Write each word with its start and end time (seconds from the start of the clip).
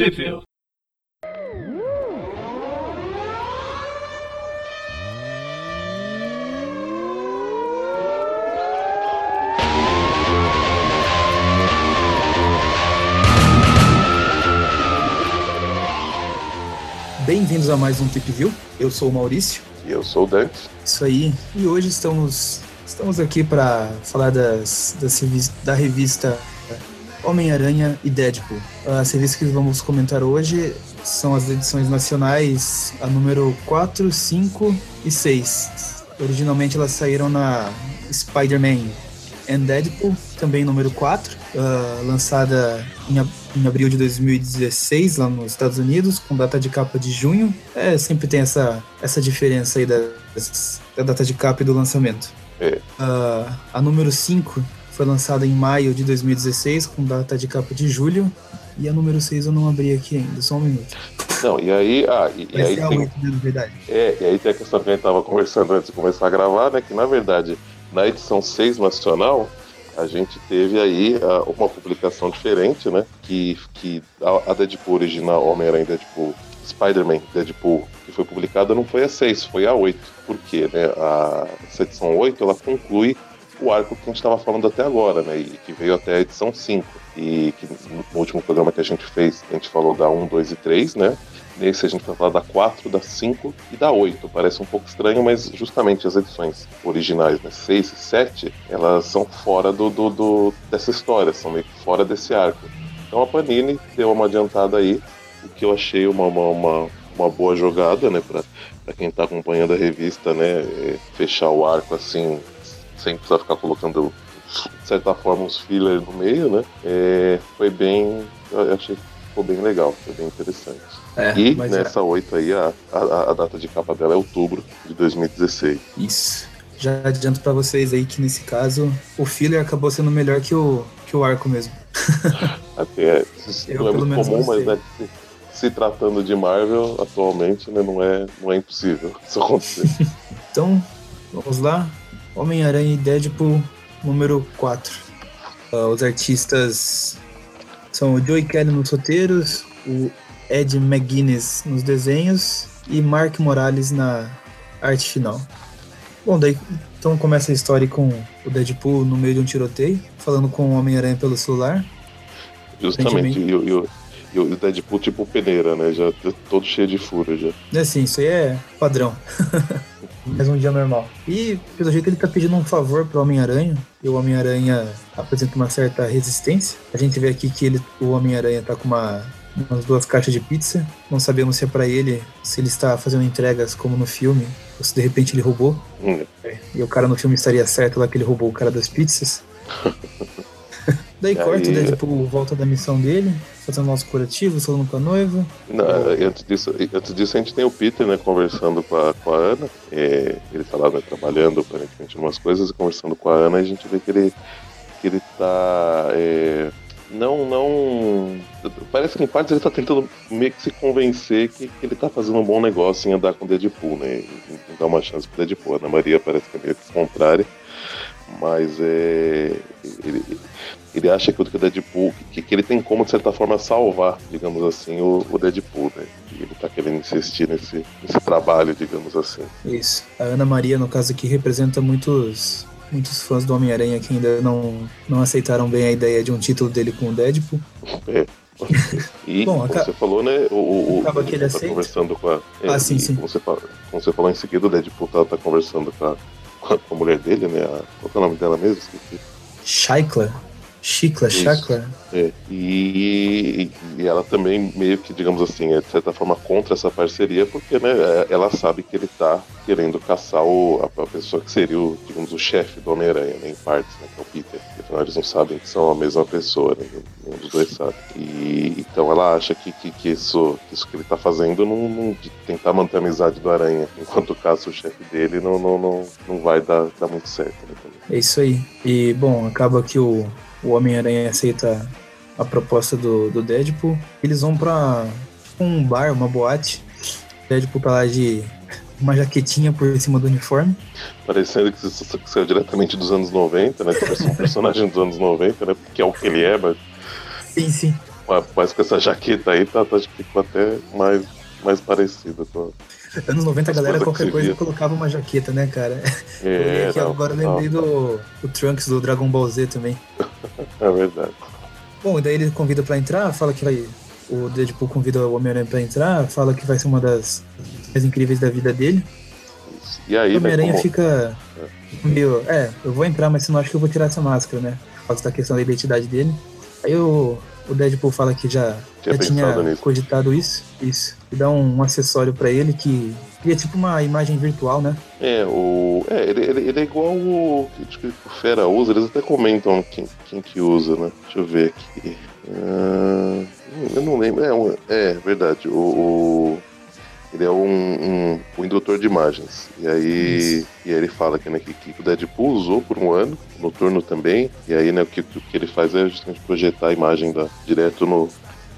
Sheffield. 0.00 0.44
Bem-vindos 17.26 17.68
a 17.68 17.76
mais 17.76 18.00
um 18.00 18.08
Tip 18.08 18.24
View. 18.32 18.50
Eu 18.78 18.90
sou 18.90 19.10
o 19.10 19.12
Maurício. 19.12 19.62
E 19.84 19.90
eu 19.90 20.02
sou 20.02 20.24
o 20.24 20.26
Dante. 20.26 20.70
Isso 20.82 21.04
aí. 21.04 21.34
E 21.54 21.66
hoje 21.66 21.88
estamos, 21.88 22.62
estamos 22.86 23.20
aqui 23.20 23.44
para 23.44 23.90
falar 24.02 24.30
das, 24.30 24.96
das, 24.98 25.52
da 25.62 25.74
revista 25.74 26.38
Homem-Aranha 27.24 27.98
e 28.02 28.10
Deadpool. 28.10 28.58
As 28.86 29.10
revistas 29.12 29.38
que 29.38 29.44
vamos 29.46 29.80
comentar 29.80 30.22
hoje 30.22 30.74
são 31.04 31.34
as 31.34 31.48
edições 31.48 31.88
nacionais, 31.88 32.92
a 33.00 33.06
número 33.06 33.56
4, 33.66 34.10
5 34.10 34.74
e 35.04 35.10
6. 35.10 36.04
Originalmente 36.18 36.76
elas 36.76 36.90
saíram 36.92 37.28
na 37.28 37.70
Spider-Man 38.12 38.88
and 39.48 39.60
Deadpool, 39.60 40.16
também 40.38 40.64
número 40.64 40.90
4, 40.90 41.36
uh, 41.36 42.06
lançada 42.06 42.86
em, 43.08 43.16
em, 43.58 43.66
abril 43.66 43.88
de 43.88 43.96
2016 43.96 45.16
lá 45.16 45.28
nos 45.28 45.52
Estados 45.52 45.78
Unidos, 45.78 46.18
com 46.18 46.36
data 46.36 46.60
de 46.60 46.68
capa 46.68 46.98
de 46.98 47.10
junho. 47.10 47.54
É, 47.74 47.96
sempre 47.98 48.28
tem 48.28 48.40
essa, 48.40 48.82
essa 49.02 49.20
diferença 49.20 49.78
aí 49.78 49.86
da, 49.86 49.98
da 50.96 51.02
data 51.02 51.24
de 51.24 51.34
capa 51.34 51.62
e 51.62 51.64
do 51.64 51.72
lançamento. 51.72 52.30
Uh, 52.60 53.50
a 53.72 53.80
número 53.80 54.12
5 54.12 54.62
foi 55.00 55.06
lançada 55.06 55.46
em 55.46 55.52
maio 55.54 55.94
de 55.94 56.04
2016, 56.04 56.84
com 56.84 57.02
data 57.02 57.38
de 57.38 57.48
capa 57.48 57.74
de 57.74 57.88
julho. 57.88 58.30
E 58.76 58.86
a 58.86 58.92
número 58.92 59.18
6 59.18 59.46
eu 59.46 59.52
não 59.52 59.66
abri 59.66 59.94
aqui 59.94 60.18
ainda, 60.18 60.42
só 60.42 60.56
um 60.56 60.60
minuto. 60.60 60.94
Não, 61.42 61.58
e 61.58 61.70
aí. 61.70 62.06
Ah, 62.06 62.30
e, 62.36 62.46
e 62.52 62.60
aí 62.60 62.76
tem, 62.76 62.84
8, 62.84 62.98
né, 63.00 63.10
na 63.30 63.38
verdade. 63.38 63.72
É, 63.88 64.16
e 64.20 64.24
aí 64.26 64.38
tem 64.38 64.52
a 64.52 64.54
questão 64.54 64.78
que 64.78 64.90
a 64.90 64.92
gente 64.92 65.02
tava 65.02 65.22
conversando 65.22 65.72
antes 65.72 65.86
de 65.86 65.92
começar 65.92 66.26
a 66.26 66.30
gravar, 66.30 66.70
né? 66.70 66.82
Que 66.82 66.92
na 66.92 67.06
verdade, 67.06 67.56
na 67.90 68.06
edição 68.06 68.42
6 68.42 68.76
nacional, 68.76 69.48
a 69.96 70.06
gente 70.06 70.38
teve 70.50 70.78
aí 70.78 71.16
uh, 71.16 71.50
uma 71.50 71.66
publicação 71.66 72.28
diferente, 72.28 72.90
né? 72.90 73.06
Que, 73.22 73.58
que 73.72 74.02
a, 74.20 74.50
a 74.50 74.54
Deadpool 74.54 74.96
original, 74.96 75.46
Homem-Aranha 75.46 75.86
Deadpool, 75.86 76.34
Spider-Man 76.66 77.22
Deadpool, 77.32 77.88
que 78.04 78.12
foi 78.12 78.26
publicada, 78.26 78.74
não 78.74 78.84
foi 78.84 79.04
a 79.04 79.08
6, 79.08 79.44
foi 79.44 79.66
a 79.66 79.72
8. 79.72 79.98
Por 80.26 80.36
quê? 80.36 80.68
Né? 80.70 80.92
A, 80.94 81.46
essa 81.66 81.84
edição 81.84 82.14
8 82.18 82.44
ela 82.44 82.54
conclui 82.54 83.16
o 83.60 83.72
arco 83.72 83.94
que 83.94 84.02
a 84.02 84.06
gente 84.06 84.16
estava 84.16 84.38
falando 84.38 84.66
até 84.66 84.82
agora, 84.82 85.22
né? 85.22 85.36
E 85.36 85.58
que 85.64 85.72
veio 85.72 85.94
até 85.94 86.16
a 86.16 86.20
edição 86.20 86.52
5. 86.52 86.86
E 87.16 87.52
que 87.58 87.66
no 87.66 88.04
último 88.18 88.40
programa 88.40 88.72
que 88.72 88.80
a 88.80 88.84
gente 88.84 89.04
fez, 89.04 89.44
a 89.50 89.54
gente 89.54 89.68
falou 89.68 89.94
da 89.94 90.08
1, 90.08 90.26
2 90.26 90.52
e 90.52 90.56
3, 90.56 90.94
né? 90.94 91.16
Nesse 91.58 91.84
a 91.84 91.88
gente 91.88 92.04
vai 92.04 92.16
falar 92.16 92.30
da 92.30 92.40
4, 92.40 92.88
da 92.88 93.00
5 93.00 93.54
e 93.72 93.76
da 93.76 93.90
8. 93.90 94.28
Parece 94.30 94.62
um 94.62 94.64
pouco 94.64 94.88
estranho, 94.88 95.22
mas 95.22 95.50
justamente 95.52 96.06
as 96.06 96.16
edições 96.16 96.66
originais, 96.82 97.40
né? 97.42 97.50
6 97.50 97.92
e 97.92 97.96
7, 97.96 98.54
elas 98.68 99.04
são 99.04 99.24
fora 99.26 99.72
do, 99.72 99.90
do, 99.90 100.08
do, 100.08 100.54
dessa 100.70 100.90
história, 100.90 101.32
são 101.32 101.50
meio 101.50 101.64
que 101.64 101.84
fora 101.84 102.04
desse 102.04 102.32
arco. 102.32 102.66
Então 103.06 103.22
a 103.22 103.26
Panini 103.26 103.78
deu 103.96 104.10
uma 104.12 104.26
adiantada 104.26 104.78
aí, 104.78 105.02
o 105.44 105.48
que 105.48 105.64
eu 105.64 105.72
achei 105.72 106.06
uma, 106.06 106.26
uma, 106.26 106.48
uma, 106.48 106.90
uma 107.18 107.28
boa 107.28 107.54
jogada, 107.54 108.08
né? 108.08 108.22
Pra, 108.26 108.42
pra 108.84 108.94
quem 108.94 109.10
tá 109.10 109.24
acompanhando 109.24 109.74
a 109.74 109.76
revista, 109.76 110.32
né? 110.32 110.60
É, 110.60 110.96
fechar 111.14 111.50
o 111.50 111.66
arco 111.66 111.94
assim, 111.94 112.40
sem 113.02 113.16
precisar 113.16 113.38
ficar 113.38 113.56
colocando, 113.56 114.12
de 114.82 114.88
certa 114.88 115.14
forma, 115.14 115.44
uns 115.44 115.58
fillers 115.58 116.04
no 116.04 116.12
meio, 116.12 116.50
né? 116.50 116.64
É, 116.84 117.38
foi 117.56 117.70
bem. 117.70 118.24
Eu 118.52 118.74
achei 118.74 118.96
que 118.96 119.02
ficou 119.28 119.44
bem 119.44 119.60
legal, 119.60 119.94
foi 120.04 120.14
bem 120.14 120.26
interessante. 120.26 120.80
É, 121.16 121.38
e 121.38 121.54
nessa 121.54 122.00
é. 122.00 122.02
8 122.02 122.36
aí, 122.36 122.52
a, 122.52 122.72
a, 122.92 123.30
a, 123.30 123.34
data 123.34 123.58
de 123.58 123.68
capa 123.68 123.94
dela 123.94 124.14
é 124.14 124.16
outubro 124.16 124.62
de 124.86 124.94
2016. 124.94 125.80
Isso. 125.98 126.48
Já 126.78 127.00
adianto 127.04 127.40
para 127.40 127.52
vocês 127.52 127.92
aí 127.92 128.06
que 128.06 128.22
nesse 128.22 128.40
caso 128.40 128.90
o 129.18 129.26
filler 129.26 129.60
acabou 129.60 129.90
sendo 129.90 130.10
melhor 130.10 130.40
que 130.40 130.54
o, 130.54 130.84
que 131.06 131.16
o 131.16 131.22
arco 131.22 131.48
mesmo. 131.48 131.72
Até 132.76 133.24
isso 133.46 133.72
não 133.74 133.88
é 133.88 133.92
muito 133.92 134.14
comum, 134.14 134.44
mas 134.46 134.64
né, 134.64 134.78
se, 134.96 135.10
se, 135.52 135.70
tratando 135.70 136.22
de 136.24 136.34
Marvel, 136.34 136.96
atualmente 136.98 137.70
né, 137.70 137.82
não, 137.82 138.02
é, 138.02 138.26
não 138.40 138.50
é 138.50 138.56
impossível 138.56 139.14
isso 139.28 139.42
acontecer. 139.42 139.88
então, 140.50 140.82
vamos 141.32 141.58
lá. 141.58 141.88
Homem-Aranha 142.34 142.94
e 142.94 142.96
Deadpool 142.96 143.62
número 144.04 144.46
4. 144.56 144.92
Uh, 145.72 145.76
ah, 145.76 145.88
os 145.88 146.02
artistas 146.02 147.16
são 147.92 148.14
o 148.14 148.24
Joey 148.24 148.44
Kelly 148.44 148.70
nos 148.70 148.90
roteiros, 148.90 149.64
o 149.86 150.10
Ed 150.48 150.76
McGuinness 150.76 151.62
nos 151.64 151.82
desenhos 151.82 152.68
e 152.88 153.00
Mark 153.00 153.38
Morales 153.38 153.90
na 153.90 154.30
arte 154.80 155.08
final. 155.08 155.40
Bom, 156.24 156.38
daí 156.38 156.56
então 156.98 157.16
começa 157.16 157.50
a 157.50 157.54
história 157.54 157.88
com 157.88 158.08
o 158.44 158.50
Deadpool 158.50 159.04
no 159.04 159.16
meio 159.16 159.34
de 159.34 159.40
um 159.40 159.44
tiroteio, 159.44 159.98
falando 160.18 160.48
com 160.48 160.70
o 160.70 160.72
Homem-Aranha 160.72 161.16
pelo 161.16 161.36
celular. 161.36 161.84
Justamente, 162.80 163.38
e, 163.38 163.50
e, 163.50 163.88
e 164.34 164.38
o 164.38 164.56
Deadpool 164.56 164.98
tipo 164.98 165.24
peneira, 165.24 165.74
né? 165.74 165.92
Já 165.92 166.12
todo 166.48 166.64
cheio 166.64 166.86
de 166.86 166.98
furo 166.98 167.36
já. 167.36 167.50
É 167.72 167.84
sim, 167.84 168.02
isso 168.02 168.20
aí 168.20 168.26
é 168.26 168.58
padrão. 168.78 169.16
Mais 170.26 170.48
um 170.48 170.56
dia 170.56 170.70
normal. 170.70 171.08
E, 171.26 171.58
pelo 171.76 171.90
jeito, 171.90 172.08
ele 172.08 172.16
tá 172.16 172.28
pedindo 172.28 172.54
um 172.54 172.64
favor 172.64 173.06
pro 173.06 173.20
Homem-Aranha. 173.20 173.76
E 174.02 174.08
o 174.08 174.14
Homem-Aranha 174.14 174.86
apresenta 175.16 175.56
uma 175.56 175.70
certa 175.70 176.06
resistência. 176.06 176.78
A 176.92 176.98
gente 176.98 177.18
vê 177.18 177.28
aqui 177.28 177.48
que 177.48 177.66
ele, 177.66 177.80
o 178.00 178.10
Homem-Aranha 178.10 178.62
tá 178.62 178.76
com 178.76 178.86
uma, 178.86 179.24
umas 179.70 179.84
duas 179.84 180.04
caixas 180.04 180.32
de 180.32 180.40
pizza. 180.40 180.86
Não 181.10 181.18
sabemos 181.18 181.56
se 181.56 181.64
é 181.64 181.66
pra 181.66 181.86
ele, 181.86 182.22
se 182.42 182.60
ele 182.60 182.68
está 182.68 182.96
fazendo 182.98 183.24
entregas 183.24 183.74
como 183.74 183.96
no 183.96 184.06
filme, 184.06 184.46
ou 184.78 184.84
se 184.84 184.94
de 184.94 185.00
repente 185.00 185.34
ele 185.34 185.42
roubou. 185.42 185.80
Hum. 186.02 186.24
E 186.74 186.82
o 186.82 186.88
cara 186.88 187.08
no 187.08 187.16
filme 187.16 187.34
estaria 187.34 187.66
certo 187.66 187.98
lá 187.98 188.06
que 188.06 188.16
ele 188.16 188.24
roubou 188.24 188.48
o 188.48 188.52
cara 188.52 188.70
das 188.70 188.88
pizzas. 188.88 189.42
Daí 191.20 191.34
corta, 191.34 191.68
o 191.68 191.72
Deadpool 191.72 192.26
volta 192.26 192.56
da 192.56 192.64
missão 192.64 192.98
dele, 192.98 193.32
fazendo 193.66 193.86
nosso 193.86 194.06
curativo, 194.06 194.58
falando 194.60 194.88
com 194.88 194.96
a 194.96 195.00
noiva. 195.00 195.46
Não, 195.68 195.84
antes, 195.84 196.42
disso, 196.42 196.74
antes 196.94 197.14
disso, 197.14 197.36
a 197.36 197.40
gente 197.40 197.52
tem 197.52 197.64
o 197.64 197.70
Peter, 197.70 198.06
né, 198.06 198.16
conversando 198.16 198.82
com 198.82 198.96
a, 198.96 199.12
com 199.12 199.34
a 199.34 199.36
Ana. 199.36 199.68
É, 199.92 200.36
ele 200.52 200.64
tá 200.64 200.76
lá 200.78 200.88
né, 200.88 201.02
trabalhando 201.06 201.60
aparentemente 201.60 202.16
umas 202.16 202.38
coisas, 202.38 202.72
conversando 202.72 203.14
com 203.14 203.28
a 203.28 203.34
Ana, 203.34 203.58
e 203.58 203.62
a 203.62 203.66
gente 203.66 203.86
vê 203.86 203.98
que 203.98 204.10
ele, 204.10 204.32
que 205.00 205.08
ele 205.08 205.20
tá. 205.36 206.06
É, 206.12 206.70
não, 207.10 207.44
não. 207.48 208.40
Parece 208.90 209.18
que 209.18 209.24
em 209.24 209.26
partes 209.26 209.50
ele 209.50 209.60
tá 209.60 209.70
tentando 209.70 210.08
meio 210.30 210.52
que 210.52 210.62
se 210.62 210.70
convencer 210.70 211.48
que, 211.48 211.68
que 211.68 211.86
ele 211.86 211.96
tá 211.96 212.08
fazendo 212.08 212.38
um 212.38 212.44
bom 212.44 212.60
negócio 212.60 213.10
em 213.10 213.12
andar 213.12 213.34
com 213.34 213.44
o 213.44 213.48
Deadpool, 213.48 213.98
né? 213.98 214.20
Em, 214.20 214.72
em 214.72 214.76
dar 214.78 214.86
uma 214.86 215.02
chance 215.02 215.26
pro 215.28 215.44
Deadpool. 215.44 215.74
A 215.74 215.76
Ana 215.78 215.88
Maria 215.88 216.20
parece 216.20 216.48
que 216.48 216.56
é 216.56 216.60
meio 216.62 216.74
que 216.74 216.92
contrária. 216.92 217.44
Mas 218.38 218.78
é. 218.80 219.56
Ele, 220.04 220.22
ele 220.94 221.08
acha 221.08 221.32
que 221.32 221.40
o 221.40 221.44
Deadpool, 221.44 222.12
que, 222.32 222.42
que, 222.42 222.54
ele 222.54 222.62
tem 222.62 222.82
como, 222.82 223.04
de 223.04 223.10
certa 223.10 223.32
forma, 223.32 223.58
salvar, 223.58 224.18
digamos 224.30 224.62
assim, 224.62 225.00
o, 225.00 225.24
o 225.30 225.38
Deadpool, 225.38 225.92
né? 225.96 226.04
E 226.32 226.42
ele 226.42 226.54
tá 226.60 226.68
querendo 226.68 226.98
insistir 226.98 227.48
nesse, 227.48 227.84
nesse 228.02 228.20
trabalho, 228.20 228.74
digamos 228.74 229.14
assim. 229.16 229.42
Isso. 229.64 230.04
A 230.18 230.24
Ana 230.24 230.44
Maria, 230.44 230.78
no 230.78 230.88
caso 230.88 231.12
aqui, 231.12 231.26
representa 231.26 231.80
muitos 231.80 232.66
muitos 232.90 233.22
fãs 233.22 233.44
do 233.44 233.54
Homem-Aranha 233.54 234.00
que 234.00 234.14
ainda 234.14 234.40
não, 234.40 234.88
não 235.08 235.22
aceitaram 235.22 235.68
bem 235.68 235.84
a 235.84 235.92
ideia 235.92 236.24
de 236.24 236.32
um 236.32 236.38
título 236.38 236.68
dele 236.68 236.90
com 236.90 237.08
o 237.08 237.12
Deadpool. 237.12 237.60
É. 238.08 238.26
E 239.26 239.44
Bom, 239.46 239.66
como 239.66 239.84
você 239.84 239.92
falou, 239.92 240.22
né? 240.22 240.46
O, 240.50 240.98
o, 240.98 241.00
acaba 241.02 241.24
que 241.24 241.34
ele 241.34 241.48
tá 241.48 241.60
conversando 241.60 242.16
com 242.16 242.28
a. 242.28 242.40
É, 242.62 242.68
ah, 242.68 242.78
sim, 242.78 242.98
sim. 242.98 243.14
Como 243.14 243.28
você, 243.28 243.38
como 243.38 243.60
você 243.92 244.12
falou 244.12 244.30
em 244.30 244.34
seguida, 244.34 244.66
o 244.66 244.70
Deadpool 244.70 245.08
tá, 245.08 245.24
tá 245.24 245.36
conversando 245.36 245.92
com 245.92 246.04
a, 246.04 246.16
com 246.60 246.94
a 246.94 246.94
mulher 246.94 247.18
dele, 247.18 247.48
né? 247.48 247.66
Qual 248.00 248.10
é 248.14 248.18
o 248.18 248.20
nome 248.20 248.36
dela 248.36 248.56
mesmo? 248.56 248.78
Esqueci. 248.78 249.20
Shaikla. 249.64 250.32
Chicla, 250.82 251.28
chacla. 251.28 251.86
É, 252.10 252.32
e, 252.50 253.70
e, 253.98 254.06
ela 254.06 254.24
também 254.24 254.72
meio 254.74 254.96
que, 254.96 255.12
digamos 255.12 255.42
assim, 255.42 255.74
é 255.74 255.80
de 255.80 255.86
certa 255.86 256.10
forma 256.10 256.34
contra 256.34 256.72
essa 256.72 256.90
parceria, 256.90 257.44
porque 257.44 257.78
né, 257.78 257.90
é, 257.90 258.26
ela 258.30 258.50
sabe 258.50 258.82
que 258.82 258.96
ele 258.96 259.06
tá 259.18 259.42
querendo 259.66 260.00
caçar 260.00 260.42
o, 260.42 260.80
a, 260.82 261.02
a 261.02 261.06
pessoa 261.06 261.42
que 261.42 261.50
seria 261.50 261.78
o, 261.78 261.98
digamos, 262.06 262.32
o 262.32 262.38
chefe 262.38 262.80
do 262.80 262.92
Homem-Aranha, 262.92 263.34
né, 263.42 263.50
em 263.50 263.54
partes, 263.54 263.92
né, 264.00 264.08
que 264.14 264.20
é 264.20 264.22
o 264.22 264.26
Peter. 264.26 264.60
Eles 264.98 265.14
não 265.14 265.22
sabem 265.22 265.58
que 265.58 265.68
são 265.68 265.90
a 265.90 265.94
mesma 265.94 266.24
pessoa, 266.24 266.76
né, 266.78 266.86
nenhum 267.24 267.38
dos 267.38 267.50
dois 267.50 267.70
sabe. 267.70 267.94
E, 268.16 268.74
então 268.78 269.10
ela 269.12 269.34
acha 269.34 269.54
que, 269.54 269.72
que, 269.72 269.90
que 269.90 270.08
isso, 270.10 270.58
que 270.68 270.74
isso 270.74 270.88
que 270.88 270.96
ele 270.96 271.04
tá 271.04 271.16
fazendo 271.16 271.66
não, 271.66 271.88
não, 271.88 272.12
de 272.12 272.30
tentar 272.46 272.72
manter 272.72 272.96
a 272.96 273.00
amizade 273.00 273.40
do 273.40 273.50
Aranha, 273.50 273.86
enquanto 273.98 274.34
caça 274.34 274.70
o 274.70 274.72
chefe 274.72 275.04
dele, 275.12 275.40
não, 275.40 275.58
não, 275.58 275.78
não, 275.78 276.06
não 276.26 276.40
vai 276.40 276.60
dar, 276.60 276.88
dar 276.98 277.08
muito 277.08 277.28
certo. 277.28 277.56
Né, 277.68 277.74
é 278.10 278.18
isso 278.18 278.40
aí. 278.40 278.60
E, 278.84 279.12
bom, 279.14 279.46
acaba 279.46 279.82
que 279.82 279.98
o 279.98 280.26
o 280.62 280.70
Homem-Aranha 280.70 281.30
aceita 281.30 281.88
a 282.38 282.44
proposta 282.44 282.96
do, 282.96 283.30
do 283.30 283.42
Deadpool. 283.42 283.98
Eles 284.22 284.40
vão 284.42 284.56
pra 284.56 285.06
tipo, 285.44 285.64
um 285.64 285.82
bar, 285.82 286.12
uma 286.12 286.28
boate. 286.28 286.82
Deadpool 287.48 287.80
pra 287.80 287.92
lá 287.92 288.06
de 288.06 288.44
uma 289.00 289.16
jaquetinha 289.16 289.72
por 289.72 289.98
cima 290.00 290.18
do 290.18 290.26
uniforme. 290.26 290.76
Parecendo 291.26 291.72
que 291.72 291.86
isso 291.86 292.04
saiu 292.26 292.44
diretamente 292.44 292.96
dos 292.96 293.10
anos 293.10 293.30
90, 293.30 293.84
né? 293.84 293.92
Tipo, 293.92 294.24
um 294.24 294.34
personagem 294.34 294.88
dos 294.88 294.98
anos 294.98 295.18
90, 295.18 295.66
né? 295.66 295.76
Que 295.94 296.02
é 296.02 296.04
o 296.04 296.12
que 296.12 296.26
ele 296.26 296.42
é, 296.42 296.56
mas. 296.56 296.76
Sim, 297.52 297.70
sim. 297.70 297.94
Mas 298.54 298.72
com 298.72 298.82
essa 298.82 299.00
jaqueta 299.00 299.50
aí, 299.50 299.66
tá, 299.66 299.84
tá, 299.84 299.98
ficou 299.98 300.42
até 300.42 300.78
mais, 300.94 301.24
mais 301.64 301.80
parecido 301.80 302.46
com. 302.46 302.72
Anos 303.26 303.44
90 303.44 303.70
a 303.70 303.74
galera, 303.74 303.98
qualquer 303.98 304.30
coisa, 304.30 304.54
colocava 304.54 304.94
uma 304.94 305.08
jaqueta, 305.08 305.52
né, 305.52 305.66
cara? 305.66 306.00
É, 306.42 306.88
aqui, 306.88 306.98
não, 306.98 307.10
agora 307.10 307.34
lembrei 307.34 307.68
não. 307.68 307.82
do 307.82 308.20
o 308.42 308.48
Trunks 308.48 308.88
do 308.88 308.98
Dragon 308.98 309.28
Ball 309.28 309.46
Z 309.46 309.66
também. 309.66 309.98
é 310.80 310.90
verdade. 310.90 311.32
Bom, 312.02 312.18
e 312.18 312.22
daí 312.22 312.34
ele 312.34 312.50
convida 312.50 312.82
pra 312.82 312.96
entrar, 312.96 313.30
fala 313.34 313.52
que 313.52 313.62
vai. 313.62 313.84
O 314.30 314.48
Deadpool 314.48 314.88
convida 314.88 315.26
o 315.26 315.34
Homem-Aranha 315.34 315.66
pra 315.66 315.80
entrar, 315.80 316.26
fala 316.28 316.54
que 316.54 316.64
vai 316.64 316.78
ser 316.78 316.86
uma 316.86 317.00
das 317.00 317.42
mais 317.92 318.04
incríveis 318.04 318.38
da 318.38 318.48
vida 318.48 318.72
dele. 318.72 319.04
E 320.08 320.16
aí, 320.16 320.34
o 320.34 320.38
Homem-Aranha 320.38 320.72
como... 320.72 320.82
fica 320.82 321.36
meio. 322.04 322.42
É, 322.46 322.70
eu 322.84 322.92
vou 322.92 323.04
entrar, 323.04 323.28
mas 323.28 323.44
você 323.44 323.52
não 323.52 323.58
acha 323.58 323.70
que 323.70 323.76
eu 323.76 323.80
vou 323.80 323.88
tirar 323.88 324.06
essa 324.06 324.20
máscara, 324.20 324.62
né? 324.62 324.78
Por 325.00 325.08
causa 325.08 325.24
da 325.24 325.32
questão 325.32 325.56
da 325.56 325.62
identidade 325.62 326.06
dele. 326.06 326.32
Aí 326.84 326.94
o, 326.96 327.36
o 327.68 327.74
Deadpool 327.74 328.10
fala 328.10 328.34
que 328.34 328.48
já 328.48 328.76
tinha, 329.02 329.14
já 329.14 329.18
tinha 329.18 329.76
cogitado 329.76 330.32
isso, 330.32 330.64
isso. 330.80 331.16
E 331.30 331.36
dá 331.36 331.50
um, 331.50 331.76
um 331.76 331.82
acessório 331.82 332.32
para 332.32 332.50
ele 332.50 332.72
que 332.72 333.14
cria 333.42 333.56
tipo 333.56 333.76
uma 333.76 334.02
imagem 334.02 334.36
virtual, 334.36 334.80
né? 334.80 334.96
É, 335.20 335.44
o. 335.46 336.04
É, 336.08 336.28
ele, 336.28 336.44
ele, 336.44 336.68
ele 336.68 336.80
é 336.80 336.82
igual 336.82 337.14
o 337.14 337.70
que 337.88 338.08
o 338.08 338.30
Fera 338.40 338.66
usa, 338.66 338.92
eles 338.92 339.04
até 339.04 339.20
comentam 339.20 339.82
quem, 339.90 340.06
quem 340.26 340.40
que 340.40 340.60
usa, 340.60 340.96
né? 340.96 341.12
Deixa 341.24 341.38
eu 341.38 341.46
ver 341.46 341.68
aqui. 341.68 342.16
Uh, 342.48 343.46
eu 343.94 344.02
não 344.02 344.18
lembro. 344.18 344.44
É, 344.88 345.10
é 345.10 345.14
verdade. 345.14 345.68
O, 345.68 345.72
o, 345.72 346.58
ele 347.32 347.44
é 347.44 347.50
um, 347.50 347.64
um, 347.64 348.40
um, 348.58 348.64
indutor 348.64 348.98
de 348.98 349.06
imagens. 349.06 349.68
E 349.78 349.86
aí, 349.86 350.66
e 350.84 350.90
aí 350.90 350.96
ele 350.96 351.08
fala 351.08 351.38
que, 351.38 351.48
né, 351.48 351.60
que, 351.60 351.72
que, 351.72 352.00
o 352.00 352.02
Deadpool 352.02 352.52
usou 352.52 352.82
por 352.82 352.98
um 352.98 353.12
ano, 353.12 353.38
Noturno 353.58 354.02
também. 354.02 354.50
E 354.66 354.74
aí 354.74 354.90
né, 354.90 355.02
o, 355.02 355.06
que, 355.06 355.20
o 355.20 355.24
que 355.24 355.56
ele 355.56 355.66
faz 355.66 355.94
é 355.94 356.08
justamente 356.08 356.40
projetar 356.40 356.88
a 356.88 356.92
imagem 356.92 357.32
da, 357.32 357.46
direto 357.64 358.04
no, 358.04 358.28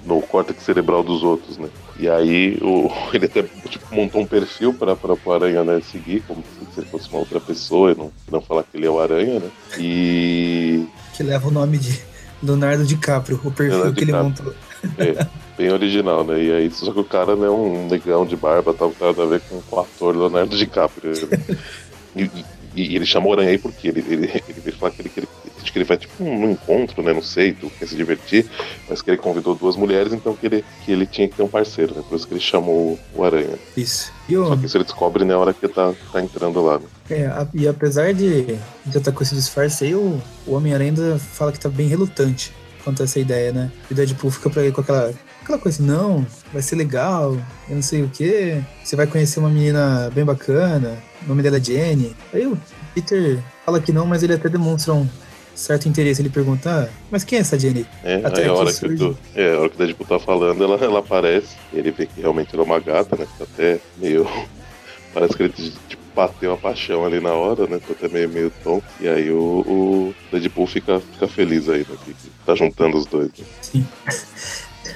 no 0.04 0.20
córtex 0.20 0.62
cerebral 0.62 1.02
dos 1.02 1.22
outros, 1.22 1.56
né? 1.56 1.68
E 1.98 2.08
aí 2.08 2.58
o, 2.60 2.90
ele 3.14 3.24
até 3.26 3.42
tipo, 3.42 3.94
montou 3.94 4.20
um 4.20 4.26
perfil 4.26 4.74
para 4.74 4.94
o 4.94 5.32
Aranha 5.32 5.64
né, 5.64 5.80
seguir, 5.80 6.22
como 6.26 6.42
se 6.74 6.80
ele 6.80 6.88
fosse 6.88 7.08
uma 7.08 7.20
outra 7.20 7.40
pessoa 7.40 7.92
e 7.92 7.94
não, 7.94 8.12
não 8.30 8.40
falar 8.42 8.64
que 8.64 8.76
ele 8.76 8.86
é 8.86 8.90
o 8.90 9.00
Aranha, 9.00 9.40
né? 9.40 9.50
E. 9.78 10.86
Que 11.14 11.22
leva 11.22 11.48
o 11.48 11.50
nome 11.50 11.78
de 11.78 12.02
Leonardo 12.42 12.84
DiCaprio, 12.84 13.40
o 13.42 13.50
perfil 13.50 13.76
Leonardo 13.76 13.94
que 13.94 14.04
DiCaprio. 14.04 14.34
ele 14.34 14.52
montou. 14.52 14.71
É, 14.98 15.26
bem 15.56 15.70
original, 15.70 16.24
né? 16.24 16.42
E 16.42 16.52
aí, 16.52 16.70
só 16.70 16.92
que 16.92 17.00
o 17.00 17.04
cara 17.04 17.36
não 17.36 17.44
é 17.44 17.50
um 17.50 17.86
negão 17.88 18.26
de 18.26 18.36
barba, 18.36 18.74
tá, 18.74 18.88
nada 19.00 19.22
a 19.22 19.26
ver 19.26 19.40
com 19.42 19.62
o 19.70 19.80
ator 19.80 20.16
Leonardo 20.16 20.56
DiCaprio. 20.56 21.12
e, 22.16 22.22
e, 22.22 22.44
e, 22.74 22.96
ele 22.96 23.06
chamou 23.06 23.30
o 23.30 23.34
Aranha 23.34 23.50
aí 23.50 23.58
porque 23.58 23.88
ele, 23.88 24.00
ele, 24.08 24.24
ele, 24.26 24.44
ele 24.64 24.72
fala 24.72 24.92
que 24.92 25.02
ele, 25.02 25.08
que 25.08 25.20
ele 25.20 25.28
que 25.72 25.78
ele 25.78 25.84
vai 25.84 25.96
tipo 25.96 26.22
um 26.22 26.50
encontro, 26.50 27.02
né? 27.02 27.12
Não 27.12 27.22
sei, 27.22 27.52
tu 27.52 27.70
quer 27.78 27.88
se 27.88 27.96
divertir, 27.96 28.46
mas 28.88 29.00
que 29.00 29.10
ele 29.10 29.16
convidou 29.16 29.54
duas 29.54 29.74
mulheres, 29.74 30.12
então 30.12 30.36
que 30.36 30.46
ele, 30.46 30.64
que 30.84 30.92
ele 30.92 31.06
tinha 31.06 31.26
que 31.26 31.34
ter 31.34 31.42
um 31.42 31.48
parceiro, 31.48 31.94
né? 31.94 32.02
Por 32.06 32.14
isso 32.14 32.28
que 32.28 32.34
ele 32.34 32.40
chamou 32.40 32.98
o 33.14 33.24
Aranha. 33.24 33.58
Isso. 33.76 34.12
E 34.28 34.36
o... 34.36 34.46
Só 34.48 34.56
que 34.56 34.66
isso 34.66 34.76
ele 34.76 34.84
descobre 34.84 35.24
na 35.24 35.38
hora 35.38 35.54
que 35.54 35.66
tá, 35.66 35.94
tá 36.12 36.20
entrando 36.20 36.62
lá, 36.62 36.78
né? 36.78 36.84
É, 37.10 37.26
a, 37.26 37.48
e 37.54 37.66
apesar 37.66 38.12
de 38.12 38.54
já 38.86 38.98
estar 38.98 39.00
tá 39.00 39.12
com 39.12 39.22
esse 39.22 39.34
disfarce 39.34 39.84
aí, 39.84 39.94
o, 39.94 40.20
o 40.46 40.54
Homem-Aranha 40.54 40.90
ainda 40.90 41.18
fala 41.18 41.50
que 41.50 41.58
tá 41.58 41.68
bem 41.68 41.88
relutante 41.88 42.52
quanto 42.84 43.02
a 43.02 43.04
essa 43.04 43.18
ideia, 43.18 43.52
né? 43.52 43.70
E 43.90 43.92
o 43.92 43.96
Deadpool 43.96 44.30
fica 44.30 44.50
pra 44.50 44.62
ele 44.62 44.72
com 44.72 44.80
aquela, 44.80 45.12
aquela 45.42 45.58
coisa 45.58 45.82
não, 45.82 46.26
vai 46.52 46.62
ser 46.62 46.76
legal, 46.76 47.36
eu 47.68 47.74
não 47.74 47.82
sei 47.82 48.02
o 48.02 48.08
que, 48.08 48.62
você 48.82 48.96
vai 48.96 49.06
conhecer 49.06 49.40
uma 49.40 49.48
menina 49.50 50.10
bem 50.14 50.24
bacana, 50.24 50.96
o 51.24 51.28
nome 51.28 51.42
dela 51.42 51.56
é 51.56 51.60
Jenny. 51.60 52.14
Aí 52.32 52.46
o 52.46 52.58
Peter 52.94 53.38
fala 53.64 53.80
que 53.80 53.92
não, 53.92 54.06
mas 54.06 54.22
ele 54.22 54.34
até 54.34 54.48
demonstra 54.48 54.94
um, 54.94 55.08
certo 55.54 55.88
interesse. 55.88 56.20
Ele 56.20 56.30
pergunta, 56.30 56.88
ah, 56.88 56.92
mas 57.10 57.24
quem 57.24 57.38
é 57.38 57.40
essa 57.40 57.58
Jenny? 57.58 57.86
É, 58.02 58.16
Até 58.24 58.46
a 58.46 58.52
hora, 58.52 58.72
que 58.72 58.94
tu, 58.94 59.16
é, 59.34 59.54
a 59.54 59.60
hora 59.60 59.68
que 59.68 59.74
o 59.76 59.78
Deadpool 59.78 60.06
tá 60.06 60.18
falando, 60.18 60.62
ela, 60.62 60.76
ela 60.76 60.98
aparece, 61.00 61.56
ele 61.72 61.90
vê 61.90 62.06
que 62.06 62.20
realmente 62.20 62.54
ela 62.54 62.62
é 62.62 62.66
uma 62.66 62.80
gata, 62.80 63.16
né? 63.16 63.26
Até 63.40 63.78
meio. 63.98 64.26
Parece 65.14 65.36
que 65.36 65.42
ele 65.42 65.52
tipo, 65.52 66.01
bateu 66.14 66.52
a 66.52 66.56
paixão 66.56 67.04
ali 67.04 67.20
na 67.20 67.32
hora, 67.32 67.66
né? 67.66 67.78
Tá 67.78 67.92
até 67.92 68.08
meio, 68.08 68.28
meio 68.28 68.52
tonto. 68.62 68.84
E 69.00 69.08
aí 69.08 69.30
o, 69.30 69.38
o 69.38 70.14
Deadpool 70.30 70.66
fica, 70.66 71.00
fica 71.00 71.28
feliz 71.28 71.68
aí, 71.68 71.86
né? 71.88 71.96
Que, 72.04 72.14
tá 72.44 72.54
juntando 72.54 72.96
os 72.96 73.06
dois. 73.06 73.30
Né? 73.38 73.44
Sim. 73.60 73.86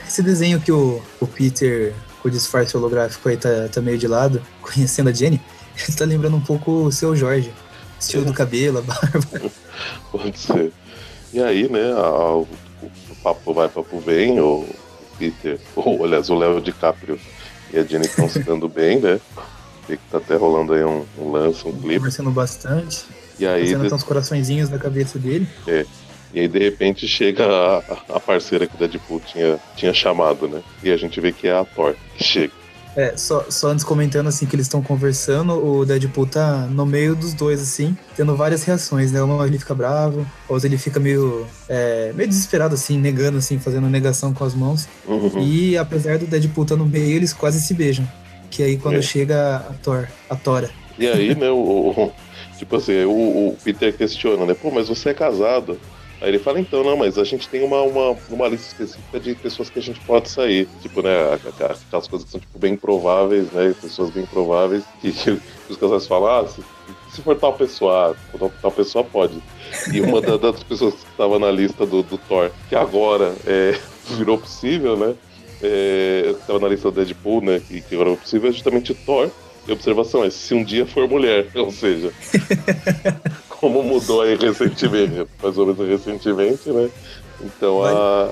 Esse 0.07 0.23
desenho 0.23 0.61
que 0.61 0.73
o, 0.73 1.03
o 1.21 1.27
Peter, 1.27 1.95
com 2.23 2.29
o 2.29 2.31
disfarce 2.31 2.77
holográfico 2.77 3.29
aí, 3.29 3.37
tá, 3.37 3.69
tá 3.73 3.81
meio 3.81 3.99
de 3.99 4.07
lado, 4.07 4.43
conhecendo 4.61 5.09
a 5.09 5.13
Jenny, 5.13 5.41
ele 5.77 5.97
tá 5.97 6.05
lembrando 6.05 6.37
um 6.37 6.41
pouco 6.41 6.71
o 6.71 6.93
seu 6.93 7.15
Jorge. 7.15 7.53
Estilo 7.99 8.27
do 8.27 8.35
cabelo, 8.35 8.79
a 8.79 8.83
barba. 8.83 9.51
Pode 10.13 10.39
ser. 10.39 10.73
E 11.33 11.43
aí, 11.43 11.69
né, 11.69 11.93
a, 11.93 12.35
o, 12.35 12.49
o, 12.83 13.17
papo 13.23 13.55
vai, 13.55 13.69
papo 13.69 13.99
vem, 14.01 14.39
o 14.39 14.67
Peter, 15.19 15.59
ou 15.75 16.05
aliás, 16.05 16.29
o 16.29 16.35
Léo 16.35 16.61
DiCaprio 16.61 17.19
e 17.73 17.79
a 17.79 17.83
Jenny 17.83 18.07
estão 18.07 18.29
se 18.29 18.41
dando 18.41 18.69
bem, 18.69 19.01
né? 19.01 19.21
E 19.89 19.97
que 19.97 20.03
tá 20.11 20.19
até 20.19 20.37
rolando 20.37 20.73
aí 20.73 20.85
um, 20.85 21.05
um 21.19 21.31
lance, 21.31 21.67
um 21.67 21.73
clipe. 21.73 21.97
Conversando 21.97 22.31
bastante. 22.31 23.05
E 23.39 23.47
aí. 23.47 23.63
Fazendo 23.63 23.89
de... 23.89 23.95
uns 23.95 24.03
coraçõezinhos 24.03 24.69
na 24.71 24.79
cabeça 24.79 25.19
dele. 25.19 25.47
É. 25.67 25.87
E 26.35 26.41
aí, 26.41 26.49
de 26.49 26.59
repente, 26.59 27.07
chega 27.07 27.47
a, 27.47 27.79
a 28.17 28.21
parceira 28.21 28.67
que 28.67 28.75
o 28.75 28.79
Deadpool 28.79 29.21
tinha, 29.21 29.59
tinha 29.77 29.95
chamado, 29.95 30.49
né? 30.49 30.61
E 30.83 30.91
a 30.91 30.97
gente 30.97 31.21
vê 31.21 31.33
que 31.33 31.47
é 31.47 31.57
a 31.57 31.65
Thor 31.65 31.95
que 32.17 32.25
chega. 32.25 32.53
É, 32.97 33.15
só, 33.15 33.45
só 33.51 33.69
antes 33.69 33.85
comentando 33.85 34.27
assim 34.27 34.47
que 34.47 34.57
eles 34.57 34.65
estão 34.65 34.83
conversando, 34.83 35.53
o 35.53 35.85
Deadpool 35.85 36.27
tá 36.27 36.67
no 36.67 36.87
meio 36.87 37.15
dos 37.15 37.35
dois, 37.35 37.61
assim, 37.61 37.97
tendo 38.17 38.35
várias 38.35 38.65
reações, 38.65 39.13
né? 39.13 39.21
Uma 39.23 39.47
ele 39.47 39.59
fica 39.59 39.75
bravo, 39.75 40.27
outra 40.49 40.67
ele 40.67 40.79
fica 40.79 40.99
meio, 40.99 41.47
é, 41.69 42.11
meio 42.15 42.27
desesperado, 42.27 42.75
assim, 42.75 42.99
negando, 42.99 43.37
assim, 43.37 43.59
fazendo 43.59 43.87
negação 43.91 44.33
com 44.33 44.43
as 44.45 44.55
mãos. 44.55 44.89
Uhum. 45.07 45.43
E 45.43 45.77
apesar 45.77 46.17
do 46.17 46.27
Deadpool 46.27 46.65
estar 46.65 46.75
tá 46.75 46.83
no 46.83 46.89
meio, 46.89 47.17
eles 47.17 47.35
quase 47.35 47.61
se 47.61 47.75
beijam. 47.75 48.09
Que 48.51 48.63
aí 48.63 48.79
quando 48.79 48.99
é. 48.99 49.03
chega 49.03 49.57
a 49.57 49.75
Thor, 49.83 50.09
a 50.29 50.37
Tora. 50.37 50.71
E 50.99 51.07
aí, 51.07 51.35
né, 51.35 51.51
o, 51.51 51.91
o 51.91 52.13
tipo 52.59 52.77
assim, 52.77 53.05
o, 53.05 53.49
o 53.49 53.57
Peter 53.63 53.95
questiona, 53.97 54.47
né? 54.47 54.55
Pô, 54.55 54.71
mas 54.71 54.89
você 54.89 55.11
é 55.11 55.15
casado. 55.15 55.79
Aí 56.21 56.31
ele 56.31 56.39
fala, 56.39 56.59
então, 56.59 56.83
não, 56.83 56.97
mas 56.97 57.19
a 57.19 57.25
gente 57.25 57.47
tem 57.49 57.63
uma, 57.63 57.83
uma, 57.83 58.17
uma 58.31 58.49
lista 58.49 58.83
específica 58.83 59.21
de 59.21 59.35
pessoas 59.35 59.69
que 59.69 59.79
a 59.79 59.83
gente 59.83 60.01
pode 60.01 60.31
sair. 60.31 60.67
Tipo, 60.81 61.03
né, 61.03 61.11
aquelas 61.35 62.09
coisas 62.09 62.25
que 62.25 62.31
são 62.31 62.41
tipo, 62.41 62.59
bem 62.59 62.75
prováveis, 62.75 63.51
né? 63.53 63.75
Pessoas 63.81 64.11
bem 64.11 64.25
prováveis. 64.25 64.83
Que, 65.01 65.13
que 65.13 65.39
os 65.69 65.77
casais 65.77 66.07
falam, 66.07 66.41
ah, 66.41 66.49
se, 66.49 66.63
se 67.11 67.21
for 67.21 67.37
tal 67.37 67.53
pessoa, 67.53 68.13
ah, 68.13 68.39
tal, 68.39 68.53
tal 68.63 68.73
pessoa 68.73 69.05
pode. 69.05 69.43
E 69.93 70.01
uma 70.01 70.21
da, 70.23 70.39
das 70.39 70.63
pessoas 70.63 70.95
que 70.95 71.11
estava 71.11 71.39
na 71.39 71.51
lista 71.51 71.85
do, 71.85 72.03
do 72.03 72.17
Thor, 72.17 72.51
que 72.69 72.75
agora 72.75 73.35
é, 73.47 73.79
virou 74.17 74.39
possível, 74.39 74.97
né? 74.97 75.15
É, 75.67 76.31
estava 76.31 76.59
na 76.61 76.69
lista 76.69 76.91
do 76.91 76.97
Deadpool, 76.97 77.43
né? 77.43 77.61
Que, 77.61 77.81
que 77.81 77.95
agora 77.95 78.13
é 78.13 78.17
possível, 78.17 78.51
é 78.51 78.53
justamente 78.53 78.95
Thor. 78.95 79.31
E 79.67 79.73
observação 79.73 80.23
é 80.23 80.31
se 80.31 80.55
um 80.55 80.63
dia 80.63 80.87
for 80.87 81.09
mulher, 81.09 81.49
ou 81.57 81.73
seja, 81.73 82.13
como 83.49 83.83
mudou 83.83 84.23
aí 84.23 84.37
recentemente, 84.37 85.27
mais 85.43 85.59
ou 85.59 85.67
menos 85.67 85.89
recentemente, 85.89 86.71
né? 86.71 86.89
Então 87.43 87.85
a, 87.85 88.31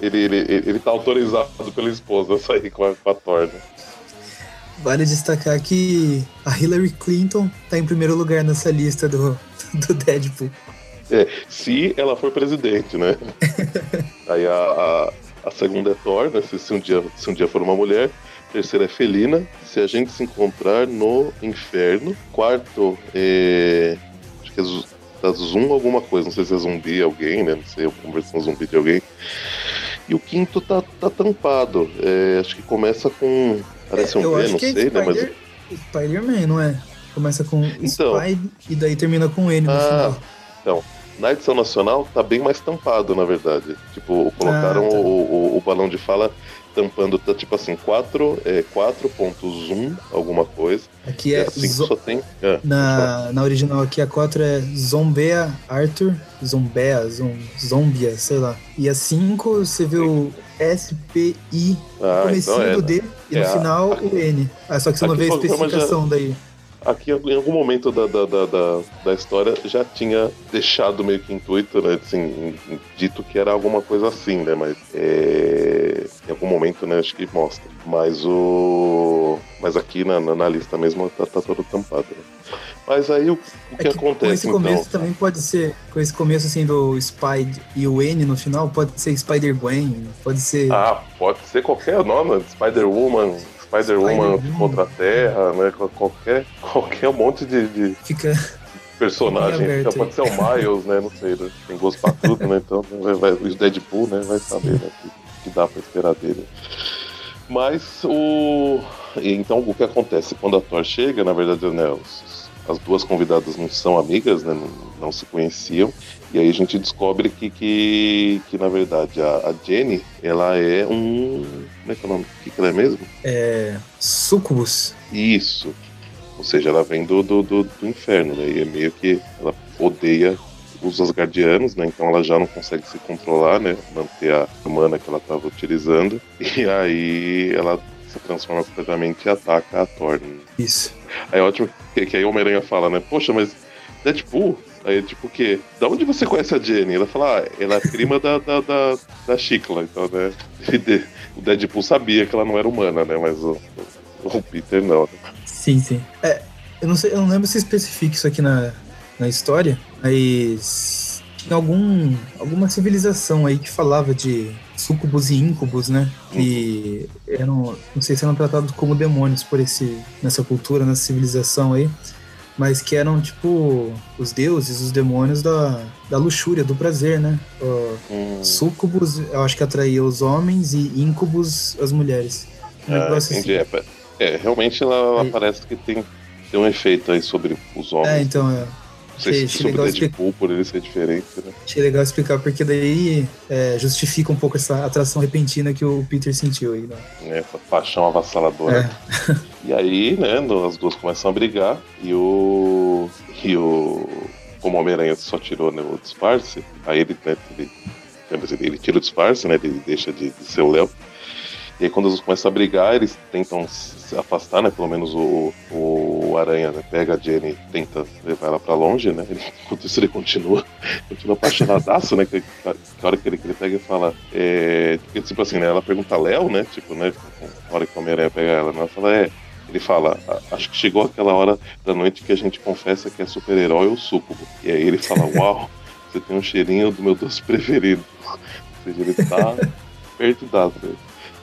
ele, 0.00 0.18
ele, 0.18 0.36
ele 0.36 0.78
tá 0.78 0.90
autorizado 0.90 1.72
pela 1.74 1.88
esposa 1.88 2.34
a 2.34 2.38
sair 2.38 2.70
com 2.70 2.84
a, 2.84 2.94
com 2.94 3.10
a 3.10 3.14
Thor, 3.14 3.46
né? 3.46 3.60
Vale 4.82 5.04
destacar 5.06 5.58
que 5.60 6.22
a 6.44 6.58
Hillary 6.58 6.90
Clinton 6.90 7.48
tá 7.70 7.78
em 7.78 7.86
primeiro 7.86 8.14
lugar 8.14 8.44
nessa 8.44 8.70
lista 8.70 9.08
do, 9.08 9.38
do 9.72 9.94
Deadpool. 9.94 10.50
É, 11.10 11.28
se 11.48 11.94
ela 11.96 12.16
for 12.16 12.30
presidente, 12.30 12.96
né? 12.96 13.16
Aí 14.28 14.46
a, 14.46 14.52
a, 14.52 15.12
a, 15.44 15.50
segunda 15.50 15.90
é 15.90 15.94
Thor, 15.94 16.30
né? 16.30 16.42
Se, 16.42 16.58
se, 16.58 16.72
um 16.72 16.78
dia, 16.78 17.02
se 17.16 17.30
um 17.30 17.34
dia 17.34 17.48
for 17.48 17.62
uma 17.62 17.74
mulher. 17.74 18.10
Terceira 18.52 18.84
é 18.84 18.88
Felina. 18.88 19.46
Se 19.64 19.80
a 19.80 19.86
gente 19.86 20.10
se 20.10 20.22
encontrar 20.22 20.86
no 20.86 21.32
inferno. 21.42 22.16
Quarto 22.32 22.96
é 23.14 23.96
que 24.54 24.60
é 24.60 24.64
da 25.20 25.32
Zoom 25.32 25.72
alguma 25.72 26.00
coisa, 26.00 26.28
não 26.28 26.34
sei 26.34 26.44
se 26.44 26.54
é 26.54 26.58
zumbi 26.58 27.02
alguém, 27.02 27.42
né? 27.42 27.54
Não 27.54 27.64
sei, 27.64 27.86
a 27.86 28.10
versão 28.10 28.40
zumbi 28.40 28.66
de 28.66 28.76
alguém. 28.76 29.02
E 30.08 30.14
o 30.14 30.18
quinto 30.18 30.60
tá, 30.60 30.82
tá 31.00 31.08
tampado. 31.08 31.90
É, 32.00 32.38
acho 32.40 32.54
que 32.54 32.62
começa 32.62 33.08
com. 33.08 33.60
Parece 33.88 34.18
um 34.18 34.22
V, 34.22 34.48
não 34.48 34.58
sei, 34.58 34.70
é 34.70 34.90
né? 34.90 35.04
Mas... 35.04 35.78
Spider-Man, 35.88 36.46
não 36.46 36.60
é? 36.60 36.78
Começa 37.14 37.44
com 37.44 37.64
então, 37.64 38.16
Spy 38.20 38.38
e 38.68 38.74
daí 38.74 38.96
termina 38.96 39.28
com 39.28 39.50
N 39.50 39.66
no 39.66 39.72
ah, 39.72 39.78
final. 39.78 40.22
Então, 40.60 40.84
na 41.18 41.32
edição 41.32 41.54
nacional 41.54 42.08
tá 42.12 42.22
bem 42.22 42.40
mais 42.40 42.60
tampado, 42.60 43.14
na 43.14 43.24
verdade. 43.24 43.76
Tipo, 43.92 44.32
colocaram 44.38 44.86
ah, 44.86 44.90
tá. 44.90 44.96
o, 44.96 45.54
o, 45.54 45.56
o, 45.56 45.60
balão 45.60 45.88
de 45.88 45.98
fala 45.98 46.30
tampando, 46.74 47.18
tá 47.18 47.32
tipo 47.32 47.54
assim, 47.54 47.76
4, 47.76 48.42
é, 48.44 48.64
4.zoom, 48.74 49.94
alguma 50.12 50.44
coisa. 50.44 50.84
Aqui 51.06 51.34
é. 51.34 51.42
Assim 51.42 51.68
só 51.68 51.94
tem. 51.94 52.20
É, 52.42 52.58
na, 52.64 53.32
na 53.32 53.42
original 53.42 53.82
aqui 53.82 54.00
a 54.00 54.06
4 54.06 54.42
é 54.42 54.60
Zombea 54.76 55.52
Arthur, 55.68 56.14
Zombea, 56.44 57.08
Zom, 57.08 57.36
Zombia, 57.64 58.16
sei 58.18 58.38
lá. 58.38 58.56
E 58.76 58.88
a 58.88 58.94
5 58.94 59.64
você 59.64 59.86
vê 59.86 59.98
o 59.98 60.32
SPI, 60.58 61.76
ah, 62.00 62.22
comecinho 62.24 62.56
então 62.56 62.62
é, 62.62 62.74
do 62.74 62.82
D, 62.82 63.02
e 63.30 63.34
no 63.36 63.40
é 63.40 63.44
final 63.44 63.92
a, 63.92 63.96
o 63.96 64.18
N. 64.18 64.50
Ah, 64.68 64.80
só 64.80 64.90
que 64.90 64.98
você 64.98 65.06
não 65.06 65.16
vê 65.16 65.24
a 65.24 65.28
especificação 65.28 66.02
já... 66.02 66.08
daí. 66.08 66.34
Aqui 66.84 67.10
em 67.10 67.34
algum 67.34 67.52
momento 67.52 67.90
da, 67.90 68.06
da, 68.06 68.26
da, 68.26 68.46
da, 68.46 68.80
da 69.04 69.14
história 69.14 69.54
já 69.64 69.84
tinha 69.84 70.30
deixado 70.52 71.04
meio 71.04 71.20
que 71.20 71.32
intuito, 71.32 71.80
né? 71.80 71.98
Assim, 72.02 72.54
dito 72.96 73.22
que 73.22 73.38
era 73.38 73.52
alguma 73.52 73.80
coisa 73.80 74.08
assim, 74.08 74.38
né? 74.38 74.54
Mas 74.54 74.76
é, 74.94 76.06
em 76.28 76.30
algum 76.30 76.46
momento, 76.46 76.86
né? 76.86 76.98
Acho 76.98 77.14
que 77.16 77.28
mostra. 77.32 77.64
Mas 77.86 78.24
o. 78.24 79.38
Mas 79.60 79.76
aqui 79.76 80.04
na, 80.04 80.20
na, 80.20 80.34
na 80.34 80.48
lista 80.48 80.76
mesmo 80.76 81.10
tá, 81.10 81.26
tá 81.26 81.40
todo 81.40 81.64
tampado. 81.64 82.06
Né? 82.10 82.56
Mas 82.86 83.10
aí 83.10 83.30
o, 83.30 83.34
o 83.34 83.38
é 83.72 83.76
que, 83.76 83.88
que, 83.88 83.88
acontece? 83.88 84.26
Com 84.26 84.32
esse 84.32 84.50
começo 84.50 84.88
então? 84.88 85.00
também 85.00 85.12
pode 85.14 85.40
ser. 85.40 85.74
Com 85.90 86.00
esse 86.00 86.12
começo 86.12 86.46
assim 86.46 86.66
do 86.66 87.00
Spider 87.00 87.62
e 87.74 87.86
o 87.86 88.02
N 88.02 88.24
no 88.24 88.36
final, 88.36 88.68
pode 88.68 89.00
ser 89.00 89.16
Spider-Gwen, 89.16 90.06
pode 90.22 90.40
ser. 90.40 90.70
Ah, 90.72 91.02
pode 91.18 91.38
ser 91.46 91.62
qualquer 91.62 92.04
nome, 92.04 92.42
Spider-Woman, 92.50 93.38
Spider-Woman 93.82 94.38
Spider 94.38 94.58
contra 94.58 94.82
a 94.82 94.86
Terra, 94.86 95.52
né? 95.52 95.72
Qualquer, 95.94 96.46
qualquer 96.60 97.12
monte 97.12 97.44
de, 97.44 97.66
de 97.68 97.94
Fica... 98.04 98.32
personagem. 98.98 99.66
Fica 99.78 99.92
pode 99.92 100.14
ser 100.14 100.22
o 100.22 100.24
Miles, 100.24 100.84
né? 100.84 101.00
Não 101.00 101.10
sei, 101.10 101.36
né? 101.36 101.50
Tem 101.66 101.76
gosto 101.76 102.00
pra 102.00 102.12
tudo, 102.12 102.46
né? 102.46 102.62
Então, 102.64 102.84
vai, 103.00 103.14
vai, 103.14 103.32
o 103.32 103.54
Deadpool, 103.54 104.08
né? 104.08 104.20
Vai 104.24 104.38
saber, 104.38 104.72
né? 104.72 104.80
O 104.86 105.02
que, 105.02 105.14
que 105.44 105.50
dá 105.50 105.66
pra 105.66 105.80
esperar 105.80 106.14
dele. 106.14 106.46
Mas 107.48 108.02
o. 108.04 108.80
Então, 109.16 109.58
o 109.58 109.74
que 109.74 109.84
acontece? 109.84 110.34
Quando 110.34 110.56
a 110.56 110.60
Thor 110.60 110.82
chega, 110.84 111.22
na 111.22 111.32
verdade, 111.32 111.66
né, 111.66 111.88
os, 111.88 112.33
as 112.68 112.78
duas 112.78 113.04
convidadas 113.04 113.56
não 113.56 113.68
são 113.68 113.98
amigas, 113.98 114.42
né, 114.42 114.54
não, 114.54 114.70
não, 115.00 115.12
se 115.12 115.26
conheciam. 115.26 115.92
E 116.32 116.38
aí 116.38 116.48
a 116.48 116.52
gente 116.52 116.78
descobre 116.78 117.28
que, 117.28 117.50
que, 117.50 118.42
que 118.48 118.58
na 118.58 118.68
verdade, 118.68 119.20
a, 119.20 119.48
a 119.48 119.54
Jenny, 119.64 120.02
ela 120.22 120.56
é 120.56 120.86
um. 120.86 121.44
Como 121.82 121.92
é 121.92 121.94
que 121.94 122.04
é 122.04 122.08
o 122.08 122.12
nome? 122.12 122.24
O 122.24 122.44
que, 122.44 122.50
que 122.50 122.60
ela 122.60 122.70
é 122.70 122.72
mesmo? 122.72 122.98
É. 123.22 123.76
Sucubus. 124.00 124.94
Isso. 125.12 125.74
Ou 126.36 126.44
seja, 126.44 126.70
ela 126.70 126.82
vem 126.82 127.04
do, 127.04 127.22
do, 127.22 127.42
do, 127.42 127.62
do 127.62 127.86
inferno, 127.86 128.34
né? 128.34 128.48
E 128.48 128.62
é 128.62 128.64
meio 128.64 128.90
que 128.90 129.20
ela 129.40 129.54
odeia 129.78 130.36
os 130.82 131.00
Asgardianos, 131.00 131.76
né? 131.76 131.86
Então 131.86 132.08
ela 132.08 132.22
já 132.22 132.38
não 132.38 132.46
consegue 132.46 132.86
se 132.88 132.98
controlar, 132.98 133.60
né? 133.60 133.76
Manter 133.94 134.34
a 134.34 134.48
mana 134.68 134.98
que 134.98 135.08
ela 135.08 135.18
estava 135.18 135.46
utilizando. 135.46 136.20
E 136.56 136.68
aí 136.68 137.52
ela 137.54 137.80
se 138.08 138.18
transforma 138.20 138.62
completamente 138.64 139.24
e 139.24 139.28
ataca 139.28 139.82
a 139.82 139.86
Thor. 139.86 140.20
Né? 140.20 140.36
Isso. 140.58 140.92
Aí 141.32 141.40
é 141.40 141.42
ótimo 141.42 141.68
que, 141.94 142.06
que 142.06 142.16
aí 142.16 142.24
o 142.24 142.28
Homem-Aranha 142.28 142.60
fala, 142.60 142.90
né? 142.90 143.02
Poxa, 143.08 143.32
mas 143.32 143.54
Deadpool? 144.02 144.58
Aí, 144.84 145.00
tipo, 145.02 145.26
o 145.26 145.30
quê? 145.30 145.58
Da 145.80 145.88
onde 145.88 146.04
você 146.04 146.26
conhece 146.26 146.54
a 146.54 146.58
Jenny? 146.58 146.94
Ela 146.94 147.06
fala, 147.06 147.38
ah, 147.38 147.48
ela 147.58 147.76
é 147.76 147.80
prima 147.80 148.20
da, 148.20 148.38
da, 148.38 148.60
da, 148.60 148.98
da 149.26 149.38
Chicla, 149.38 149.82
então, 149.82 150.08
né? 150.08 150.32
O 151.36 151.40
Deadpool 151.40 151.82
sabia 151.82 152.26
que 152.26 152.34
ela 152.34 152.44
não 152.44 152.58
era 152.58 152.68
humana, 152.68 153.04
né? 153.04 153.16
Mas 153.16 153.38
o, 153.38 153.58
o 154.22 154.42
Peter 154.42 154.82
não. 154.82 155.08
Sim, 155.46 155.80
sim. 155.80 156.00
É, 156.22 156.42
eu 156.82 156.88
não 156.88 156.96
sei, 156.96 157.12
eu 157.12 157.16
não 157.16 157.28
lembro 157.28 157.46
se 157.46 157.56
especifica 157.56 158.14
isso 158.14 158.26
aqui 158.26 158.42
na, 158.42 158.72
na 159.18 159.26
história, 159.26 159.78
mas 160.02 161.22
tinha 161.38 161.56
algum, 161.56 162.14
alguma 162.38 162.68
civilização 162.68 163.46
aí 163.46 163.58
que 163.58 163.70
falava 163.70 164.14
de 164.14 164.54
sucubus 164.84 165.30
e 165.30 165.36
incubus, 165.36 165.88
né? 165.88 166.10
Que 166.30 167.08
eram, 167.26 167.76
não 167.94 168.02
sei 168.02 168.16
se 168.16 168.24
eram 168.24 168.34
tratados 168.34 168.70
como 168.72 168.94
demônios 168.94 169.42
por 169.42 169.58
esse, 169.60 169.98
nessa 170.22 170.42
cultura, 170.42 170.84
nessa 170.84 171.02
civilização 171.02 171.72
aí, 171.72 171.88
mas 172.56 172.82
que 172.82 172.94
eram 172.94 173.20
tipo 173.20 173.92
os 174.18 174.32
deuses, 174.32 174.80
os 174.80 174.92
demônios 174.92 175.42
da, 175.42 175.82
da 176.10 176.18
luxúria, 176.18 176.62
do 176.62 176.74
prazer, 176.74 177.18
né? 177.18 177.38
Uh, 177.60 177.98
hum. 178.10 178.44
Sucubus, 178.44 179.18
eu 179.18 179.42
acho 179.42 179.56
que 179.56 179.62
atraía 179.62 180.04
os 180.04 180.22
homens 180.22 180.74
e 180.74 180.92
incubus 181.00 181.76
as 181.80 181.90
mulheres. 181.90 182.46
Um 182.88 182.94
ah, 182.94 183.16
entendi. 183.16 183.56
Assim. 183.56 183.78
É, 184.20 184.34
é, 184.34 184.36
realmente 184.36 184.82
ela, 184.82 184.94
ela 184.94 185.24
parece 185.24 185.66
que 185.66 185.74
tem, 185.74 186.04
tem 186.50 186.60
um 186.60 186.66
efeito 186.66 187.10
aí 187.10 187.22
sobre 187.22 187.56
os 187.74 187.92
homens. 187.92 188.08
É, 188.08 188.20
então 188.20 188.50
é. 188.50 188.66
Não 189.14 189.20
sei 189.20 189.48
se 189.48 189.58
sobre 189.58 189.72
Deadpool, 189.72 190.32
por 190.32 190.50
ele 190.50 190.64
ser 190.64 190.80
diferente, 190.80 191.24
né? 191.44 191.52
Achei 191.64 191.82
legal 191.82 192.02
explicar, 192.02 192.38
porque 192.38 192.64
daí 192.64 193.26
é, 193.48 193.76
justifica 193.78 194.32
um 194.32 194.36
pouco 194.36 194.56
essa 194.56 194.84
atração 194.84 195.22
repentina 195.22 195.72
que 195.72 195.84
o 195.84 196.04
Peter 196.08 196.34
sentiu 196.34 196.74
aí, 196.74 196.82
né? 196.82 196.96
É, 197.22 197.38
essa 197.38 197.58
paixão 197.58 198.06
avassaladora. 198.06 198.90
É. 199.30 199.54
E 199.66 199.72
aí, 199.72 200.14
né, 200.14 200.34
as 200.68 200.76
duas 200.76 200.94
começam 200.94 201.30
a 201.30 201.32
brigar 201.32 201.80
e 202.02 202.12
o. 202.12 203.08
E 203.42 203.56
o. 203.56 204.06
Como 204.60 204.76
o 204.76 204.80
Homem-Aranha 204.80 205.16
só 205.16 205.38
tirou 205.38 205.72
né, 205.72 205.80
o 205.80 205.98
disfarce, 205.98 206.62
aí 206.86 207.00
ele, 207.00 207.16
né, 207.24 207.36
ele, 207.56 207.70
ele 208.60 208.78
tira 208.78 208.98
o 208.98 209.00
disfarce, 209.00 209.48
né? 209.48 209.54
Ele 209.54 209.80
deixa 209.86 210.12
de, 210.12 210.30
de 210.30 210.44
ser 210.44 210.60
o 210.60 210.70
Léo. 210.70 210.90
E 211.80 211.84
aí 211.84 211.90
quando 211.90 212.08
eles 212.08 212.20
começam 212.20 212.50
a 212.50 212.54
brigar, 212.54 212.94
eles 212.94 213.18
tentam 213.32 213.66
se 213.66 214.16
afastar, 214.16 214.62
né? 214.62 214.70
Pelo 214.70 214.88
menos 214.88 215.12
o, 215.12 215.52
o 215.72 216.36
Aranha 216.38 216.70
né? 216.70 216.84
pega 216.88 217.14
a 217.14 217.18
Jenny 217.18 217.50
e 217.50 217.72
tenta 217.72 218.06
levar 218.24 218.48
ela 218.48 218.60
pra 218.60 218.74
longe, 218.74 219.12
né? 219.12 219.26
Ele, 219.28 219.40
enquanto 219.64 219.86
isso 219.86 219.98
ele 219.98 220.08
continua, 220.08 220.64
continua 221.08 221.34
apaixonadaço, 221.34 222.14
né? 222.14 222.24
Que, 222.24 222.40
que 222.40 222.46
a 222.68 223.06
hora 223.06 223.16
que 223.16 223.28
ele, 223.28 223.38
que 223.38 223.46
ele 223.46 223.54
pega 223.54 223.76
e 223.76 223.80
fala. 223.80 224.14
É, 224.32 224.98
tipo 225.24 225.42
assim, 225.42 225.58
né? 225.58 225.66
Ela 225.66 225.82
pergunta 225.82 226.16
Léo, 226.16 226.48
né? 226.48 226.64
Tipo, 226.72 226.94
né? 226.94 227.12
A 227.70 227.74
hora 227.74 227.86
que 227.86 227.96
o 227.96 228.00
Homem-Aranha 228.00 228.30
pega 228.30 228.50
ela, 228.50 228.72
né? 228.72 228.78
Ela 228.78 228.88
fala, 228.88 229.14
é. 229.14 229.30
Ele 229.68 229.80
fala, 229.80 230.20
acho 230.52 230.70
que 230.70 230.76
chegou 230.76 231.04
aquela 231.04 231.32
hora 231.32 231.58
da 231.84 231.94
noite 231.94 232.22
que 232.22 232.30
a 232.30 232.36
gente 232.36 232.60
confessa 232.60 233.10
que 233.10 233.22
é 233.22 233.26
super-herói 233.26 233.88
ou 233.88 233.96
súcubo. 233.96 234.46
E 234.62 234.70
aí 234.70 234.82
ele 234.82 234.98
fala, 234.98 235.24
uau, 235.34 235.68
você 236.12 236.20
tem 236.20 236.36
um 236.36 236.42
cheirinho 236.42 236.92
do 236.92 237.02
meu 237.02 237.14
doce 237.14 237.42
preferido. 237.42 238.04
Ou 238.24 238.38
seja, 238.84 239.00
ele 239.00 239.14
tá 239.14 239.56
perto 240.16 240.44
dado, 240.46 240.74
né? 240.82 240.94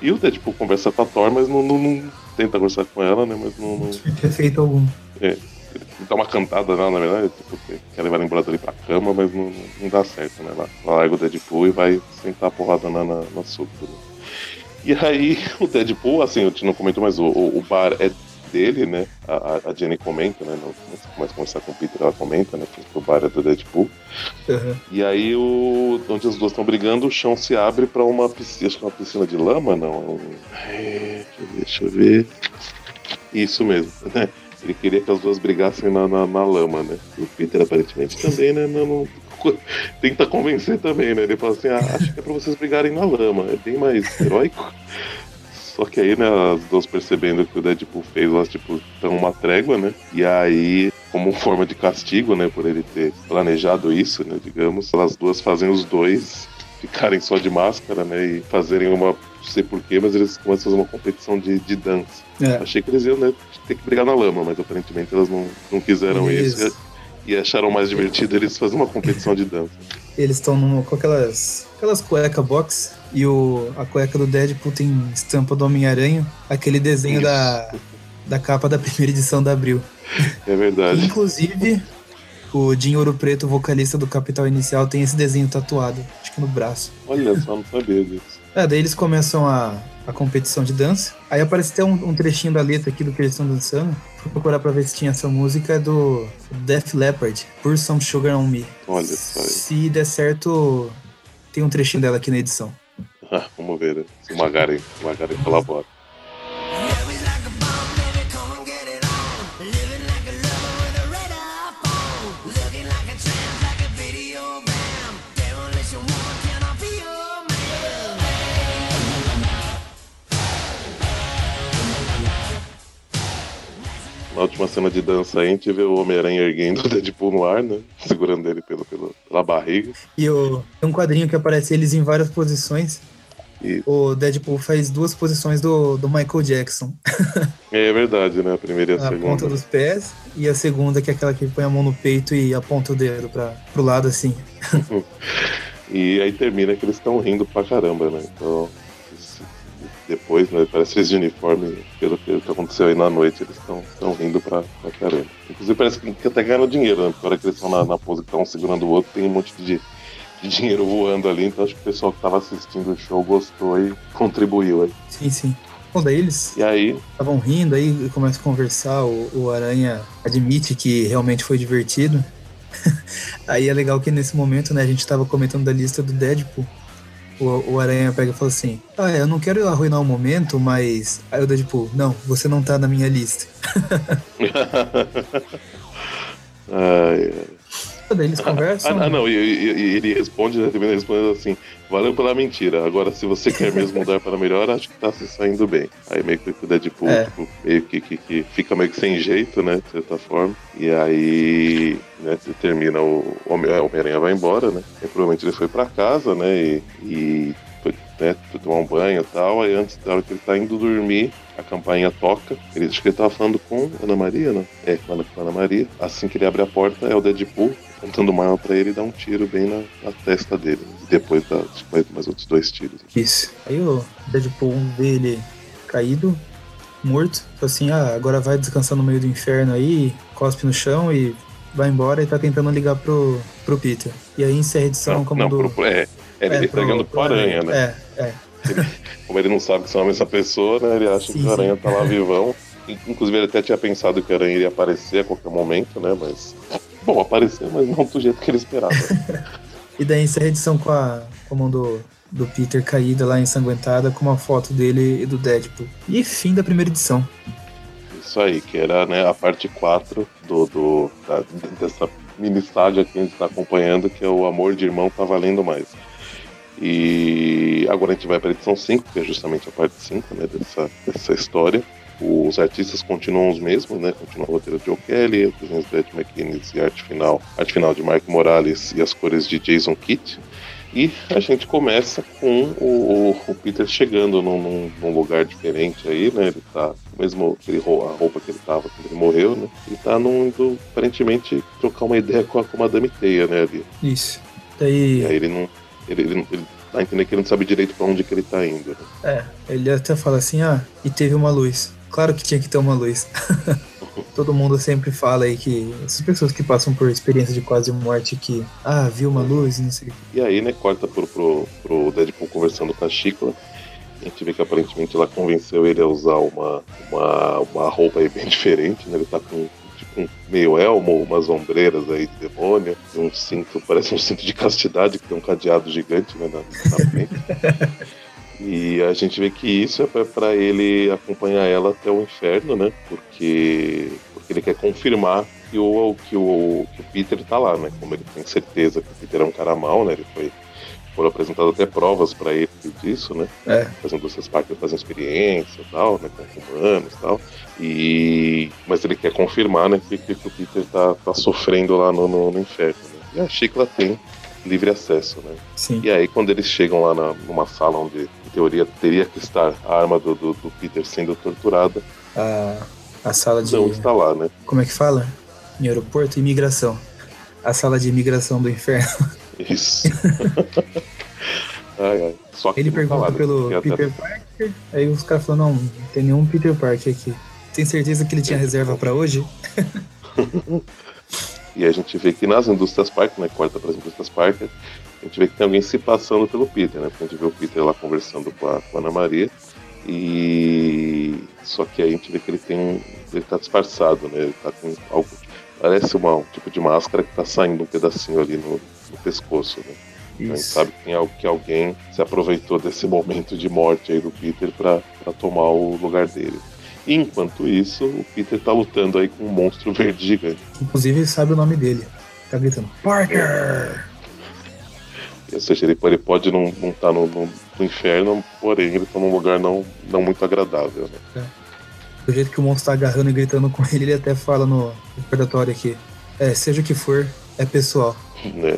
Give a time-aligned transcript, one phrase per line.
[0.01, 3.25] E o Deadpool conversa com a Thor, mas não, não, não tenta conversar com ela,
[3.25, 3.38] né?
[3.39, 3.77] Mas não.
[3.77, 3.89] não...
[4.24, 4.86] Efeito algum.
[5.20, 5.38] É.
[5.74, 7.58] Ele dá uma cantada nela, na verdade, tipo,
[7.96, 10.51] quer levar embora dele pra cama, mas não, não dá certo, né?
[10.55, 13.88] Ela, larga o Deadpool e vai sentar a porrada na, na, na Né?
[14.84, 18.12] E aí, o Deadpool, assim, eu não comento, mas o, o bar é
[18.51, 19.08] dele, né?
[19.27, 20.58] A, a Jenny comenta, né?
[20.62, 20.74] No,
[21.15, 22.65] começa a conversar com o Peter, ela comenta, né?
[22.74, 23.89] Que o bar é do Deadpool.
[24.48, 24.75] Uhum.
[24.91, 28.67] E aí, o, onde as duas estão brigando, o chão se abre para uma piscina,
[28.67, 30.20] acho que é uma piscina de lama, não?
[30.67, 31.24] É,
[31.55, 32.27] deixa eu ver.
[33.34, 34.29] Isso mesmo, né?
[34.63, 36.98] Ele queria que as duas brigassem na, na, na lama, né?
[37.17, 38.67] E o Peter aparentemente também, né?
[38.67, 39.08] Não, não,
[40.01, 41.24] tenta convencer também, né?
[41.24, 44.20] Ele fala assim: ah, acho que é pra vocês brigarem na lama, é bem mais
[44.22, 44.72] heróico.
[45.81, 49.33] Só que aí, né, as duas percebendo que o Deadpool fez, elas, tipo, estão uma
[49.33, 49.91] trégua, né?
[50.13, 55.15] E aí, como forma de castigo, né, por ele ter planejado isso, né, digamos, elas
[55.15, 56.47] duas fazem os dois
[56.79, 60.63] ficarem só de máscara, né, e fazerem uma, não sei porquê, mas eles começam a
[60.65, 62.23] fazer uma competição de, de dança.
[62.39, 62.57] É.
[62.57, 63.33] Achei que eles iam, né,
[63.67, 66.67] ter que brigar na lama, mas aparentemente elas não, não quiseram isso.
[66.67, 66.77] isso
[67.25, 69.71] e, e acharam mais divertido eles fazerem uma competição de dança.
[70.15, 75.56] Eles estão com aquelas, aquelas cueca box e o, a cueca do Deadpool tem estampa
[75.56, 77.74] do Homem-Aranha, aquele desenho da,
[78.25, 79.82] da capa da primeira edição da Abril.
[80.48, 81.06] É verdade.
[81.06, 81.82] Inclusive,
[82.53, 86.48] o Jim Ouro Preto, vocalista do Capital Inicial, tem esse desenho tatuado, acho que no
[86.48, 86.91] braço.
[87.08, 88.41] Olha só, não sabia disso.
[88.53, 91.15] É, daí eles começam a, a competição de dança.
[91.30, 93.96] Aí aparece até um, um trechinho da letra aqui do que eles estão dançando.
[94.18, 96.27] Fui procurar pra ver se tinha essa música, é do
[96.65, 98.65] Def Leppard, Pour Some Sugar On Me.
[98.89, 99.39] Olha só.
[99.39, 100.91] Se der certo,
[101.53, 102.74] tem um trechinho dela aqui na edição.
[103.31, 105.85] Ah, vamos ver se o Magari, o Magari colabora.
[124.41, 127.45] na última cena de dança aí, a gente vê o Homem-Aranha erguendo o Deadpool no
[127.45, 127.79] ar, né?
[128.00, 129.91] Segurando ele pelo, pelo, pela barriga.
[130.17, 133.01] E o, tem um quadrinho que aparece eles em várias posições.
[133.63, 136.94] E- O Deadpool faz duas posições do, do Michael Jackson.
[137.74, 138.53] É verdade, né?
[138.53, 139.25] A primeira e a, A segunda.
[139.27, 142.36] ponta dos pés e a segunda que é aquela que põe a mão no peito
[142.36, 144.36] e aponta o dedo para pro lado assim.
[145.94, 148.22] E aí termina que eles estão rindo pra caramba, né?
[148.34, 148.70] Então,
[150.08, 150.68] depois, né?
[150.72, 154.91] Parece eles de uniforme, pelo que aconteceu aí na noite, eles estão rindo pra, pra
[154.91, 155.25] caramba.
[155.50, 157.12] Inclusive parece que, até ganhando dinheiro, né?
[157.12, 159.24] Porque a hora que eles estão na, na pose que estão segurando o outro, tem
[159.24, 159.80] um monte de,
[160.41, 163.79] de dinheiro voando ali, então acho que o pessoal que tava assistindo o show gostou
[163.79, 164.93] e contribuiu aí.
[165.10, 165.55] Sim, sim.
[165.93, 170.74] Bom, daí eles E aí, estavam rindo, aí começa a conversar, o, o Aranha admite
[170.74, 172.24] que realmente foi divertido.
[173.48, 176.65] aí é legal que nesse momento, né, a gente tava comentando da lista do Deadpool.
[177.39, 181.21] O, o Aranha pega e fala assim: Ah, eu não quero arruinar o momento, mas.
[181.31, 183.48] Aí o Deadpool, não, você não tá na minha lista.
[186.71, 187.61] ai, Daí
[188.20, 189.00] eles conversam.
[189.00, 191.56] Ah, ah, não, e, e- ele responde, né, termina respondendo assim:
[191.89, 192.86] valeu pela mentira.
[192.86, 195.89] Agora, se você quer mesmo mudar para melhor, acho que tá se saindo bem.
[196.10, 197.25] Aí meio que o Deadpool É.
[197.25, 199.75] tipo, meio que, que, que fica meio que sem jeito, né?
[199.84, 200.56] De certa forma.
[200.77, 204.82] E aí, né, termina o o Homem-Aranha vai embora, né?
[205.03, 206.48] E provavelmente ele foi para casa, né?
[206.56, 209.62] E, e foi, né, foi tomar um banho e tal.
[209.62, 212.56] Aí antes da hora que ele tá indo dormir, a campainha toca.
[212.75, 214.65] Ele acho que ele tava falando com Ana Maria, né?
[214.86, 215.88] É, com Ana Maria.
[216.00, 218.93] Assim que ele abre a porta, é o Deadpool apontando uma arma pra ele e
[218.93, 220.81] dá um tiro bem na, na testa dele.
[221.03, 223.00] E depois dá mais, outros dois tiros.
[223.15, 223.51] Isso.
[223.67, 225.39] Aí o Deadpool vê ele
[225.88, 226.38] caído,
[227.03, 227.46] morto.
[227.58, 231.36] Fala assim: Ah, agora vai descansar no meio do inferno aí, cospe no chão e
[231.75, 234.12] vai embora e tá tentando ligar pro, pro Peter.
[234.38, 235.70] E aí encerra a edição não, como não, do.
[235.70, 236.08] pro, é,
[236.39, 237.96] é, ele tá ligando pro Aranha, né?
[238.17, 238.34] É, é.
[239.25, 240.98] Como ele não sabe que são a mesma pessoa, né?
[240.98, 241.81] Ele acha Sim, que o Aranha sim.
[241.81, 242.53] tá lá vivão.
[243.08, 246.15] Inclusive, ele até tinha pensado que o Aranha iria aparecer a qualquer momento, né?
[246.20, 246.53] Mas.
[247.03, 248.93] Bom, apareceu, mas não do jeito que ele esperava.
[250.00, 252.00] E daí encerra a edição com a, com a mão do,
[252.31, 255.86] do Peter caída lá, ensanguentada, com uma foto dele e do Deadpool.
[256.10, 257.27] E fim da primeira edição.
[258.20, 261.44] Isso aí, que era né, a parte 4 do, do, da-
[261.79, 262.09] dessa
[262.40, 265.64] mini saga que a gente está acompanhando, que é o Amor de Irmão Tá Valendo
[265.64, 265.85] Mais.
[266.81, 270.33] E agora a gente vai para a edição 5, que é justamente a parte 5
[270.33, 271.83] né, dessa, dessa história.
[272.22, 274.12] Os artistas continuam os mesmos, né?
[274.12, 277.94] Continua o roteiro de Joe Kelly, desenhos de Ed McInnes e arte final, arte final
[277.96, 280.40] de Mark Morales e as cores de Jason Kidd.
[280.94, 286.29] E a gente começa com o, o- Peter chegando num, num- num lugar diferente aí,
[286.31, 286.48] né?
[286.48, 289.70] Ele tá mesmo ro- a roupa que ele tava quando ele morreu, né?
[289.88, 293.62] Ele tá num, indo, aparentemente trocar uma ideia com a, com a Madame Teia, né?
[293.62, 293.86] Ali.
[294.03, 294.42] Isso.
[294.75, 295.25] E Daí.
[295.25, 295.70] aí ele não.
[296.10, 298.44] Ele, ele, ele dá a entender que ele não sabe direito pra onde que ele
[298.44, 298.90] tá indo.
[298.90, 298.96] Né?
[299.24, 301.94] É, ele até fala assim, ah, e teve uma luz.
[302.11, 303.27] Claro que tinha que ter uma luz.
[304.35, 308.35] Todo mundo sempre fala aí que essas pessoas que passam por experiência de quase morte
[308.35, 310.09] que, ah, viu uma luz, não sei.
[310.33, 313.53] E aí, né, corta pro, pro, pro Deadpool conversando com a Chicla.
[314.21, 318.29] A gente vê que aparentemente ela convenceu ele a usar uma, uma, uma roupa aí
[318.29, 319.17] bem diferente, né?
[319.17, 324.13] Ele tá com tipo um meio elmo, umas ombreiras aí de demônio, um cinto, parece
[324.13, 327.33] um cinto de castidade, que tem um cadeado gigante né, na, na frente.
[328.63, 332.93] E a gente vê que isso é pra ele acompanhar ela até o inferno, né?
[333.09, 337.91] Porque, porque ele quer confirmar que o, que, o, que o Peter tá lá, né?
[338.00, 340.13] Como ele tem certeza que o Peter é um cara mau, né?
[340.13, 340.51] Ele foi,
[341.15, 342.69] foram apresentadas até provas pra ele
[343.01, 343.47] disso, né?
[343.65, 346.29] É, Fazendo essas partes, fazendo experiência e tal, né?
[346.37, 347.41] Com humanos e tal.
[347.79, 350.00] E, mas ele quer confirmar, né?
[350.07, 353.21] Que, que o Peter tá, tá sofrendo lá no, no, no inferno, né?
[353.33, 354.19] E a Chicla tem
[354.65, 355.55] livre acesso, né?
[355.75, 356.00] sim.
[356.03, 359.74] E aí, quando eles chegam lá na, numa sala onde, em teoria, teria que estar
[359.85, 362.01] a arma do, do, do Peter sendo torturada,
[362.35, 362.77] A,
[363.25, 363.74] a sala de.
[363.75, 364.50] não está lá, né?
[364.65, 365.27] Como é que fala?
[365.79, 366.39] Em aeroporto?
[366.39, 366.97] Imigração.
[367.63, 369.29] A sala de imigração do inferno.
[369.59, 370.07] Isso.
[372.00, 372.35] ai, ai.
[372.53, 373.37] Só que Ele tá pergunta né?
[373.37, 377.33] pelo até- Peter Parker, aí os caras falam, não, não tem nenhum Peter Parker aqui.
[377.74, 379.43] Tem certeza que ele tinha reserva pra hoje?
[381.75, 383.50] E a gente vê que nas indústrias Parker, né?
[383.55, 384.68] Corta para as indústrias Parker,
[385.22, 387.10] a gente vê que tem alguém se passando pelo Peter, né?
[387.10, 389.50] Porque a gente vê o Peter lá conversando com a, com a Ana Maria.
[390.07, 393.01] E só que aí a gente vê que ele tem.
[393.31, 394.40] Ele tá disfarçado, né?
[394.44, 395.29] Ele tá com algo.
[395.79, 398.79] Parece uma, um tipo de máscara que tá saindo um pedacinho ali no,
[399.12, 399.96] no pescoço, né?
[400.40, 404.12] Então a gente sabe que, tem algo, que alguém se aproveitou desse momento de morte
[404.12, 405.01] aí do Peter pra
[405.40, 406.60] tomar o lugar dele.
[407.07, 410.59] Enquanto isso, o Peter tá lutando aí com um monstro verde gigante.
[410.81, 412.05] Inclusive sabe o nome dele.
[412.50, 414.05] Tá gritando, Parker!
[415.53, 419.20] Ou seja, ele, ele pode não estar tá no, no- no inferno, porém ele está
[419.20, 421.09] num lugar não, não muito agradável.
[421.35, 421.44] Né?
[422.25, 424.94] do jeito que o monstro tá agarrando e gritando com ele, ele até fala no
[425.18, 425.98] recordatório aqui.
[426.40, 428.16] É, seja o que for, é pessoal.
[428.46, 428.77] Né?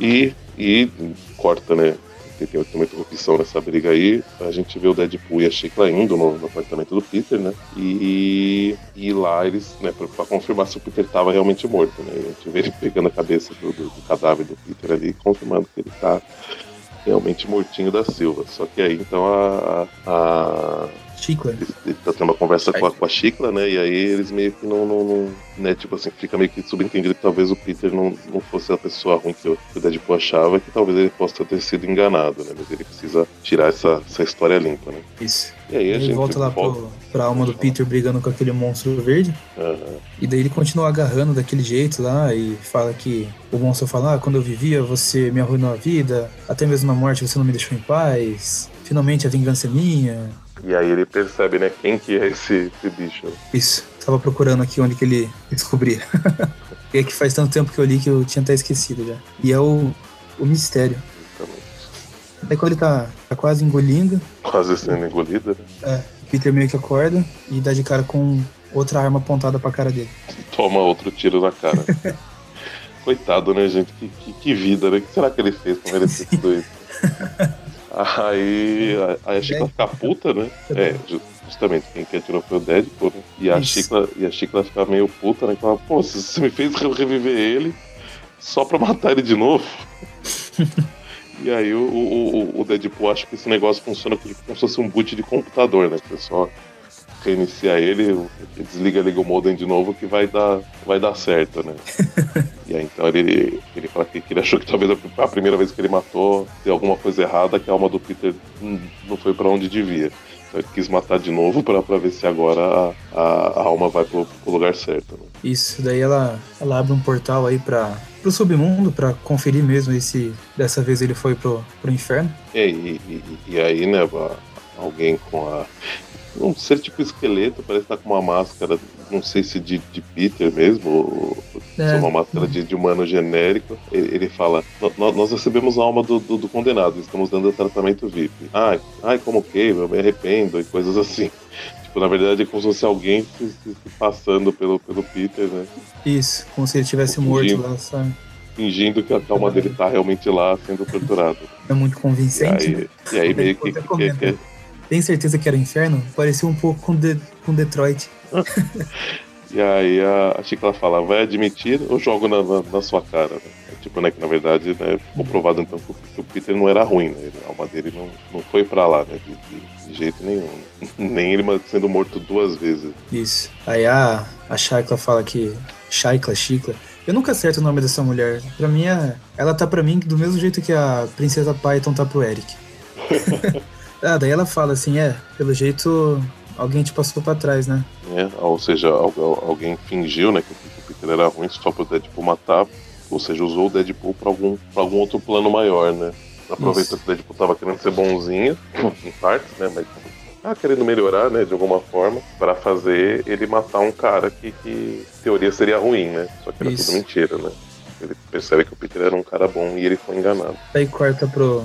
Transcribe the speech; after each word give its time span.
E, 0.00 0.34
e 0.58 0.90
corta, 1.36 1.74
né? 1.74 1.94
Tem, 2.38 2.46
tem 2.46 2.64
uma 2.74 2.84
opção 3.00 3.38
nessa 3.38 3.60
briga 3.60 3.90
aí. 3.90 4.22
A 4.40 4.50
gente 4.50 4.78
vê 4.78 4.88
o 4.88 4.94
Deadpool 4.94 5.42
e 5.42 5.46
a 5.46 5.50
Sheikla 5.50 5.90
indo 5.90 6.16
no, 6.16 6.38
no 6.38 6.46
apartamento 6.46 6.94
do 6.94 7.02
Peter, 7.02 7.38
né? 7.38 7.52
E, 7.76 8.76
e 8.94 9.12
lá 9.12 9.46
eles, 9.46 9.76
né, 9.80 9.92
pra, 9.92 10.06
pra, 10.06 10.26
confirmar 10.26 10.66
se 10.66 10.76
o 10.76 10.80
Peter 10.80 11.06
tava 11.06 11.32
realmente 11.32 11.66
morto, 11.66 12.02
né? 12.02 12.12
A 12.14 12.22
gente 12.28 12.48
vê 12.50 12.58
ele 12.60 12.72
pegando 12.72 13.08
a 13.08 13.10
cabeça 13.10 13.54
do, 13.54 13.72
do, 13.72 13.84
do 13.84 14.02
cadáver 14.06 14.44
do 14.44 14.56
Peter 14.56 14.92
ali, 14.92 15.12
confirmando 15.12 15.68
que 15.74 15.80
ele 15.80 15.92
tá 16.00 16.20
realmente 17.04 17.48
mortinho 17.48 17.90
da 17.90 18.04
Silva. 18.04 18.44
Só 18.48 18.66
que 18.66 18.82
aí 18.82 18.94
então 18.94 19.24
a, 19.26 19.88
a 20.06 20.88
Chicla. 21.16 21.56
Ele 21.84 21.94
tá 22.04 22.12
tendo 22.12 22.24
uma 22.24 22.34
conversa 22.34 22.72
com 22.72 22.86
a, 22.86 22.90
com 22.92 23.04
a 23.04 23.08
Chicla, 23.08 23.50
né? 23.50 23.68
E 23.68 23.78
aí 23.78 23.94
eles 23.94 24.30
meio 24.30 24.52
que 24.52 24.66
não, 24.66 24.86
não, 24.86 25.04
não, 25.04 25.30
né? 25.58 25.74
Tipo 25.74 25.96
assim, 25.96 26.10
fica 26.10 26.36
meio 26.36 26.50
que 26.50 26.62
subentendido 26.62 27.14
que 27.14 27.22
talvez 27.22 27.50
o 27.50 27.56
Peter 27.56 27.92
não, 27.92 28.14
não 28.32 28.40
fosse 28.40 28.72
a 28.72 28.76
pessoa 28.76 29.16
ruim 29.16 29.32
que 29.32 29.48
o, 29.48 29.56
que 29.72 29.78
o 29.78 29.80
Deadpool 29.80 30.16
achava, 30.16 30.60
que 30.60 30.70
talvez 30.70 30.98
ele 30.98 31.10
possa 31.10 31.44
ter 31.44 31.60
sido 31.60 31.86
enganado, 31.86 32.44
né? 32.44 32.52
Mas 32.56 32.70
ele 32.70 32.84
precisa 32.84 33.26
tirar 33.42 33.68
essa, 33.68 34.02
essa 34.06 34.22
história 34.22 34.58
limpa, 34.58 34.92
né? 34.92 34.98
Isso. 35.20 35.52
E 35.70 35.76
aí 35.76 35.92
a 35.92 35.94
ele 35.94 36.04
gente 36.06 36.14
volta 36.14 36.38
lá 36.38 36.48
volta. 36.48 36.80
Pro, 36.80 36.92
pra 37.12 37.24
alma 37.24 37.44
do 37.44 37.54
Peter 37.54 37.84
brigando 37.84 38.20
com 38.20 38.30
aquele 38.30 38.52
monstro 38.52 39.00
verde. 39.02 39.34
Aham. 39.58 39.96
E 40.20 40.26
daí 40.26 40.40
ele 40.40 40.50
continua 40.50 40.88
agarrando 40.88 41.34
daquele 41.34 41.62
jeito 41.62 42.02
lá 42.02 42.32
e 42.34 42.56
fala 42.62 42.92
que 42.92 43.28
o 43.50 43.58
monstro 43.58 43.86
fala: 43.86 44.14
ah, 44.14 44.18
quando 44.18 44.36
eu 44.36 44.42
vivia 44.42 44.82
você 44.82 45.30
me 45.30 45.40
arruinou 45.40 45.72
a 45.72 45.76
vida, 45.76 46.30
até 46.48 46.66
mesmo 46.66 46.86
na 46.86 46.94
morte 46.94 47.26
você 47.26 47.38
não 47.38 47.44
me 47.44 47.52
deixou 47.52 47.76
em 47.76 47.80
paz. 47.80 48.70
Finalmente 48.84 49.26
a 49.26 49.30
vingança 49.30 49.66
é 49.66 49.70
minha. 49.70 50.30
E 50.64 50.74
aí 50.74 50.90
ele 50.90 51.04
percebe, 51.04 51.58
né, 51.58 51.70
quem 51.82 51.98
que 51.98 52.18
é 52.18 52.26
esse, 52.28 52.72
esse 52.82 52.90
bicho. 52.90 53.26
Isso, 53.52 53.84
tava 54.04 54.18
procurando 54.18 54.62
aqui 54.62 54.80
onde 54.80 54.94
que 54.94 55.04
ele 55.04 55.30
descobria. 55.50 56.02
e 56.92 56.98
é 56.98 57.02
que 57.02 57.12
faz 57.12 57.34
tanto 57.34 57.52
tempo 57.52 57.70
que 57.70 57.78
eu 57.78 57.84
li 57.84 57.98
que 57.98 58.08
eu 58.08 58.24
tinha 58.24 58.42
até 58.42 58.54
esquecido 58.54 59.06
já. 59.06 59.16
E 59.42 59.52
é 59.52 59.58
o, 59.58 59.92
o 60.38 60.46
mistério. 60.46 60.96
Também. 61.36 61.56
Daí 62.42 62.56
quando 62.56 62.72
ele 62.72 62.80
tá, 62.80 63.06
tá 63.28 63.36
quase 63.36 63.64
engolindo, 63.64 64.20
Quase 64.42 64.76
sendo 64.78 65.04
engolida, 65.06 65.50
né? 65.52 65.64
é, 65.82 66.02
Peter 66.30 66.52
meio 66.52 66.68
que 66.68 66.76
acorda 66.76 67.24
e 67.50 67.60
dá 67.60 67.72
de 67.72 67.82
cara 67.82 68.02
com 68.02 68.42
outra 68.72 69.00
arma 69.00 69.18
apontada 69.18 69.58
pra 69.58 69.70
cara 69.70 69.90
dele. 69.90 70.10
Toma 70.54 70.80
outro 70.80 71.10
tiro 71.10 71.40
na 71.40 71.52
cara. 71.52 71.84
Coitado, 73.04 73.54
né, 73.54 73.68
gente? 73.68 73.92
Que, 73.92 74.08
que, 74.08 74.32
que 74.32 74.54
vida, 74.54 74.90
né? 74.90 74.96
O 74.98 75.02
que 75.02 75.14
será 75.14 75.30
que 75.30 75.40
ele 75.40 75.52
fez 75.52 75.78
pra 75.78 75.92
merecer 75.92 76.26
tudo 76.28 76.54
isso? 76.54 76.68
Aí, 77.96 78.94
aí 79.24 79.38
a 79.38 79.42
Chicla 79.42 79.68
fica 79.68 79.86
puta, 79.88 80.34
né? 80.34 80.50
É, 80.70 80.94
ju- 81.08 81.20
justamente, 81.46 81.86
quem 81.94 82.04
que 82.04 82.16
atirou 82.16 82.42
foi 82.42 82.58
o 82.58 82.60
Deadpool, 82.60 83.12
né? 83.14 83.22
E 83.38 83.50
a. 83.50 83.62
Chicla, 83.62 84.08
e 84.16 84.26
a 84.26 84.30
Chicla 84.30 84.62
fica 84.64 84.84
meio 84.84 85.08
puta, 85.08 85.46
né? 85.46 85.56
Fala, 85.58 85.78
pô, 85.78 86.02
você 86.02 86.40
me 86.40 86.50
fez 86.50 86.74
re- 86.74 86.92
reviver 86.92 87.36
ele 87.38 87.74
só 88.38 88.64
pra 88.64 88.78
matar 88.78 89.12
ele 89.12 89.22
de 89.22 89.34
novo. 89.34 89.64
e 91.42 91.50
aí 91.50 91.72
o, 91.74 91.80
o, 91.80 92.60
o- 92.60 92.64
Deadpool 92.64 93.10
acha 93.10 93.26
que 93.26 93.34
esse 93.34 93.48
negócio 93.48 93.82
funciona 93.82 94.16
como 94.16 94.34
se 94.34 94.54
fosse 94.60 94.80
um 94.80 94.88
boot 94.88 95.16
de 95.16 95.22
computador, 95.22 95.88
né? 95.88 95.96
É 96.12 96.16
só 97.26 97.30
reinicia 97.30 97.80
ele, 97.80 98.26
desliga, 98.56 99.00
liga 99.00 99.20
o 99.20 99.24
modem 99.24 99.56
de 99.56 99.66
novo 99.66 99.92
que 99.92 100.06
vai 100.06 100.26
dar, 100.26 100.60
vai 100.86 101.00
dar 101.00 101.14
certo, 101.16 101.64
né? 101.64 101.74
E 102.68 102.74
aí 102.74 102.82
então 102.82 103.06
ele, 103.06 103.60
ele 103.76 103.86
fala 103.86 104.04
que, 104.04 104.20
ele 104.28 104.40
achou 104.40 104.58
que 104.58 104.66
talvez 104.66 104.90
a, 105.16 105.28
primeira 105.28 105.56
vez 105.56 105.70
que 105.70 105.80
ele 105.80 105.88
matou 105.88 106.48
deu 106.64 106.72
alguma 106.74 106.96
coisa 106.96 107.22
errada, 107.22 107.60
que 107.60 107.70
a 107.70 107.72
alma 107.72 107.88
do 107.88 108.00
Peter 108.00 108.34
não 108.60 109.16
foi 109.16 109.32
pra 109.32 109.48
onde 109.48 109.68
devia. 109.68 110.10
Então 110.48 110.58
ele 110.58 110.66
quis 110.74 110.88
matar 110.88 111.20
de 111.20 111.30
novo 111.30 111.62
pra, 111.62 111.80
pra 111.80 111.96
ver 111.96 112.10
se 112.10 112.26
agora 112.26 112.60
a, 112.60 113.20
a, 113.20 113.60
a 113.60 113.62
alma 113.62 113.88
vai 113.88 114.04
pro, 114.04 114.26
pro 114.42 114.52
lugar 114.52 114.74
certo. 114.74 115.12
Né? 115.12 115.28
Isso, 115.44 115.80
daí 115.80 116.00
ela, 116.00 116.40
ela 116.60 116.80
abre 116.80 116.92
um 116.92 116.98
portal 116.98 117.46
aí 117.46 117.56
para 117.56 117.96
pro 118.20 118.32
submundo 118.32 118.90
pra 118.90 119.12
conferir 119.12 119.62
mesmo 119.62 119.92
aí 119.92 120.00
se 120.00 120.34
dessa 120.56 120.82
vez 120.82 121.00
ele 121.00 121.14
foi 121.14 121.36
pro, 121.36 121.64
pro 121.80 121.92
inferno. 121.92 122.34
E, 122.52 122.58
e, 122.58 123.00
e, 123.08 123.22
e 123.46 123.60
aí, 123.60 123.86
né, 123.86 124.00
alguém 124.76 125.16
com 125.30 125.48
a. 125.48 125.64
Um 126.40 126.54
ser 126.54 126.78
tipo 126.78 127.00
esqueleto, 127.02 127.62
parece 127.62 127.84
estar 127.84 127.96
com 127.96 128.10
uma 128.10 128.20
máscara, 128.22 128.78
não 129.10 129.22
sei 129.22 129.42
se 129.42 129.58
de, 129.58 129.78
de 129.92 130.00
Peter 130.00 130.52
mesmo, 130.52 130.90
ou 130.90 131.36
se 131.74 131.82
é 131.82 131.92
É. 131.92 131.96
uma 131.96 132.10
máscara 132.10 132.46
de, 132.46 132.62
de 132.62 132.74
humano 132.74 133.06
genérico. 133.06 133.78
Ele, 133.90 134.14
ele 134.14 134.28
fala: 134.28 134.62
"Nó- 134.80 134.90
nó- 134.98 135.12
Nós 135.12 135.30
recebemos 135.32 135.78
a 135.78 135.82
alma 135.82 136.02
do, 136.02 136.18
do, 136.18 136.36
do 136.36 136.48
condenado, 136.48 137.00
estamos 137.00 137.30
dando 137.30 137.52
tratamento 137.52 138.08
VIP. 138.08 138.50
Ai, 138.52 138.80
ai, 139.02 139.18
como 139.18 139.42
que? 139.42 139.58
Eu 139.58 139.88
me 139.88 139.98
arrependo 139.98 140.60
e 140.60 140.64
coisas 140.64 140.96
assim. 140.96 141.30
Tipo, 141.84 142.00
na 142.00 142.08
verdade, 142.08 142.42
é 142.42 142.44
como 142.46 142.60
se 142.60 142.68
fosse 142.68 142.84
alguém 142.84 143.26
se, 143.38 143.48
se- 143.48 143.76
passando 143.98 144.52
pelo, 144.52 144.78
pelo 144.78 145.02
Peter, 145.02 145.46
né? 145.46 145.64
Isso, 146.04 146.46
como 146.54 146.66
se 146.66 146.76
ele 146.76 146.84
tivesse 146.86 147.18
morto 147.20 147.56
lá, 147.56 147.78
sabe? 147.78 148.12
Fingindo 148.54 149.02
que 149.02 149.12
a 149.14 149.20
alma 149.30 149.50
dele 149.50 149.70
tá 149.70 149.88
realmente 149.88 150.28
lá 150.28 150.58
sendo 150.66 150.84
torturado. 150.84 151.38
É 151.68 151.72
muito 151.74 151.96
E 151.96 152.00
convincente. 152.00 152.68
né? 152.68 152.86
aí, 153.12 153.16
e 153.16 153.18
aí 153.20 153.34
meio 153.34 153.54
que, 153.56 153.72
que, 153.72 154.14
que, 154.14 154.38
Tem 154.88 155.02
certeza 155.02 155.38
que 155.38 155.48
era 155.48 155.56
o 155.56 155.60
inferno? 155.60 156.02
Parecia 156.14 156.48
um 156.48 156.54
pouco 156.54 156.80
com, 156.80 156.94
De- 156.94 157.20
com 157.44 157.54
Detroit. 157.54 158.08
E 159.48 159.60
aí 159.62 160.00
a, 160.00 160.40
a 160.40 160.42
Chicla 160.42 160.72
fala, 160.74 161.00
vai 161.00 161.22
admitir 161.22 161.80
ou 161.88 162.00
jogo 162.00 162.26
na, 162.26 162.42
na, 162.42 162.62
na 162.70 162.82
sua 162.82 163.00
cara? 163.00 163.32
Né? 163.36 163.40
É 163.72 163.80
tipo, 163.80 164.00
né, 164.00 164.10
que 164.10 164.20
na 164.20 164.26
verdade, 164.26 164.70
né, 164.78 164.98
ficou 164.98 165.24
provado 165.24 165.60
então 165.62 165.78
que 165.78 166.20
o, 166.20 166.24
Peter 166.24 166.54
não 166.54 166.68
era 166.68 166.82
ruim, 166.82 167.10
né? 167.10 167.16
Ele- 167.20 167.32
A 167.46 167.48
alma 167.50 167.64
dele 167.68 167.92
não, 167.94 168.08
não 168.34 168.40
foi 168.50 168.64
pra 168.64 168.88
lá, 168.88 169.04
né? 169.04 169.18
De, 169.24 169.32
de- 169.56 169.86
de 169.92 169.94
jeito 169.96 170.16
nenhum. 170.22 170.48
Nem 170.98 171.32
ele 171.32 171.44
sendo 171.70 171.88
morto 171.88 172.18
duas 172.18 172.56
vezes. 172.56 172.90
Isso. 173.10 173.48
Aí 173.64 173.86
a, 173.86 174.26
a 174.50 174.56
Shaikla 174.56 174.96
fala 174.98 175.22
que. 175.22 175.54
Shaikla, 175.88 176.34
Chicla. 176.34 176.74
Eu 177.06 177.14
nunca 177.14 177.30
acerto 177.30 177.60
o 177.60 177.62
nome 177.62 177.80
dessa 177.80 178.02
mulher. 178.02 178.42
Pra 178.58 178.66
mim, 178.66 178.84
é, 178.86 179.14
ela 179.38 179.54
tá 179.54 179.64
pra 179.66 179.80
mim 179.82 180.00
do 180.00 180.18
mesmo 180.18 180.38
jeito 180.40 180.60
que 180.60 180.72
a 180.72 181.06
Princesa 181.16 181.54
Python 181.54 181.94
tá 181.94 182.04
pro 182.04 182.22
Eric. 182.24 182.52
ah, 184.06 184.18
daí 184.18 184.30
ela 184.30 184.46
fala 184.46 184.72
assim: 184.72 184.98
é, 184.98 185.14
pelo 185.36 185.52
jeito 185.52 186.22
alguém 186.56 186.82
te 186.82 186.92
passou 186.92 187.22
pra 187.22 187.34
trás, 187.34 187.66
né? 187.66 187.84
Né? 188.08 188.30
Ou 188.38 188.58
seja, 188.58 188.88
al- 188.88 189.12
al- 189.16 189.44
alguém 189.48 189.76
fingiu 189.86 190.32
né, 190.32 190.42
que 190.42 190.52
o 190.52 190.82
Peter 190.94 191.10
era 191.10 191.26
ruim 191.28 191.48
só 191.48 191.70
pro 191.70 191.84
Deadpool 191.84 192.24
matar. 192.24 192.66
Ou 193.10 193.20
seja, 193.20 193.44
usou 193.44 193.66
o 193.66 193.70
Deadpool 193.70 194.14
pra 194.14 194.28
algum, 194.28 194.56
pra 194.72 194.82
algum 194.82 194.96
outro 194.98 195.20
plano 195.20 195.48
maior, 195.50 195.92
né? 195.92 196.12
Aproveitou 196.50 196.96
que 196.98 197.04
o 197.04 197.06
Deadpool 197.08 197.36
tava 197.36 197.54
querendo 197.54 197.78
ser 197.78 197.90
bonzinho, 197.90 198.56
em 199.04 199.12
partes, 199.12 199.56
né? 199.58 199.70
Mas 199.74 199.86
tava 200.42 200.56
querendo 200.56 200.84
melhorar, 200.84 201.30
né? 201.30 201.44
De 201.44 201.52
alguma 201.52 201.78
forma, 201.80 202.20
pra 202.38 202.54
fazer 202.54 203.22
ele 203.26 203.46
matar 203.46 203.78
um 203.80 203.92
cara 203.92 204.30
que, 204.30 204.52
que 204.62 204.68
em 204.70 205.22
teoria 205.22 205.52
seria 205.52 205.78
ruim, 205.78 206.06
né? 206.08 206.26
Só 206.44 206.50
que 206.52 206.62
era 206.62 206.72
Isso. 206.72 206.86
tudo 206.86 206.94
mentira, 206.96 207.38
né? 207.38 207.50
Ele 208.00 208.14
percebe 208.30 208.64
que 208.64 208.72
o 208.72 208.76
Peter 208.76 209.02
era 209.02 209.14
um 209.16 209.22
cara 209.22 209.46
bom 209.48 209.76
e 209.76 209.86
ele 209.86 209.96
foi 209.96 210.16
enganado. 210.16 210.56
Daí 210.74 210.86
corta 210.86 211.26
pro 211.26 211.64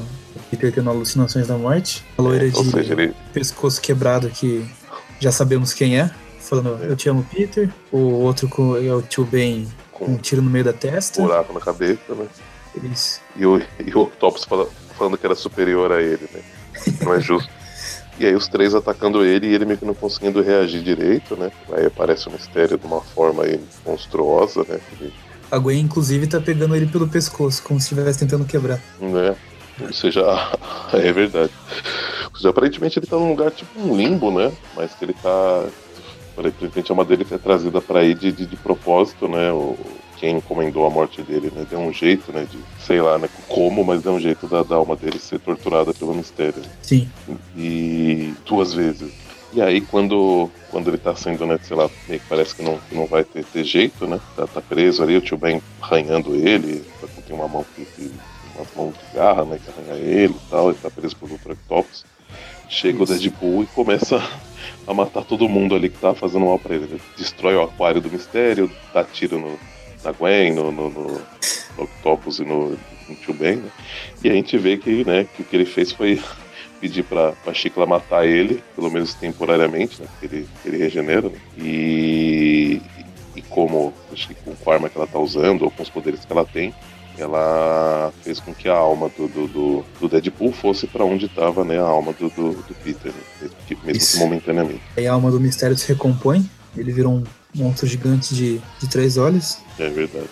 Peter 0.51 0.71
tendo 0.71 0.89
alucinações 0.89 1.47
da 1.47 1.57
morte. 1.57 2.03
A 2.17 2.21
loira 2.21 2.45
Ou 2.53 2.63
de 2.63 2.71
seja, 2.71 2.93
ele 2.93 3.13
pescoço 3.33 3.81
quebrado 3.81 4.29
que 4.29 4.63
já 5.19 5.31
sabemos 5.31 5.73
quem 5.73 5.99
é. 5.99 6.11
Falando, 6.39 6.83
eu 6.83 6.95
te 6.95 7.07
amo, 7.09 7.25
Peter. 7.33 7.69
O 7.91 7.97
outro 7.97 8.47
com, 8.49 8.75
é 8.75 8.93
o 8.93 9.01
tio 9.01 9.23
Ben 9.25 9.67
com 9.91 10.05
um 10.05 10.17
tiro 10.17 10.41
no 10.41 10.49
meio 10.49 10.65
da 10.65 10.71
um 10.71 10.73
testa. 10.73 11.21
buraco 11.21 11.53
na 11.53 11.59
cabeça, 11.61 12.13
né? 12.13 12.25
Isso. 12.91 13.21
E 13.35 13.45
o, 13.45 13.57
e 13.59 13.93
o 13.93 14.01
Octopus 14.01 14.43
fala- 14.45 14.67
falando 14.97 15.17
que 15.17 15.25
era 15.25 15.35
superior 15.35 15.91
a 15.91 16.01
ele, 16.01 16.27
né? 16.33 16.41
Não 17.01 17.13
é 17.13 17.19
justo. 17.19 17.49
E 18.19 18.25
aí 18.25 18.35
os 18.35 18.47
três 18.47 18.75
atacando 18.75 19.25
ele 19.25 19.47
e 19.47 19.55
ele 19.55 19.65
meio 19.65 19.79
que 19.79 19.85
não 19.85 19.95
conseguindo 19.95 20.43
reagir 20.43 20.83
direito, 20.83 21.35
né? 21.35 21.49
Aí 21.71 21.87
aparece 21.87 22.27
o 22.27 22.31
mistério 22.31 22.77
de 22.77 22.85
uma 22.85 23.01
forma 23.01 23.43
aí 23.43 23.59
monstruosa, 23.83 24.63
né? 24.69 24.79
A 25.49 25.57
Gwen, 25.57 25.79
inclusive, 25.79 26.27
tá 26.27 26.39
pegando 26.39 26.75
ele 26.75 26.85
pelo 26.85 27.07
pescoço, 27.07 27.63
como 27.63 27.79
se 27.79 27.85
estivesse 27.93 28.19
tentando 28.19 28.45
quebrar. 28.45 28.79
né? 28.99 29.35
Ou 29.81 29.93
seja, 29.93 30.21
é 30.93 31.11
verdade. 31.11 31.51
Ou 32.29 32.35
seja, 32.35 32.49
aparentemente 32.49 32.99
ele 32.99 33.07
tá 33.07 33.17
num 33.17 33.29
lugar 33.29 33.51
tipo 33.51 33.79
um 33.79 33.95
limbo, 33.95 34.31
né? 34.31 34.51
Mas 34.75 34.93
que 34.93 35.05
ele 35.05 35.13
tá. 35.13 35.65
Aparentemente 36.33 36.91
a 36.91 36.93
alma 36.93 37.03
dele 37.03 37.27
é 37.29 37.37
trazida 37.37 37.81
pra 37.81 37.99
aí 37.99 38.13
de, 38.13 38.31
de, 38.31 38.45
de 38.45 38.55
propósito, 38.55 39.27
né? 39.27 39.51
O, 39.51 39.77
quem 40.17 40.37
encomendou 40.37 40.85
a 40.85 40.89
morte 40.89 41.21
dele, 41.23 41.51
né? 41.53 41.65
Deu 41.69 41.79
um 41.79 41.91
jeito, 41.91 42.31
né? 42.31 42.47
De, 42.49 42.57
sei 42.79 43.01
lá, 43.01 43.17
né? 43.17 43.27
Como, 43.47 43.83
mas 43.83 44.03
deu 44.03 44.13
um 44.13 44.19
jeito 44.19 44.47
da, 44.47 44.63
da 44.63 44.75
alma 44.75 44.95
dele 44.95 45.19
ser 45.19 45.39
torturada 45.39 45.93
pelo 45.93 46.13
mistério. 46.13 46.61
Sim. 46.81 47.09
e 47.57 48.33
duas 48.45 48.73
vezes. 48.73 49.11
E 49.53 49.61
aí 49.61 49.81
quando, 49.81 50.49
quando 50.69 50.89
ele 50.89 50.97
tá 50.97 51.13
sendo, 51.13 51.45
né, 51.45 51.59
sei 51.61 51.75
lá, 51.75 51.89
meio 52.07 52.21
que 52.21 52.27
parece 52.27 52.55
que 52.55 52.63
não, 52.63 52.77
que 52.77 52.95
não 52.95 53.05
vai 53.05 53.23
ter, 53.25 53.43
ter 53.43 53.65
jeito, 53.65 54.07
né? 54.07 54.19
Tá, 54.35 54.47
tá 54.47 54.61
preso 54.61 55.03
ali, 55.03 55.17
o 55.17 55.21
tio 55.21 55.37
Ben 55.37 55.61
arranhando 55.81 56.33
ele, 56.33 56.85
tem 57.27 57.35
uma 57.35 57.47
mão 57.47 57.65
que, 57.75 57.83
que 57.85 58.11
uma 58.61 58.83
mão 58.83 58.91
de 58.91 59.15
garra, 59.17 59.45
né, 59.45 59.59
que 59.63 59.69
arranha 59.69 60.01
ele 60.03 60.33
e 60.33 60.49
tal, 60.49 60.69
ele 60.69 60.79
tá 60.81 60.89
preso 60.89 61.15
por 61.15 61.31
outro 61.31 61.53
Octopus. 61.53 62.05
Chega 62.69 63.03
Isso. 63.03 63.13
o 63.13 63.17
Deadpool 63.17 63.63
e 63.63 63.65
começa 63.67 64.21
a 64.87 64.93
matar 64.93 65.23
todo 65.23 65.49
mundo 65.49 65.75
ali 65.75 65.89
que 65.89 65.97
tá 65.97 66.13
fazendo 66.15 66.45
mal 66.45 66.57
pra 66.57 66.75
ele. 66.75 66.85
Ele 66.85 67.01
destrói 67.17 67.55
o 67.55 67.63
aquário 67.63 67.99
do 67.99 68.09
mistério, 68.09 68.71
dá 68.93 69.03
tiro 69.03 69.37
no, 69.37 69.59
na 70.03 70.11
Gwen, 70.11 70.53
no, 70.53 70.71
no, 70.71 70.89
no, 70.89 71.07
no 71.11 71.83
Octopus 71.83 72.39
e 72.39 72.45
no, 72.45 72.69
no 72.69 73.15
tio 73.15 73.33
Ben, 73.33 73.57
né? 73.57 73.69
E 74.23 74.29
a 74.29 74.33
gente 74.33 74.57
vê 74.57 74.77
que, 74.77 75.03
né, 75.03 75.27
que 75.35 75.41
o 75.41 75.45
que 75.45 75.55
ele 75.55 75.65
fez 75.65 75.91
foi 75.91 76.21
pedir 76.79 77.03
pra, 77.03 77.33
pra 77.33 77.53
Chicla 77.53 77.85
matar 77.85 78.25
ele, 78.25 78.63
pelo 78.75 78.89
menos 78.89 79.13
temporariamente, 79.13 80.01
né? 80.01 80.07
Ele, 80.21 80.47
ele 80.65 80.77
regenera, 80.77 81.29
né? 81.29 81.37
E, 81.57 82.81
e 83.35 83.41
como 83.43 83.93
acho 84.11 84.29
que 84.29 84.35
com 84.35 84.69
a 84.69 84.73
arma 84.73 84.89
que 84.89 84.97
ela 84.97 85.07
tá 85.07 85.19
usando, 85.19 85.63
ou 85.63 85.71
com 85.71 85.83
os 85.83 85.89
poderes 85.89 86.25
que 86.25 86.31
ela 86.31 86.45
tem, 86.45 86.73
ela 87.17 88.11
fez 88.23 88.39
com 88.39 88.53
que 88.53 88.67
a 88.69 88.75
alma 88.75 89.09
do, 89.09 89.27
do, 89.27 89.47
do, 89.47 89.85
do 89.99 90.09
Deadpool 90.09 90.51
fosse 90.51 90.87
para 90.87 91.05
onde 91.05 91.25
estava 91.25 91.63
né, 91.63 91.79
a 91.79 91.83
alma 91.83 92.13
do, 92.13 92.29
do, 92.29 92.53
do 92.53 92.75
Peter, 92.83 93.11
né? 93.11 93.49
mesmo, 93.83 94.13
que 94.13 94.19
momentaneamente. 94.19 94.81
Aí 94.97 95.07
a 95.07 95.13
alma 95.13 95.29
do 95.31 95.39
mistério 95.39 95.77
se 95.77 95.87
recompõe, 95.87 96.49
ele 96.75 96.91
virou 96.91 97.13
um 97.13 97.23
monstro 97.53 97.87
gigante 97.87 98.33
de, 98.33 98.61
de 98.79 98.89
três 98.89 99.17
olhos. 99.17 99.57
É 99.77 99.89
verdade. 99.89 100.29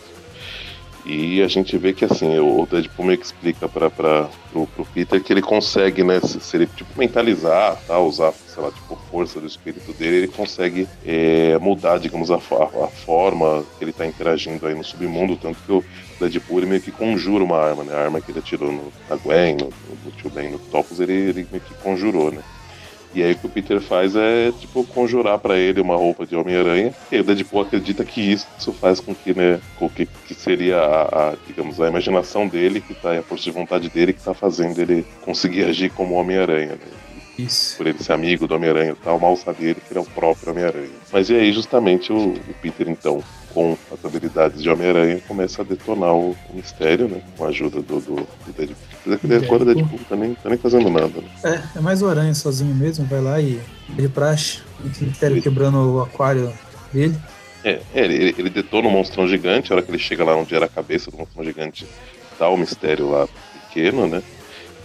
E 1.06 1.42
a 1.42 1.48
gente 1.48 1.78
vê 1.78 1.94
que 1.94 2.06
assim, 2.06 2.38
o 2.38 2.68
Deadpool 2.70 3.06
meio 3.06 3.18
que 3.18 3.26
explica 3.26 3.68
para 3.68 3.90
pro, 3.90 4.68
pro 4.68 4.86
Peter 4.94 5.24
que 5.24 5.32
ele 5.32 5.42
consegue, 5.42 6.04
né, 6.04 6.20
se, 6.20 6.40
se, 6.40 6.58
ele 6.58 6.68
tipo, 6.68 6.90
mentalizar, 7.00 7.78
tá, 7.88 8.00
usar, 8.00 8.34
sei 8.48 8.62
lá, 8.62 8.70
tipo, 8.72 8.96
força 9.10 9.40
do 9.40 9.48
espírito 9.48 9.92
dele, 9.94 10.18
ele 10.18 10.28
consegue 10.28 10.88
é, 11.06 11.58
mudar, 11.60 11.98
digamos, 11.98 12.30
a, 12.30 12.36
a, 12.36 12.86
a, 12.86 12.88
forma 12.88 13.64
que 13.78 13.86
ele 13.86 13.94
tá 13.94 14.06
interagindo 14.06 14.68
aí 14.68 14.76
no 14.76 14.84
submundo, 14.84 15.38
tanto 15.38 15.58
que 15.66 15.72
o 15.72 15.84
Deadpool 16.20 16.60
ele 16.60 16.68
meio 16.68 16.82
que 16.82 16.92
conjura 16.92 17.44
uma 17.44 17.58
arma, 17.58 17.84
né, 17.84 17.94
a 17.94 18.00
arma 18.00 18.22
que 18.22 18.32
ele 18.32 18.40
atirou 18.40 18.72
no, 18.72 18.92
na 19.10 19.16
Gwen, 19.16 19.58
no, 19.58 19.74
no 20.06 20.12
Tio 20.12 20.30
Ben, 20.30 20.50
no 20.52 20.60
Topos, 20.60 21.00
ele, 21.00 21.14
ele 21.14 21.48
meio 21.52 21.64
que 21.64 21.74
conjurou, 21.76 22.32
né. 22.32 22.42
E 23.14 23.24
aí 23.24 23.32
o 23.32 23.36
que 23.38 23.48
o 23.48 23.50
Peter 23.50 23.82
faz 23.82 24.16
é, 24.16 24.52
tipo, 24.52 24.84
conjurar 24.84 25.40
para 25.40 25.58
ele 25.58 25.82
uma 25.82 25.96
roupa 25.96 26.28
de 26.28 26.36
Homem-Aranha. 26.36 26.94
E 27.12 27.20
o 27.20 27.24
Deadpool 27.24 27.62
acredita 27.62 28.06
que 28.06 28.22
isso 28.22 28.72
faz 28.74 29.00
com 29.00 29.16
que, 29.16 29.34
né, 29.34 29.60
com 29.80 29.90
que, 29.90 30.06
que 30.06 30.36
seria 30.36 30.78
a, 30.78 31.30
a, 31.30 31.36
digamos, 31.48 31.82
a 31.82 31.88
imaginação 31.88 32.48
dele, 32.48 32.80
que 32.80 32.94
tá, 32.94 33.18
a 33.18 33.24
força 33.24 33.46
de 33.46 33.52
vontade 33.52 33.90
dele 33.90 34.14
que 34.14 34.22
tá 34.22 34.34
fazendo 34.34 34.80
ele 34.80 35.06
conseguir 35.22 35.64
agir 35.64 35.90
como 35.90 36.16
Homem-Aranha, 36.16 36.74
né? 36.74 37.00
Isso. 37.38 37.78
Por 37.78 37.88
ele 37.88 37.98
ser 37.98 38.14
amigo 38.14 38.46
do 38.46 38.54
Homem-Aranha 38.54 38.92
e 38.92 39.04
tal, 39.04 39.20
mal 39.20 39.36
sabia 39.38 39.70
ele 39.70 39.82
que 39.82 39.92
ele 39.92 40.00
é 40.00 40.02
o 40.02 40.06
próprio 40.06 40.52
Homem-Aranha. 40.52 40.90
Mas 41.12 41.30
e 41.30 41.36
aí, 41.36 41.52
justamente, 41.52 42.12
o, 42.12 42.34
o 42.34 42.54
Peter, 42.62 42.88
então, 42.90 43.24
com 43.54 43.78
as 43.92 44.04
habilidades 44.04 44.62
de 44.62 44.70
Homem-Aranha, 44.70 45.22
começa 45.28 45.62
a 45.62 45.66
detonar 45.66 46.14
o, 46.14 46.32
o, 46.32 46.56
mistério, 46.56 47.08
né? 47.08 47.22
Com 47.38 47.46
a 47.46 47.48
ajuda 47.50 47.82
do, 47.82 48.00
do, 48.00 48.16
do 48.16 48.54
Deadpool. 48.56 49.46
Agora 49.46 49.64
o 49.64 49.66
Deadpool 49.66 50.00
tá 50.08 50.16
nem, 50.16 50.36
tá 50.36 50.50
nem 50.50 50.58
fazendo 50.58 50.90
nada, 50.90 51.22
né? 51.22 51.30
É, 51.44 51.78
é 51.78 51.82
mais 51.82 52.02
o 52.02 52.08
Aranha 52.08 52.34
sozinho 52.34 52.74
mesmo, 52.76 53.06
vai 53.06 53.22
lá 53.22 53.40
e 53.40 53.60
ele 53.98 54.10
praxe, 54.10 54.60
o 54.80 55.04
mistério 55.04 55.42
quebrando 55.42 55.96
o 55.96 56.02
aquário 56.02 56.54
dele. 56.94 57.16
É, 57.64 57.82
é 57.94 58.06
ele, 58.06 58.36
ele 58.38 58.50
detona 58.50 58.88
o 58.88 58.92
um 58.92 58.94
monstrão 58.94 59.28
gigante, 59.28 59.72
a 59.72 59.76
hora 59.76 59.84
que 59.84 59.92
ele 59.92 60.00
chega 60.00 60.24
lá 60.24 60.36
onde 60.36 60.54
era 60.56 60.66
a 60.66 60.70
cabeça 60.70 61.12
do 61.12 61.18
monstrão 61.18 61.44
gigante, 61.44 61.86
tá 62.38 62.48
o 62.50 62.58
mistério 62.58 63.10
lá 63.10 63.28
pequeno, 63.68 64.08
né? 64.08 64.24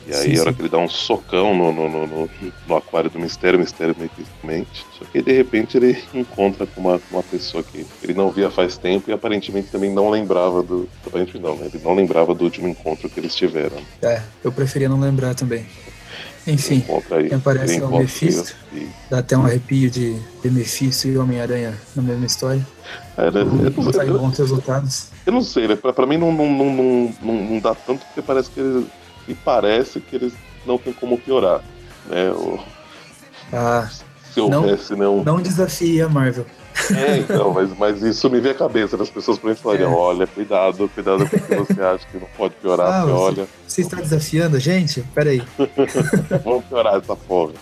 E 0.07 0.15
aí, 0.15 0.23
sim, 0.35 0.39
a 0.39 0.41
hora 0.43 0.51
sim. 0.51 0.57
que 0.57 0.63
ele 0.63 0.69
dá 0.69 0.79
um 0.79 0.89
socão 0.89 1.55
no, 1.57 1.73
no, 1.73 1.89
no, 1.89 2.31
no, 2.69 2.77
aquário 2.77 3.09
do 3.09 3.19
mistério, 3.19 3.59
o 3.59 3.63
mistério 3.63 3.95
meio 3.97 4.11
que 4.11 4.25
mente. 4.47 4.85
Só 4.99 5.05
que 5.07 5.23
de 5.23 5.33
repente 5.33 5.77
ele 5.77 6.03
encontra 6.13 6.67
com 6.67 6.81
uma, 6.81 7.01
uma 7.11 7.23
pessoa 7.23 7.63
que 7.63 7.87
ele 8.03 8.15
não 8.15 8.31
via 8.31 8.51
faz 8.51 8.77
tempo 8.77 9.11
e 9.11 9.13
aparentemente 9.13 9.69
também 9.71 9.91
não 9.91 10.11
lembrava 10.11 10.63
do. 10.63 10.89
Aparentemente 11.07 11.45
não, 11.45 11.57
né? 11.57 11.71
Ele 11.73 11.83
não 11.83 11.95
lembrava 11.95 12.35
do 12.35 12.45
último 12.45 12.69
encontro 12.69 13.09
que 13.09 13.19
eles 13.19 13.35
tiveram. 13.35 13.79
É, 14.03 14.21
eu 14.43 14.53
preferia 14.53 14.89
não 14.89 15.01
lembrar 15.01 15.35
também. 15.35 15.67
Enfim, 16.47 16.85
aí, 17.11 17.29
quem 17.29 17.39
aparece 17.39 17.79
é 17.79 17.85
o 17.85 17.99
Mephisto. 17.99 18.55
E... 18.73 18.87
Dá 19.09 19.21
até 19.21 19.37
um 19.37 19.47
arrepio 19.47 19.91
de, 19.91 20.15
de 20.43 20.51
Mephisto 20.51 21.09
e 21.09 21.17
Homem-Aranha 21.17 21.75
na 21.97 22.03
mesma 22.03 22.27
história. 22.27 22.67
É, 23.17 23.31
né? 23.31 23.45
Não 23.75 23.93
sai 23.93 24.07
bons 24.07 24.39
resultados. 24.39 25.09
Eu 25.25 25.33
não 25.33 25.41
sei, 25.41 25.67
né? 25.67 25.77
Pra, 25.77 25.93
pra 25.93 26.07
mim 26.07 26.19
não, 26.19 26.31
não, 26.31 26.51
não, 26.51 27.15
não, 27.23 27.35
não 27.35 27.59
dá 27.61 27.75
tanto 27.75 28.05
porque 28.05 28.21
parece 28.21 28.51
que 28.51 28.61
ele 28.61 28.87
e 29.29 29.35
parece 29.35 30.01
que 30.01 30.17
eles 30.17 30.33
não 30.67 30.79
tem 30.79 30.93
como 30.93 31.19
piorar. 31.19 31.63
Né? 32.09 32.31
O... 32.31 32.59
Ah, 33.53 33.89
se 34.33 34.41
houvesse, 34.41 34.97
não, 34.97 35.19
não. 35.19 35.25
Não 35.25 35.43
desafie 35.43 36.03
a 36.03 36.09
Marvel. 36.09 36.47
É, 36.91 37.19
então, 37.19 37.53
mas, 37.53 37.71
mas 37.79 38.03
isso 38.03 38.29
me 38.29 38.41
vem 38.41 38.51
à 38.51 38.55
cabeça 38.55 38.97
das 38.97 39.09
pessoas 39.09 39.39
por 39.39 39.55
falariam, 39.55 39.93
é. 39.93 39.97
olha, 39.97 40.27
cuidado, 40.27 40.89
cuidado 40.93 41.29
com 41.29 41.37
o 41.37 41.41
que 41.41 41.55
você 41.55 41.81
acha 41.81 42.05
que 42.11 42.19
não 42.19 42.27
pode 42.37 42.55
piorar, 42.55 42.93
ah, 42.93 43.05
você, 43.05 43.13
olha. 43.13 43.49
Você 43.67 43.81
está 43.83 43.97
desafiando 43.99 44.57
a 44.57 44.59
gente? 44.59 45.03
Peraí. 45.15 45.41
Vamos 46.45 46.65
piorar 46.65 46.97
essa 46.97 47.15
porra. 47.15 47.53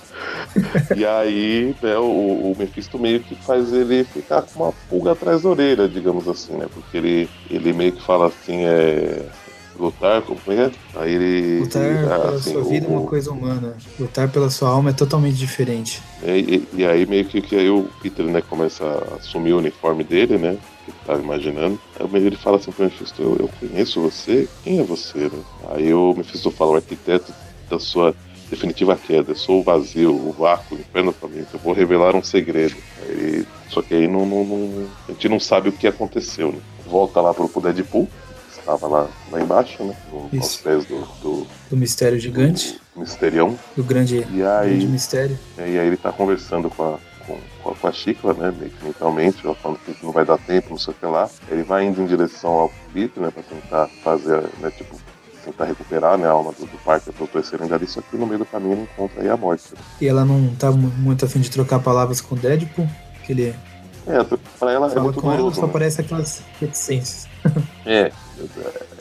e 0.97 1.05
aí, 1.05 1.77
né, 1.83 1.97
o, 1.99 2.53
o 2.53 2.57
Mephisto 2.59 2.99
meio 2.99 3.21
que 3.21 3.35
faz 3.35 3.71
ele 3.73 4.03
ficar 4.05 4.43
com 4.43 4.65
uma 4.65 4.73
pulga 4.89 5.13
atrás 5.13 5.43
da 5.43 5.51
orelha, 5.51 5.87
digamos 5.87 6.27
assim, 6.27 6.55
né? 6.55 6.67
Porque 6.73 6.97
ele, 6.97 7.29
ele 7.51 7.73
meio 7.75 7.93
que 7.93 8.03
fala 8.03 8.29
assim, 8.29 8.65
é 8.65 9.27
lutar, 9.79 10.23
como 10.23 10.41
é? 10.49 10.71
Aí 10.95 11.15
ele. 11.15 11.61
Lutar 11.61 11.83
pela 11.83 12.31
assim, 12.35 12.53
sua 12.53 12.65
vida 12.65 12.87
o, 12.87 12.93
é 12.93 12.97
uma 12.97 13.07
coisa 13.07 13.31
humana. 13.31 13.77
Lutar 13.99 14.29
pela 14.29 14.51
sua 14.51 14.71
alma 14.71 14.91
é 14.91 14.93
totalmente 14.93 15.37
diferente. 15.37 16.03
É, 16.23 16.39
e, 16.39 16.69
e, 16.75 16.85
aí 16.85 17.07
meio 17.07 17.25
que, 17.25 17.41
que 17.41 17.57
aí 17.57 17.71
o 17.71 17.89
Peter 18.03 18.25
né, 18.27 18.43
começa 18.43 18.85
a 18.85 19.17
assumir 19.17 19.53
o 19.53 19.59
uniforme 19.59 20.05
dele, 20.05 20.39
né? 20.39 20.57
Que 20.85 20.91
ele 20.91 20.99
tava 21.07 21.21
imaginando. 21.21 21.81
Aí 21.99 22.27
ele 22.27 22.37
fala 22.37 22.57
assim 22.57 22.71
pro 22.71 22.85
Mephisto, 22.85 23.23
eu, 23.23 23.37
eu 23.39 23.51
conheço 23.61 24.01
você? 24.01 24.49
Quem 24.63 24.79
é 24.79 24.83
você? 24.83 25.19
Né? 25.19 25.43
Aí 25.71 25.93
o 25.93 26.15
Mephisto 26.15 26.51
fala, 26.51 26.73
o 26.73 26.77
arquiteto 26.77 27.33
da 27.69 27.79
sua 27.79 28.15
definitiva 28.51 28.97
queda. 28.97 29.33
Eu 29.33 29.37
sou 29.37 29.61
o 29.61 29.63
vazio, 29.63 30.15
o 30.15 30.33
vácuo, 30.33 30.77
o 30.77 30.81
inferno 30.81 31.13
faminto. 31.13 31.49
Eu 31.55 31.61
vou 31.61 31.73
revelar 31.73 32.15
um 32.15 32.23
segredo. 32.23 32.77
Aí, 33.09 33.47
só 33.69 33.81
que 33.81 33.95
aí 33.95 34.07
não, 34.07 34.27
não, 34.27 34.45
não, 34.45 34.87
a 35.09 35.13
gente 35.13 35.29
não 35.29 35.41
sabe 35.41 35.71
o 35.71 35.73
que 35.73 35.87
aconteceu. 35.87 36.53
Né? 36.53 36.59
Volta 36.87 37.21
lá 37.21 37.33
pro 37.33 37.49
Deadpool 37.61 38.09
estava 38.63 38.87
lá, 38.87 39.09
lá 39.31 39.41
embaixo, 39.41 39.85
né? 39.85 39.95
No, 40.11 40.31
aos 40.39 40.57
pés 40.57 40.87
do, 40.87 41.01
do, 41.21 41.47
do 41.71 41.77
mistério 41.77 42.19
gigante. 42.19 42.81
Do 42.95 43.01
misterião. 43.01 43.59
Do 43.77 43.85
grande, 43.85 44.27
e 44.31 44.43
aí, 44.43 44.71
grande 44.71 44.87
mistério. 44.87 45.39
E 45.59 45.63
aí 45.63 45.87
ele 45.87 45.97
tá 45.97 46.13
conversando 46.13 46.71
com 46.71 46.95
a, 46.95 46.99
com, 47.27 47.71
a, 47.71 47.75
com 47.75 47.87
a 47.87 47.93
Chicla, 47.93 48.33
né? 48.35 48.53
Meio 48.57 48.71
que 48.71 48.85
mentalmente, 48.85 49.43
falando 49.61 49.79
que 49.85 50.05
não 50.05 50.13
vai 50.13 50.25
dar 50.25 50.39
tempo, 50.39 50.71
não 50.71 50.79
sei 50.79 50.95
o 50.95 50.97
que 50.97 51.07
lá. 51.07 51.29
Ele 51.51 51.63
vai 51.63 51.85
indo 51.85 52.01
em 52.01 52.07
direção 52.07 52.51
ao 52.53 52.73
Peter, 52.93 53.23
né? 53.23 53.31
Pra 53.31 53.43
tentar 53.43 53.89
fazer, 54.03 54.43
né? 54.61 54.71
Tipo, 54.71 54.97
tentar 55.45 55.65
recuperar 55.65 56.17
né, 56.17 56.27
a 56.27 56.31
alma 56.31 56.53
do, 56.53 56.67
do 56.67 56.79
Parker 56.85 57.13
pro 57.13 57.27
terceiro 57.27 57.73
ali, 57.75 57.87
só 57.87 58.01
que 58.01 58.17
no 58.17 58.27
meio 58.27 58.39
do 58.39 58.47
caminho 58.47 58.75
ele 58.75 58.83
encontra 58.83 59.21
aí 59.21 59.29
a 59.29 59.37
morte. 59.37 59.73
Né? 59.73 59.81
E 60.01 60.07
ela 60.07 60.25
não 60.25 60.55
tá 60.55 60.71
muito 60.71 61.25
afim 61.25 61.41
de 61.41 61.51
trocar 61.51 61.81
palavras 61.81 62.21
com 62.21 62.37
o 62.37 62.39
Deadpool, 62.39 62.89
que 63.27 63.33
ele 63.33 63.55
é, 64.07 64.25
pra 64.59 64.73
ela 64.73 64.93
é 64.93 64.99
muito 64.99 65.21
com 65.21 65.33
ela 65.33 65.53
só 65.55 65.63
né? 65.63 65.69
aparece 65.69 66.01
aquelas 66.01 66.43
reticências. 66.61 67.29
É, 67.85 68.13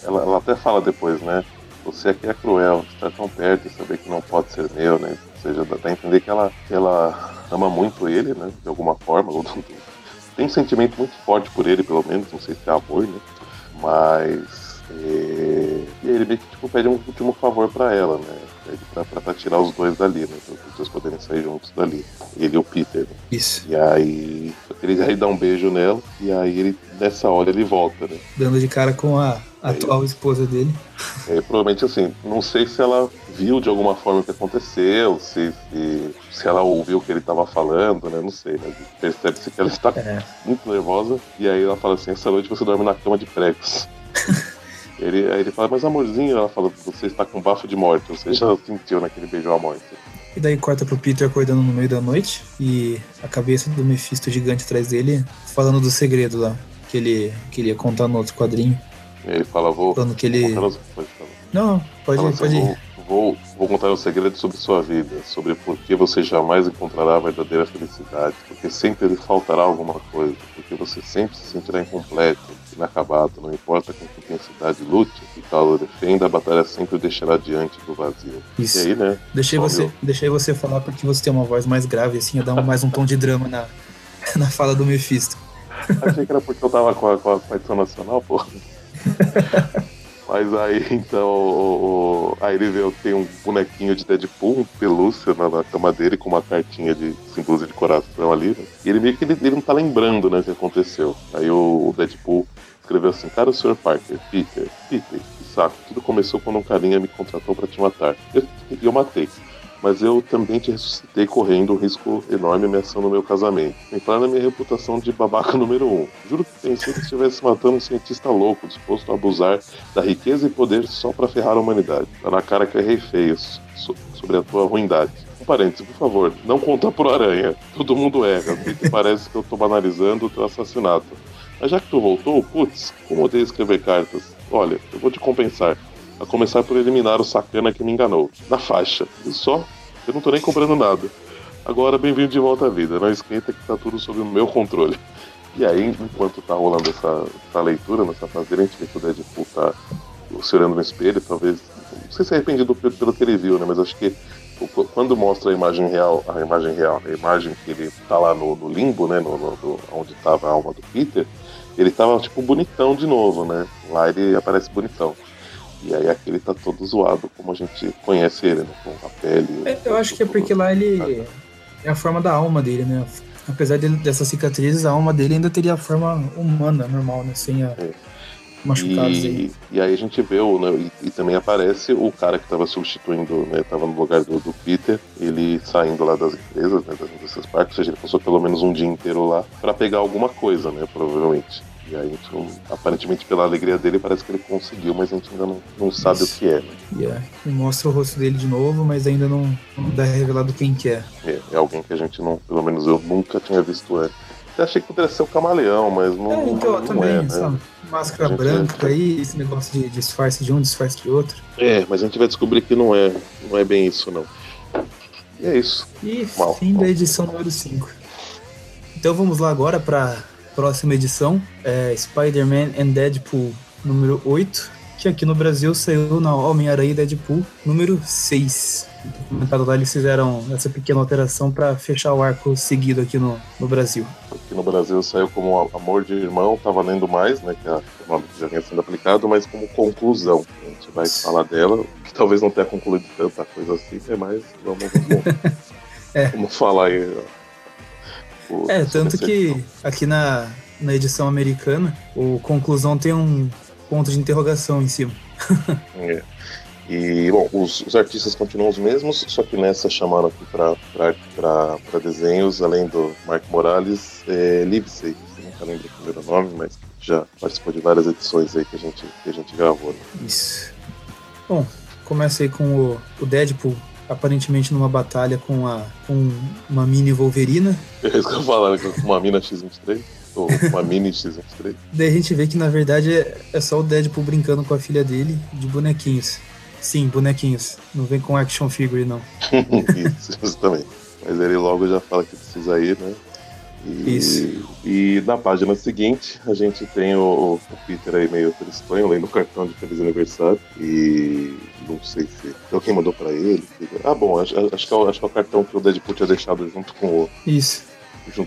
ela, 0.04 0.22
ela, 0.22 0.38
até 0.38 0.56
fala 0.56 0.82
depois, 0.82 1.22
né? 1.22 1.44
Você 1.86 2.10
aqui 2.10 2.28
é 2.28 2.34
cruel, 2.34 2.86
está 2.94 3.10
tão 3.10 3.28
perto 3.28 3.68
e 3.68 3.72
saber 3.72 3.98
que 3.98 4.10
não 4.10 4.22
pode 4.22 4.52
ser 4.52 4.70
meu, 4.72 5.00
né? 5.00 5.18
Ou 5.36 5.42
seja, 5.42 5.66
dá 5.66 5.76
pra 5.78 5.92
entender 5.92 6.22
que 6.22 6.30
ela, 6.30 6.52
ela 6.70 7.34
ama 7.52 7.70
muito 7.70 8.08
ele, 8.08 8.34
né? 8.34 8.52
De 8.62 8.70
alguma 8.70 8.96
forma. 8.96 9.32
Tem 10.36 10.46
um 10.46 10.50
sentimento 10.50 10.98
muito 10.98 11.14
forte 11.26 11.50
por 11.52 11.68
ele, 11.68 11.84
pelo 11.84 12.06
menos, 12.08 12.32
não 12.32 12.40
sei 12.40 12.56
se 12.56 12.70
é 12.70 12.72
amor, 12.72 13.08
né? 13.08 13.20
Mas. 13.82 14.82
É... 14.92 15.86
E 16.04 16.10
ele 16.10 16.26
meio 16.26 16.40
que 16.40 16.48
tipo, 16.48 16.70
pede 16.70 16.88
um 16.88 17.00
último 17.08 17.34
favor 17.34 17.70
para 17.70 17.94
ela, 17.94 18.18
né? 18.18 18.38
Pra, 18.94 19.04
pra, 19.04 19.34
tirar 19.34 19.60
os 19.60 19.74
dois 19.74 19.98
dali, 19.98 20.22
né? 20.22 20.38
Pra 20.46 20.56
os 20.70 20.76
dois 20.78 20.90
poderem 20.90 21.20
sair 21.20 21.44
juntos 21.44 21.72
dali. 21.76 22.06
Ele 22.38 22.56
e 22.56 22.58
o 22.58 22.64
Peter. 22.64 23.02
Né? 23.02 23.16
Isso. 23.32 23.66
E 23.68 23.76
aí. 23.76 24.54
Ele 24.82 25.02
aí 25.02 25.16
dá 25.16 25.28
um 25.28 25.38
beijo 25.38 25.70
nela, 25.70 26.00
e 26.20 26.32
aí 26.32 26.60
ele, 26.60 26.78
nessa 27.00 27.30
hora, 27.30 27.50
ele 27.50 27.64
volta, 27.64 28.08
né? 28.08 28.18
Dando 28.38 28.60
de 28.60 28.68
cara 28.68 28.94
com 28.94 29.20
a 29.20 29.40
atual 29.62 30.04
esposa 30.04 30.46
dele. 30.46 30.74
É, 31.28 31.40
provavelmente 31.42 31.86
assim, 31.86 32.14
não 32.24 32.42
sei 32.42 32.68
se 32.68 32.82
ela 32.82 33.10
viu 33.36 33.60
de 33.60 33.70
alguma 33.70 33.96
forma 33.96 34.22
o 34.22 34.24
que 34.24 34.32
aconteceu, 34.32 35.20
se, 35.20 35.54
se, 35.72 36.16
se 36.32 36.48
ela 36.48 36.62
ouviu 36.62 36.98
o 36.98 37.02
que 37.02 37.12
ele 37.12 37.20
estava 37.20 37.46
falando, 37.46 38.10
né? 38.10 38.20
Não 38.22 38.32
sei, 38.32 38.60
mas 38.64 38.74
percebe-se 39.00 39.52
que 39.52 39.62
ela 39.62 39.70
está 39.70 39.90
é. 39.96 40.24
muito 40.46 40.70
nervosa. 40.70 41.20
E 41.40 41.48
aí 41.48 41.64
ela 41.64 41.78
fala 41.78 41.94
assim: 41.94 42.12
essa 42.12 42.32
noite 42.32 42.50
você 42.50 42.66
dorme 42.66 42.84
na 42.84 42.96
cama 42.96 43.18
de 43.18 43.26
pregos. 43.26 43.88
Ele, 45.02 45.32
aí 45.32 45.42
ele 45.42 45.52
fala, 45.52 45.68
mas 45.68 45.84
amorzinho, 45.84 46.38
ela 46.38 46.48
fala, 46.48 46.72
você 46.86 47.08
está 47.08 47.26
com 47.26 47.42
bafo 47.42 47.68
de 47.68 47.76
morte, 47.76 48.10
você 48.10 48.34
já 48.34 48.56
sentiu 48.66 49.02
naquele 49.02 49.28
beijo 49.28 49.52
a 49.52 49.58
morte. 49.58 49.84
E 50.36 50.40
daí 50.40 50.56
corta 50.56 50.86
pro 50.86 50.98
Peter 50.98 51.28
acordando 51.28 51.62
no 51.62 51.74
meio 51.74 51.90
da 51.90 52.00
noite 52.00 52.42
e 52.60 52.98
a 53.22 53.28
cabeça 53.28 53.70
do 53.72 53.84
Mephisto 53.84 54.32
gigante 54.32 54.64
atrás 54.64 54.88
dele 54.88 55.26
falando 55.48 55.82
do 55.82 55.92
segredo 55.92 56.38
lá 56.38 56.56
que 56.92 56.98
ele, 56.98 57.34
que 57.50 57.62
ele 57.62 57.70
ia 57.70 57.76
contar 57.76 58.08
no 58.08 58.18
outro 58.18 58.34
quadrinho. 58.36 58.78
Ele 59.26 59.44
fala, 59.44 59.72
vou. 59.72 59.96
Falando 59.96 60.16
que 60.16 60.26
ele. 60.26 60.54
Não, 61.54 61.84
pode, 62.06 62.26
ir, 62.26 62.38
pode 62.38 62.56
ir. 62.56 62.78
Vou, 63.12 63.38
vou 63.58 63.67
contar 63.67 63.91
um 63.91 63.97
segredo 63.97 64.38
sobre 64.38 64.56
sua 64.56 64.82
vida, 64.82 65.17
sobre 65.26 65.54
por 65.54 65.78
que 65.78 65.93
você 65.97 66.24
jamais 66.24 66.65
encontrará 66.65 67.17
a 67.17 67.19
verdadeira 67.19 67.65
felicidade, 67.65 68.34
porque 68.47 68.69
sempre 68.69 69.06
lhe 69.10 69.17
faltará 69.17 69.63
alguma 69.63 69.95
coisa, 70.13 70.34
porque 70.56 70.76
você 70.76 71.02
sempre 71.02 71.36
se 71.36 71.47
sentirá 71.47 71.82
incompleto, 71.82 72.39
inacabado, 72.74 73.34
não 73.41 73.54
importa 73.54 73.91
com 73.91 74.06
que 74.06 74.19
intensidade 74.21 74.82
lute 74.84 75.12
e 75.36 75.41
calor 75.41 75.78
defenda, 75.78 76.26
a 76.26 76.30
batalha 76.30 76.63
sempre 76.63 76.95
o 76.95 77.00
deixará 77.00 77.36
diante 77.36 77.78
do 77.86 77.93
vazio. 77.93 78.41
Isso. 78.58 78.78
E 78.80 78.91
aí, 78.91 78.95
né? 78.95 79.19
Deixei 79.34 79.60
você, 79.60 79.91
deixei 80.02 80.30
você 80.30 80.54
falar 80.54 80.80
porque 80.80 81.06
você 81.06 81.21
tem 81.21 81.34
uma 81.34 81.43
voz 81.43 81.65
mais 81.65 81.86
grave, 81.86 82.17
assim, 82.17 82.38
ia 82.38 82.45
dar 82.45 82.62
mais 82.63 82.82
um 82.82 82.89
tom 82.89 83.04
de 83.04 83.17
drama 83.17 83.45
na, 83.50 83.65
na 84.38 84.50
fala 84.50 84.74
do 84.74 84.86
Mephisto. 84.86 85.36
Achei 86.02 86.26
que 86.26 86.32
era 86.32 86.39
porque 86.39 86.63
eu 86.63 86.69
tava 86.69 86.95
com 86.95 87.12
a, 87.12 87.17
com 87.17 87.34
a, 87.34 87.39
com 87.41 87.54
a 87.54 87.58
edição 87.58 87.76
nacional, 87.76 88.24
pô. 88.26 88.41
Mas 90.32 90.54
aí, 90.54 90.88
então, 90.91 91.28
o, 91.28 92.32
o, 92.32 92.38
aí 92.39 92.56
ele 92.56 92.70
vê 92.70 92.89
tem 93.04 93.13
um 93.13 93.28
bonequinho 93.44 93.94
de 93.94 94.06
Deadpool, 94.06 94.62
um 94.62 94.63
pelúcia 94.80 95.34
na, 95.34 95.50
na 95.50 95.62
cama 95.62 95.91
dele, 95.91 96.15
com 96.15 96.30
uma 96.30 96.41
cartinha 96.41 96.96
de 96.96 97.13
símbolos 97.36 97.67
de 97.67 97.74
coração 97.74 98.32
ali, 98.32 98.56
né? 98.58 98.65
E 98.86 98.89
ele 98.89 99.02
meio 99.02 99.17
que 99.17 99.26
ele, 99.26 99.34
ele, 99.34 99.56
não 99.56 99.62
tá 99.62 99.74
lembrando, 99.74 100.30
né, 100.30 100.39
o 100.39 100.44
que 100.44 100.52
aconteceu. 100.52 101.13
Aí 101.34 101.52
o, 101.52 101.89
o 101.89 101.94
Deadpool 101.98 102.48
escreveu 102.80 103.10
assim, 103.10 103.28
cara, 103.28 103.50
o 103.50 103.54
Sr. 103.54 103.76
Parker, 103.76 104.17
Peter, 104.32 104.70
Peter, 104.89 105.20
que 105.20 105.44
saco, 105.54 105.76
tudo 105.89 106.02
começou 106.02 106.39
quando 106.39 106.60
um 106.60 106.63
carinha 106.63 106.98
me 106.98 107.10
contratou 107.10 107.54
para 107.54 107.67
te 107.67 107.82
matar. 107.82 108.15
Eu, 108.34 108.44
eu 108.82 108.91
matei 108.94 109.28
mas 109.82 110.02
eu 110.02 110.22
também 110.22 110.60
te 110.60 110.72
ressuscitei 110.72 111.26
correndo 111.26 111.74
um 111.74 111.78
risco 111.78 112.24
enorme 112.30 112.65
ameaçando 112.65 113.08
o 113.08 113.12
meu 113.12 113.24
casamento. 113.24 113.76
Falar 114.06 114.22
na 114.22 114.28
minha 114.28 114.41
reputação 114.41 115.00
de 115.00 115.12
babaca 115.12 115.58
número 115.58 115.88
um. 115.88 116.08
Juro 116.30 116.44
que 116.44 116.70
pensei 116.70 116.94
que 116.94 117.00
estivesse 117.00 117.44
matando 117.44 117.78
um 117.78 117.80
cientista 117.80 118.30
louco, 118.30 118.67
disposto 118.67 119.12
a 119.12 119.15
abusar 119.15 119.60
da 119.94 120.02
riqueza 120.02 120.48
e 120.48 120.50
poder 120.50 120.88
só 120.88 121.12
para 121.12 121.28
ferrar 121.28 121.58
a 121.58 121.60
humanidade. 121.60 122.08
Tá 122.22 122.30
na 122.30 122.41
cara 122.41 122.65
que 122.65 122.78
eu 122.78 122.82
errei 122.82 122.98
feio 122.98 123.38
sobre 123.76 124.38
a 124.38 124.44
tua 124.44 124.65
ruindade. 124.65 125.12
Um 125.39 125.46
parênteses, 125.46 125.88
por 125.88 125.96
favor, 125.96 126.34
não 126.46 126.60
conta 126.60 126.91
pro 126.91 127.10
Aranha. 127.10 127.56
Todo 127.76 127.96
mundo 127.96 128.24
erra, 128.24 128.56
porque 128.63 128.89
parece 128.89 129.30
que 129.30 129.36
eu 129.36 129.44
tô 129.44 129.58
banalizando 129.58 130.28
o 130.28 130.30
teu 130.30 130.46
assassinato. 130.46 131.08
Mas 131.60 131.72
já 131.72 131.80
que 131.80 131.89
tu 131.89 132.00
voltou, 132.00 132.44
putz, 132.44 132.94
como 133.08 133.24
odeio 133.24 133.44
escrever 133.44 133.82
cartas. 133.82 134.36
Olha, 134.52 134.80
eu 134.91 135.00
vou 135.00 135.10
te 135.10 135.20
compensar. 135.20 135.78
A 136.22 136.26
começar 136.28 136.62
por 136.62 136.78
eliminar 136.78 137.20
o 137.20 137.24
sacana 137.24 137.74
que 137.74 137.84
me 137.84 137.92
enganou. 137.92 138.30
Na 138.48 138.60
faixa. 138.60 139.08
E 139.26 139.34
só. 139.34 139.66
Eu 140.08 140.14
não 140.14 140.22
tô 140.22 140.30
nem 140.30 140.40
comprando 140.40 140.76
nada. 140.76 141.10
Agora, 141.66 141.98
bem-vindo 141.98 142.28
de 142.28 142.38
volta 142.38 142.68
à 142.68 142.70
vida. 142.70 143.00
Não 143.00 143.10
esquenta 143.10 143.52
que 143.52 143.66
tá 143.66 143.76
tudo 143.76 143.98
sob 143.98 144.20
o 144.20 144.26
meu 144.26 144.46
controle. 144.46 145.00
E 145.58 145.66
aí, 145.66 145.84
enquanto 145.84 146.40
tá 146.44 146.54
rolando 146.54 146.88
essa, 146.92 147.26
essa 147.50 147.62
leitura, 147.62 148.06
nessa 148.06 148.28
fase, 148.28 148.54
a 148.54 148.58
gente 148.58 148.78
vê 148.80 148.86
que 148.86 148.98
o 148.98 149.02
Deadpool 149.02 149.48
tá 149.56 149.74
se 150.44 150.56
olhando 150.56 150.76
no 150.76 150.82
espelho, 150.82 151.20
talvez. 151.20 151.60
Não 151.92 152.12
sei 152.12 152.24
se 152.24 152.34
é 152.36 152.38
arrependido 152.38 152.76
pelo, 152.76 152.94
pelo 152.94 153.14
que 153.14 153.24
ele 153.24 153.36
viu, 153.36 153.58
né? 153.58 153.66
Mas 153.68 153.80
acho 153.80 153.96
que 153.96 154.16
quando 154.94 155.18
mostra 155.18 155.50
a 155.50 155.56
imagem 155.56 155.88
real, 155.88 156.24
a 156.28 156.40
imagem 156.40 156.76
real, 156.76 157.02
a 157.04 157.10
imagem 157.10 157.56
que 157.66 157.72
ele 157.72 157.92
tá 158.08 158.20
lá 158.20 158.36
no, 158.36 158.56
no 158.56 158.70
limbo, 158.70 159.08
né? 159.08 159.20
No, 159.20 159.40
no, 159.40 159.80
onde 159.92 160.14
tava 160.24 160.48
a 160.48 160.52
alma 160.52 160.72
do 160.72 160.84
Peter, 160.94 161.26
ele 161.76 161.90
tava 161.90 162.20
tipo 162.20 162.44
bonitão 162.44 162.96
de 162.96 163.08
novo, 163.08 163.44
né? 163.44 163.66
Lá 163.90 164.08
ele 164.08 164.36
aparece 164.36 164.70
bonitão. 164.70 165.16
E 165.84 165.96
aí 165.96 166.10
aquele 166.10 166.39
tá 166.39 166.54
todo 166.54 166.86
zoado, 166.86 167.30
como 167.36 167.52
a 167.52 167.56
gente 167.56 167.94
conhece 168.06 168.46
ele, 168.46 168.62
né? 168.62 168.70
Com 168.84 168.91
a 169.06 169.10
pele. 169.10 169.48
É, 169.65 169.78
eu 169.86 169.98
acho 169.98 170.15
que 170.15 170.24
é 170.24 170.26
porque 170.26 170.54
lá 170.54 170.72
ele. 170.72 171.26
É 171.84 171.89
a 171.89 171.96
forma 171.96 172.22
da 172.22 172.32
alma 172.32 172.62
dele, 172.62 172.84
né? 172.84 173.06
Apesar 173.48 173.78
dele, 173.78 173.98
dessas 173.98 174.28
cicatrizes, 174.28 174.86
a 174.86 174.91
alma 174.91 175.12
dele 175.12 175.36
ainda 175.36 175.50
teria 175.50 175.74
a 175.74 175.78
forma 175.78 176.13
humana, 176.38 176.88
normal, 176.88 177.24
né? 177.24 177.34
Sem 177.34 177.63
a. 177.63 177.70
É. 177.70 177.91
Machucados 178.63 179.24
e, 179.24 179.28
aí. 179.28 179.52
e 179.72 179.82
aí 179.82 179.94
a 179.94 179.98
gente 179.98 180.22
vê, 180.22 180.39
o, 180.39 180.60
né, 180.60 180.91
e, 181.02 181.08
e, 181.08 181.10
também 181.10 181.36
aparece 181.36 181.94
o 181.94 182.12
cara 182.12 182.38
que 182.38 182.44
estava 182.44 182.67
substituindo, 182.67 183.48
né, 183.48 183.63
tava 183.67 183.88
no 183.88 184.00
lugar 184.00 184.24
do, 184.24 184.39
do, 184.39 184.54
Peter, 184.54 185.00
ele 185.20 185.60
saindo 185.65 186.04
lá 186.04 186.15
das 186.15 186.36
empresas, 186.36 186.86
né, 186.86 186.94
das 187.00 187.10
indústrias 187.12 187.46
parques, 187.48 187.76
ou 187.76 187.84
seja, 187.84 187.91
ele 187.91 188.00
passou 188.00 188.20
pelo 188.20 188.39
menos 188.39 188.62
um 188.62 188.72
dia 188.72 188.86
inteiro 188.86 189.28
lá 189.28 189.44
para 189.60 189.74
pegar 189.74 189.98
alguma 189.98 190.30
coisa, 190.30 190.72
né, 190.72 190.88
provavelmente. 190.94 191.63
E 191.92 191.96
aí, 191.96 192.18
então, 192.24 192.48
aparentemente, 192.70 193.26
pela 193.26 193.44
alegria 193.44 193.78
dele, 193.78 194.00
parece 194.00 194.24
que 194.24 194.32
ele 194.32 194.40
conseguiu, 194.40 194.94
mas 194.94 195.12
a 195.12 195.18
gente 195.18 195.30
ainda 195.30 195.46
não, 195.46 195.62
não 195.78 195.92
sabe 195.92 196.24
Isso. 196.24 196.36
o 196.36 196.40
que 196.40 196.48
é. 196.48 196.64
Yeah. 196.98 197.22
E 197.46 197.50
mostra 197.50 197.90
o 197.90 197.92
rosto 197.92 198.18
dele 198.18 198.38
de 198.38 198.48
novo, 198.48 198.86
mas 198.86 199.06
ainda 199.06 199.28
não, 199.28 199.42
não 199.78 199.90
dá 199.90 200.06
revelado 200.06 200.54
quem 200.54 200.74
que 200.74 200.88
é. 200.88 201.04
é. 201.26 201.42
É 201.52 201.58
alguém 201.58 201.84
que 201.84 201.92
a 201.92 201.98
gente 201.98 202.22
não, 202.22 202.38
pelo 202.48 202.64
menos 202.64 202.88
eu 202.88 202.98
nunca 202.98 203.42
tinha 203.42 203.62
visto 203.62 203.98
antes. 203.98 204.16
Eu 204.58 204.64
achei 204.64 204.82
que 204.82 204.88
poderia 204.88 205.12
ser 205.12 205.24
o 205.24 205.28
camaleão, 205.28 205.92
mas 205.92 206.16
não. 206.16 206.32
É, 206.32 206.50
então, 206.50 206.72
não 206.72 206.82
também, 206.82 207.10
é, 207.10 207.22
né? 207.24 207.60
Máscara 207.92 208.38
branca 208.38 208.88
aí, 208.88 209.20
esse 209.20 209.38
negócio 209.38 209.78
de 209.78 209.90
disfarce 209.90 210.46
de 210.46 210.54
um, 210.54 210.62
disfarce 210.62 211.02
de 211.02 211.10
outro. 211.10 211.36
É, 211.58 211.86
mas 211.90 212.02
a 212.02 212.06
gente 212.06 212.18
vai 212.18 212.28
descobrir 212.28 212.62
que 212.62 212.74
não 212.74 212.96
é, 212.96 213.14
não 213.50 213.58
é 213.58 213.66
bem 213.66 213.86
isso, 213.86 214.10
não. 214.10 214.24
E 215.42 215.46
é 215.46 215.58
isso. 215.58 215.86
E 216.02 216.26
mal, 216.38 216.56
fim 216.56 216.72
mal. 216.72 216.84
da 216.84 216.90
edição 216.90 217.26
número 217.26 217.52
5. 217.52 217.90
Então 218.96 219.14
vamos 219.14 219.40
lá 219.40 219.50
agora 219.50 219.78
para 219.78 220.31
próxima 220.56 220.94
edição, 220.94 221.42
é 221.64 221.94
Spider-Man 221.96 222.72
and 222.80 222.88
Deadpool 222.88 223.52
número 223.84 224.22
8, 224.26 224.72
que 225.00 225.08
aqui 225.08 225.26
no 225.26 225.34
Brasil 225.34 225.74
saiu 225.74 226.20
na 226.20 226.36
Homem-Aranha 226.36 226.92
e 226.92 226.94
Deadpool 226.94 227.46
número 227.66 228.00
6. 228.06 228.88
Comentado 229.30 229.66
lá, 229.66 229.74
eles 229.74 229.92
fizeram 229.92 230.46
essa 230.54 230.70
pequena 230.70 231.00
alteração 231.00 231.52
para 231.52 231.76
fechar 231.76 232.14
o 232.14 232.22
arco 232.22 232.56
seguido 232.56 233.02
aqui 233.02 233.18
no, 233.18 233.40
no 233.60 233.68
Brasil. 233.68 234.06
Aqui 234.32 234.54
no 234.54 234.62
Brasil 234.62 235.02
saiu 235.02 235.28
como 235.30 235.70
Amor 235.74 236.04
de 236.04 236.14
Irmão, 236.14 236.60
tá 236.62 236.70
valendo 236.70 237.08
mais, 237.08 237.42
né? 237.42 237.56
Que 237.60 237.68
é 237.68 237.72
o 237.78 237.84
nome 238.08 238.26
que 238.32 238.40
já 238.40 238.48
vinha 238.48 238.62
sendo 238.62 238.82
aplicado, 238.82 239.28
mas 239.28 239.46
como 239.48 239.68
conclusão. 239.70 240.46
A 240.64 240.70
gente 240.70 240.92
vai 240.94 241.08
falar 241.08 241.44
dela, 241.44 241.84
que 242.04 242.14
talvez 242.14 242.42
não 242.42 242.52
tenha 242.52 242.66
concluído 242.66 243.06
tanta 243.18 243.44
coisa 243.44 243.74
assim, 243.74 244.00
né, 244.08 244.16
mas 244.16 244.44
vamos, 244.64 244.84
vamos, 245.08 245.26
é. 246.14 246.28
vamos 246.28 246.56
falar 246.56 246.88
aí 246.88 247.12
é, 248.68 248.86
tanto 248.86 249.18
que 249.18 249.56
aqui 249.84 250.06
na, 250.06 250.50
na 250.80 250.94
edição 250.94 251.28
americana, 251.28 251.98
o 252.16 252.40
conclusão 252.40 252.98
tem 252.98 253.14
um 253.14 253.50
ponto 253.90 254.12
de 254.12 254.20
interrogação 254.20 254.82
em 254.82 254.88
cima. 254.88 255.12
é. 255.98 256.24
E, 256.90 257.32
bom, 257.32 257.48
os, 257.54 257.82
os, 257.82 257.96
artistas 257.96 258.36
continuam 258.36 258.70
os 258.70 258.78
mesmos, 258.78 259.24
só 259.28 259.44
que 259.44 259.56
nessa 259.56 259.90
chamaram 259.90 260.28
aqui 260.28 260.46
para 260.52 262.00
desenhos, 262.04 262.62
além 262.62 262.88
do 262.88 263.16
Mark 263.26 263.44
Morales, 263.50 264.24
é, 264.28 264.66
Livesey, 264.66 265.16
nunca 265.42 265.64
lembro 265.64 265.88
o 265.88 265.90
primeiro 265.90 266.24
nome, 266.24 266.50
mas 266.58 266.78
já 267.00 267.26
participou 267.40 267.72
de 267.72 267.80
várias 267.80 268.08
edições 268.08 268.56
aí 268.56 268.66
que 268.66 268.76
a 268.76 268.80
gente, 268.80 269.06
que 269.24 269.30
a 269.30 269.34
gente 269.34 269.56
gravou. 269.56 269.94
Né? 269.94 270.00
Isso. 270.26 270.74
Bom, 271.48 271.66
começa 272.04 272.44
aí 272.44 272.50
com 272.50 272.64
o, 272.64 273.02
o 273.22 273.26
Deadpool 273.26 273.76
aparentemente 274.12 274.74
numa 274.74 274.89
batalha 274.89 275.38
com, 275.38 275.65
a, 275.65 275.86
com 276.06 276.30
uma 276.69 276.86
mini 276.86 277.13
Wolverina. 277.13 277.78
É 278.04 278.08
isso 278.17 278.28
que 278.28 278.36
eu 278.36 278.43
com 278.43 279.02
uma 279.08 279.19
mina 279.19 279.39
X-23. 279.39 280.02
Ou 280.36 280.47
uma 280.69 280.84
mini 280.84 281.13
X-23. 281.13 281.76
Daí 281.93 282.08
a 282.08 282.12
gente 282.12 282.34
vê 282.34 282.45
que 282.45 282.58
na 282.58 282.69
verdade 282.69 283.13
é, 283.13 283.38
é 283.54 283.62
só 283.62 283.80
o 283.80 283.84
Deadpool 283.84 284.24
brincando 284.24 284.63
com 284.63 284.74
a 284.74 284.80
filha 284.80 285.04
dele 285.04 285.39
de 285.54 285.65
bonequinhos. 285.67 286.39
Sim, 286.82 287.08
bonequinhos. 287.08 287.78
Não 287.95 288.06
vem 288.06 288.19
com 288.19 288.36
action 288.36 288.69
figure, 288.69 289.06
não. 289.06 289.21
Isso, 289.95 290.38
justamente. 290.41 290.88
Mas 291.26 291.39
ele 291.39 291.56
logo 291.56 291.88
já 291.88 292.00
fala 292.00 292.24
que 292.24 292.36
precisa 292.36 292.80
ir, 292.80 292.97
né? 292.97 293.13
E, 293.86 294.17
Isso. 294.17 294.70
E 294.86 295.24
na 295.26 295.38
página 295.38 295.76
seguinte, 295.76 296.39
a 296.46 296.54
gente 296.54 296.86
tem 296.88 297.15
o, 297.15 297.60
o 297.70 297.78
Peter 297.88 298.15
aí 298.15 298.28
meio 298.30 298.52
tristonho, 298.52 299.08
lendo 299.08 299.26
o 299.26 299.30
cartão 299.30 299.65
de 299.65 299.74
feliz 299.74 300.00
aniversário. 300.00 300.60
E 300.80 301.58
não 301.88 302.02
sei 302.04 302.28
se 302.41 302.54
alguém 302.72 302.94
mandou 302.94 303.13
pra 303.13 303.32
ele. 303.32 303.63
Ah, 304.04 304.13
bom, 304.13 304.39
acho, 304.39 304.56
acho, 304.74 304.88
que 304.88 304.94
é, 304.94 305.10
acho 305.10 305.20
que 305.20 305.26
é 305.26 305.28
o 305.28 305.32
cartão 305.32 305.63
que 305.63 305.76
o 305.76 305.80
Deadpool 305.80 306.15
tinha 306.15 306.28
deixado 306.28 306.67
junto 306.70 306.94
com 306.96 307.08
o. 307.08 307.30
Isso. 307.46 307.84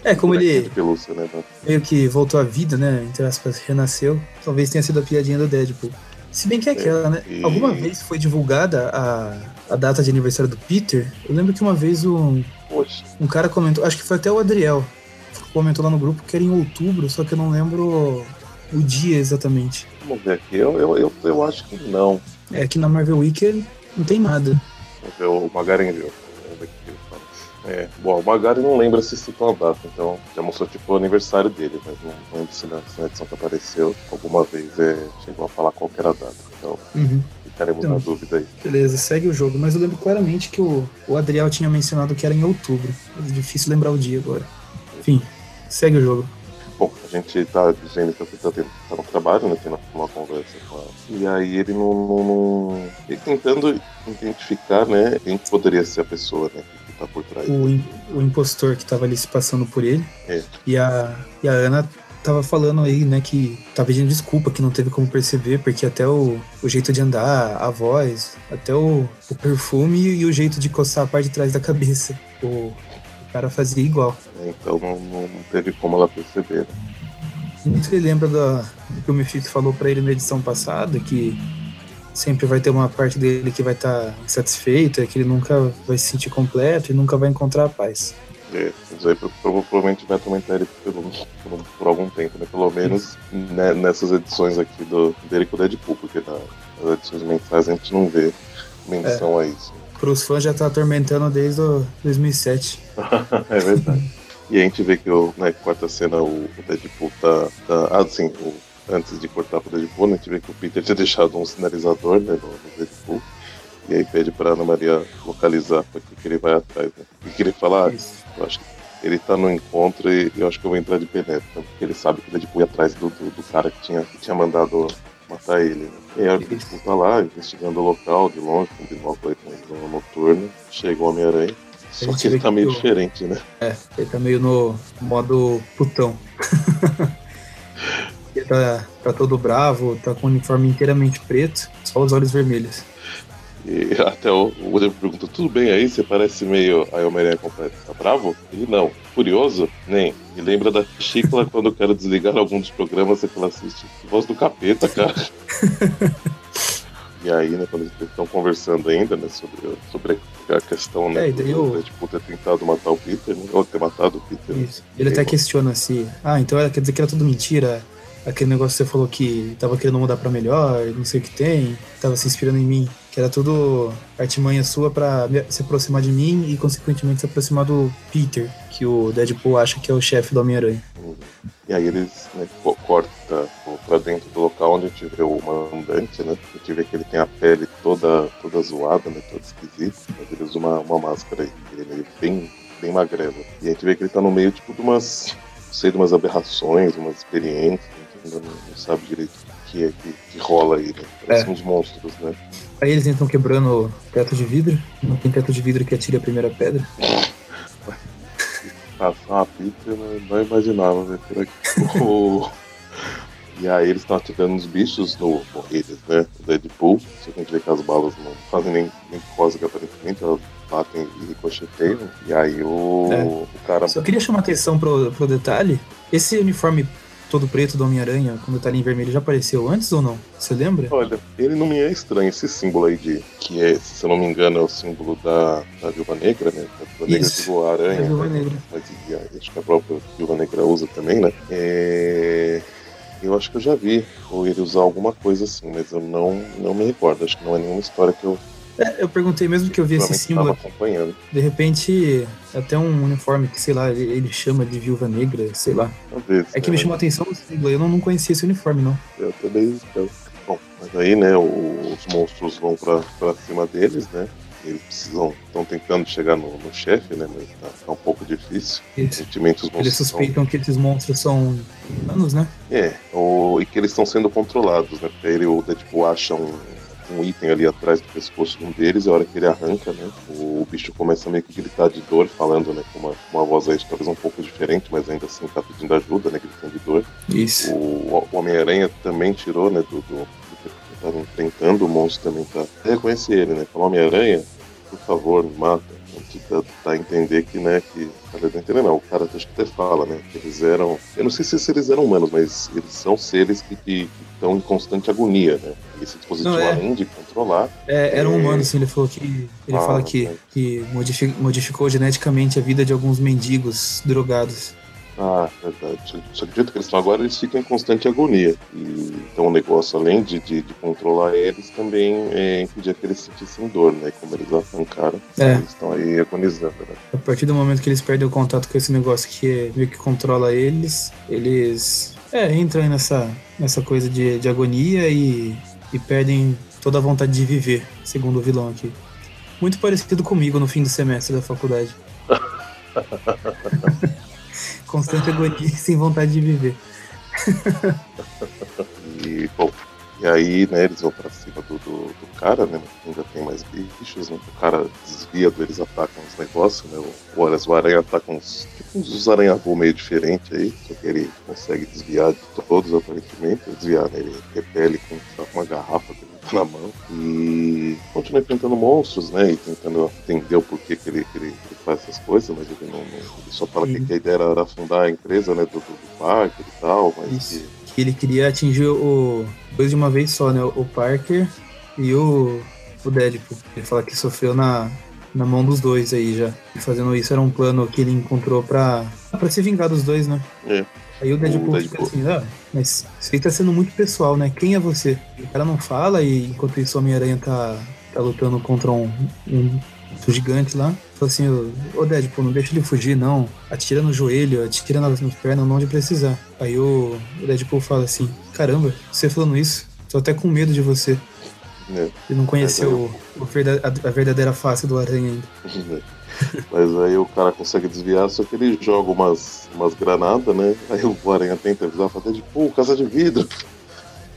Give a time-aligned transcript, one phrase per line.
[0.04, 1.28] é, como ele pelúcia, né,
[1.66, 3.04] meio que voltou à vida, né?
[3.08, 4.20] Entre aspas, renasceu.
[4.44, 5.90] Talvez tenha sido a piadinha do Deadpool.
[6.30, 7.22] Se bem que é aquela, é, né?
[7.28, 7.44] E...
[7.44, 9.36] Alguma vez foi divulgada a,
[9.70, 11.12] a data de aniversário do Peter.
[11.28, 12.42] Eu lembro que uma vez um,
[13.20, 14.84] um cara comentou, acho que foi até o Adriel,
[15.54, 18.26] comentou lá no grupo que era em outubro, só que eu não lembro
[18.72, 19.86] o dia exatamente.
[20.06, 22.20] Vamos ver aqui, eu, eu, eu, eu acho que não.
[22.52, 23.64] É que na Marvel Week
[23.96, 24.60] não tem nada.
[25.00, 26.10] Vamos ver o Magaren viu.
[27.66, 30.96] É, bom, o Magari não lembra se citou a data, então já mostrou tipo o
[30.96, 34.78] aniversário dele, mas não, não lembro se na, se na edição que apareceu alguma vez
[34.78, 36.34] é, chegou a falar qual era a data.
[36.58, 37.22] Então uhum.
[37.44, 38.46] ficaremos então, na dúvida aí.
[38.62, 42.26] Beleza, segue o jogo, mas eu lembro claramente que o, o Adriel tinha mencionado que
[42.26, 42.92] era em outubro.
[43.18, 44.42] É difícil lembrar o dia agora.
[45.00, 45.22] Enfim,
[45.68, 46.28] segue o jogo.
[46.78, 49.56] Bom, a gente tá dizendo que tá, tendo, tá no trabalho, né?
[49.62, 50.90] Tendo uma conversa com ela.
[51.08, 51.94] E aí ele não.
[51.94, 52.90] não, não...
[53.08, 56.62] Ele tentando identificar, né, quem poderia ser a pessoa, né?
[56.86, 57.48] Que tá por trás.
[57.48, 60.04] O, o impostor que tava ali se passando por ele.
[60.28, 60.42] É.
[60.66, 61.88] E a, e a Ana
[62.24, 66.08] tava falando aí, né, que tava pedindo desculpa, que não teve como perceber, porque até
[66.08, 70.70] o, o jeito de andar, a voz, até o, o perfume e o jeito de
[70.70, 72.18] coçar a parte de trás da cabeça.
[72.42, 72.72] O,
[73.34, 74.16] cara fazia igual.
[74.46, 76.60] Então não, não teve como ela perceber.
[77.66, 77.82] Né?
[77.82, 78.64] Você lembra do
[79.04, 81.36] que o Mephisto falou para ele na edição passada, que
[82.12, 85.98] sempre vai ter uma parte dele que vai estar tá insatisfeita, que ele nunca vai
[85.98, 88.14] se sentir completo e nunca vai encontrar a paz.
[88.52, 92.46] É, isso aí provavelmente vai atormentar ele por, por, por, algum tempo, né?
[92.48, 96.38] Pelo menos né, nessas edições aqui do, dele com o Deadpool, porque na,
[96.84, 98.32] nas edições mensais a gente não vê
[98.86, 99.44] menção é.
[99.44, 99.72] a isso.
[99.98, 102.80] Para os fãs já tá atormentando desde o 2007.
[103.50, 104.10] é verdade.
[104.50, 107.48] E a gente vê que na né, quarta cena o, Deadpool tá.
[107.66, 108.54] tá ah, sim, o,
[108.90, 111.46] antes de cortar pro Deadpool, né, a gente vê que o Peter tinha deixado um
[111.46, 113.22] sinalizador né, no, no Deadpool.
[113.88, 117.04] E aí pede pra Ana Maria localizar pra que, que ele vai atrás, né?
[117.26, 117.92] E que ele fala, ah,
[118.38, 118.64] eu acho que
[119.02, 121.92] ele tá no encontro e eu acho que eu vou entrar de penetra, porque ele
[121.92, 124.88] sabe que o Deadpool ia atrás do, do, do, cara que tinha, que tinha mandado
[125.34, 125.84] matar ele.
[125.84, 125.90] Né?
[126.16, 129.74] E aí o Deadpool tá lá, investigando o local de longe, com binóculo aí com
[129.74, 130.50] o noturno.
[130.70, 131.54] Chega o Homem-Aranha.
[131.90, 133.40] Só que ele tá meio que diferente, né?
[133.60, 136.16] É, ele tá meio no modo putão.
[138.34, 142.82] ele tá, tá todo bravo, tá com o uniforme inteiramente preto, só os olhos vermelhos.
[143.66, 145.88] E até o William pergunta, tudo bem aí?
[145.88, 147.74] Você parece meio a Homem-Aranha completa.
[147.86, 148.36] Tá bravo?
[148.52, 148.90] Ele não.
[149.14, 149.68] Curioso?
[149.88, 150.14] Nem.
[150.36, 153.86] Me lembra da Chicla quando eu quero desligar algum dos programas que ela assiste.
[154.10, 155.14] Voz do capeta, cara.
[157.24, 161.32] e aí, né, quando eles estão conversando ainda, né, sobre, sobre a questão, né, é,
[161.32, 161.82] do, eu...
[161.82, 164.56] tipo, ter tentado matar o Peter, né, ou ter matado o Peter.
[164.58, 164.82] Isso.
[164.98, 167.82] Ele até questiona assim, ah, então quer dizer que era tudo mentira,
[168.26, 171.30] aquele negócio que você falou que tava querendo mudar para melhor, não sei o que
[171.30, 176.10] tem, tava se inspirando em mim, que era tudo artimanha sua para se aproximar de
[176.10, 180.34] mim e consequentemente se aproximar do Peter, que o Deadpool acha que é o chefe
[180.34, 180.82] do Homem-Aranha.
[181.68, 182.48] E aí eles né,
[182.84, 183.08] corta
[183.86, 186.36] pra dentro do local onde a gente vê o mandante, né?
[186.54, 189.22] A gente vê que ele tem a pele toda, toda zoada, né?
[189.30, 192.50] Toda esquisita, mas ele usa uma, uma máscara aí, ele é bem,
[192.82, 193.36] bem magrelo.
[193.62, 195.36] E a gente vê que ele tá no meio, tipo, de umas,
[195.68, 197.88] não sei, de umas aberrações, umas experiências,
[198.24, 201.02] ainda não, não sabe direito o que é que, que rola aí, né?
[201.24, 201.50] Parece é.
[201.50, 202.34] uns monstros, né?
[202.84, 204.78] Aí eles entram quebrando o teto de vidro.
[205.02, 206.86] Não tem teto de vidro que atire a primeira pedra.
[208.98, 212.50] Passar uma pizza eu não imaginava ver por aqui.
[213.58, 216.26] e aí eles estão atirando os bichos no, eles, né?
[216.40, 217.00] O Deadpool.
[217.00, 220.40] Só que a gente vê que as balas não fazem nem, nem cócega aparentemente, elas
[220.70, 222.10] batem e ricocheteiam.
[222.26, 223.24] E aí o, é.
[223.24, 223.88] o cara.
[223.88, 225.80] Só queria chamar atenção pro, pro detalhe.
[226.12, 226.86] Esse uniforme
[227.34, 230.16] todo preto do Homem-Aranha, quando tá ali em vermelho, já apareceu antes ou não?
[230.38, 230.86] Você lembra?
[230.92, 233.24] Olha, ele não me é estranho, esse símbolo aí de.
[233.40, 236.64] Que é, se eu não me engano, é o símbolo da, da Viúva Negra, né?
[236.80, 238.02] A Viúva Negra tipo a aranha.
[238.02, 238.38] Viúva né?
[238.38, 238.58] Negra.
[238.70, 238.82] Mas,
[239.36, 241.32] acho que a própria Viúva Negra usa também, né?
[241.50, 242.62] É...
[243.20, 246.40] Eu acho que eu já vi ou ele usar alguma coisa assim, mas eu não,
[246.58, 247.24] não me recordo.
[247.24, 248.38] Acho que não é nenhuma história que eu
[248.78, 250.50] é, eu perguntei mesmo que eu vi esse símbolo.
[250.50, 251.14] acompanhando.
[251.32, 255.74] De repente, até um uniforme que, sei lá, ele, ele chama de viúva negra, sei
[255.74, 255.90] lá.
[256.10, 258.82] Talvez, é que me chamou a atenção o símbolo, eu não, não conhecia esse uniforme,
[258.82, 258.98] não.
[259.18, 259.78] Eu também.
[259.94, 260.10] Eu...
[260.46, 264.28] Bom, mas aí, né, os monstros vão pra, pra cima deles, né?
[264.64, 267.28] Eles precisam, estão tentando chegar no, no chefe, né?
[267.34, 268.82] Mas tá, tá, um pouco difícil.
[268.96, 270.46] Eles suspeitam são...
[270.46, 271.58] que esses monstros são
[272.02, 272.48] humanos, né?
[272.70, 275.08] É, o, e que eles estão sendo controlados, né?
[275.08, 276.50] Porque ele, o Deadpool acha um,
[277.10, 279.92] um item ali atrás do pescoço de um deles, e a hora que ele arranca,
[279.92, 283.68] né, o bicho começa meio que gritar de dor, falando, né, com uma, uma voz
[283.68, 287.04] aí talvez um pouco diferente, mas ainda assim tá pedindo ajuda, né, gritando de dor.
[287.28, 287.72] Isso.
[287.72, 290.26] O, o Homem-Aranha também tirou, né, do, do, do
[290.62, 292.64] que estavam tentando, o monstro também tá.
[292.84, 294.42] Reconhecer ele, né, falou Homem-Aranha,
[294.90, 295.82] por favor, me mata.
[296.16, 298.08] A gente tá, tá a entender que, né, que.
[298.34, 300.98] Verdade, entender não, o cara acho que até fala, né, que eles eram.
[301.16, 304.60] Eu não sei se eles eram humanos, mas eles são seres que, que, estão em
[304.60, 305.72] constante agonia, né?
[306.02, 306.72] Esse dispositivo, não, é.
[306.72, 307.68] além de controlar.
[307.86, 309.48] É, era um é humano, sim, ele falou que.
[309.68, 310.34] Ele ah, fala que, é.
[310.50, 310.84] que
[311.38, 314.74] modificou geneticamente a vida de alguns mendigos drogados.
[315.18, 316.22] Ah, verdade.
[316.32, 318.54] Só acredito que eles estão agora, eles ficam em constante agonia.
[318.72, 323.20] E, então o negócio, além de, de, de controlar eles, também é impedir que eles
[323.20, 324.12] sentissem dor, né?
[324.20, 325.54] Como eles arrancaram, é.
[325.54, 326.96] eles estão aí agonizando, né?
[327.12, 329.88] A partir do momento que eles perdem o contato com esse negócio que é, meio
[329.88, 335.56] que controla eles, eles é, entram nessa, nessa coisa de, de agonia e,
[335.92, 338.92] e perdem toda a vontade de viver, segundo o vilão aqui.
[339.60, 341.94] Muito parecido comigo no fim do semestre da faculdade.
[344.86, 346.76] Constante agonia sem vontade de viver.
[349.24, 349.70] e, bom,
[350.20, 352.80] e aí, né, eles vão pra cima do, do, do cara, né?
[353.04, 354.38] Ainda tem mais bichos, né?
[354.46, 357.02] O cara desvia do, eles atacam os negócios, né?
[357.36, 361.84] Olha, o aranha atacam uns, tipo, uns aranha meio diferente aí, só que ele consegue
[361.86, 362.38] desviar de
[362.68, 363.68] todos, aparentemente.
[363.70, 364.20] Desviar, né?
[364.20, 365.18] Ele repele com
[365.52, 366.92] uma garrafa que ele tá na mão.
[367.10, 369.52] E continua enfrentando monstros, né?
[369.52, 372.66] E tentando entender o porquê que ele, que ele, que ele faz essas coisas, mas
[372.66, 372.98] ele não.
[372.98, 375.64] não ele só fala que, que, a ideia era afundar a empresa, né?
[375.64, 377.64] Do, do, parque e tal, mas Isso.
[377.94, 379.44] que ele queria atingir o
[379.76, 380.62] dois de uma vez só, né?
[380.62, 381.48] O Parker
[381.98, 382.60] e o,
[383.04, 383.58] o Deadpool.
[383.76, 384.90] Ele fala que sofreu na,
[385.34, 386.52] na mão dos dois aí já.
[386.74, 390.26] E fazendo isso era um plano que ele encontrou pra, pra se vingar dos dois,
[390.26, 390.40] né?
[390.66, 390.84] É.
[391.20, 392.06] Aí o Deadpool, O fica Deadpool.
[392.06, 392.42] assim, ah,
[392.72, 394.50] mas isso aí tá sendo muito pessoal, né?
[394.54, 395.16] Quem é você?
[395.38, 397.76] O cara não fala e enquanto isso o Homem-Aranha tá,
[398.12, 399.10] tá lutando contra um,
[399.46, 399.80] um,
[400.28, 400.92] gigante lá.
[401.14, 403.48] Fala assim, ô ô, Deadpool, não deixa ele fugir, não.
[403.70, 406.36] Atira no joelho, atira nas, nas pernas, não onde precisar.
[406.58, 410.80] Aí o, o Deadpool fala assim, caramba, você falando isso, tô até com medo de
[410.80, 411.16] você.
[411.88, 412.10] né?
[412.28, 412.90] Ele não conheceu
[413.36, 416.02] o, o verda- a, a verdadeira face do Aranha ainda.
[416.70, 420.74] Mas aí o cara consegue desviar, só que ele joga umas, umas granadas, né?
[420.90, 423.48] Aí o Aranha tenta avisar, fala de pô, casa de vidro.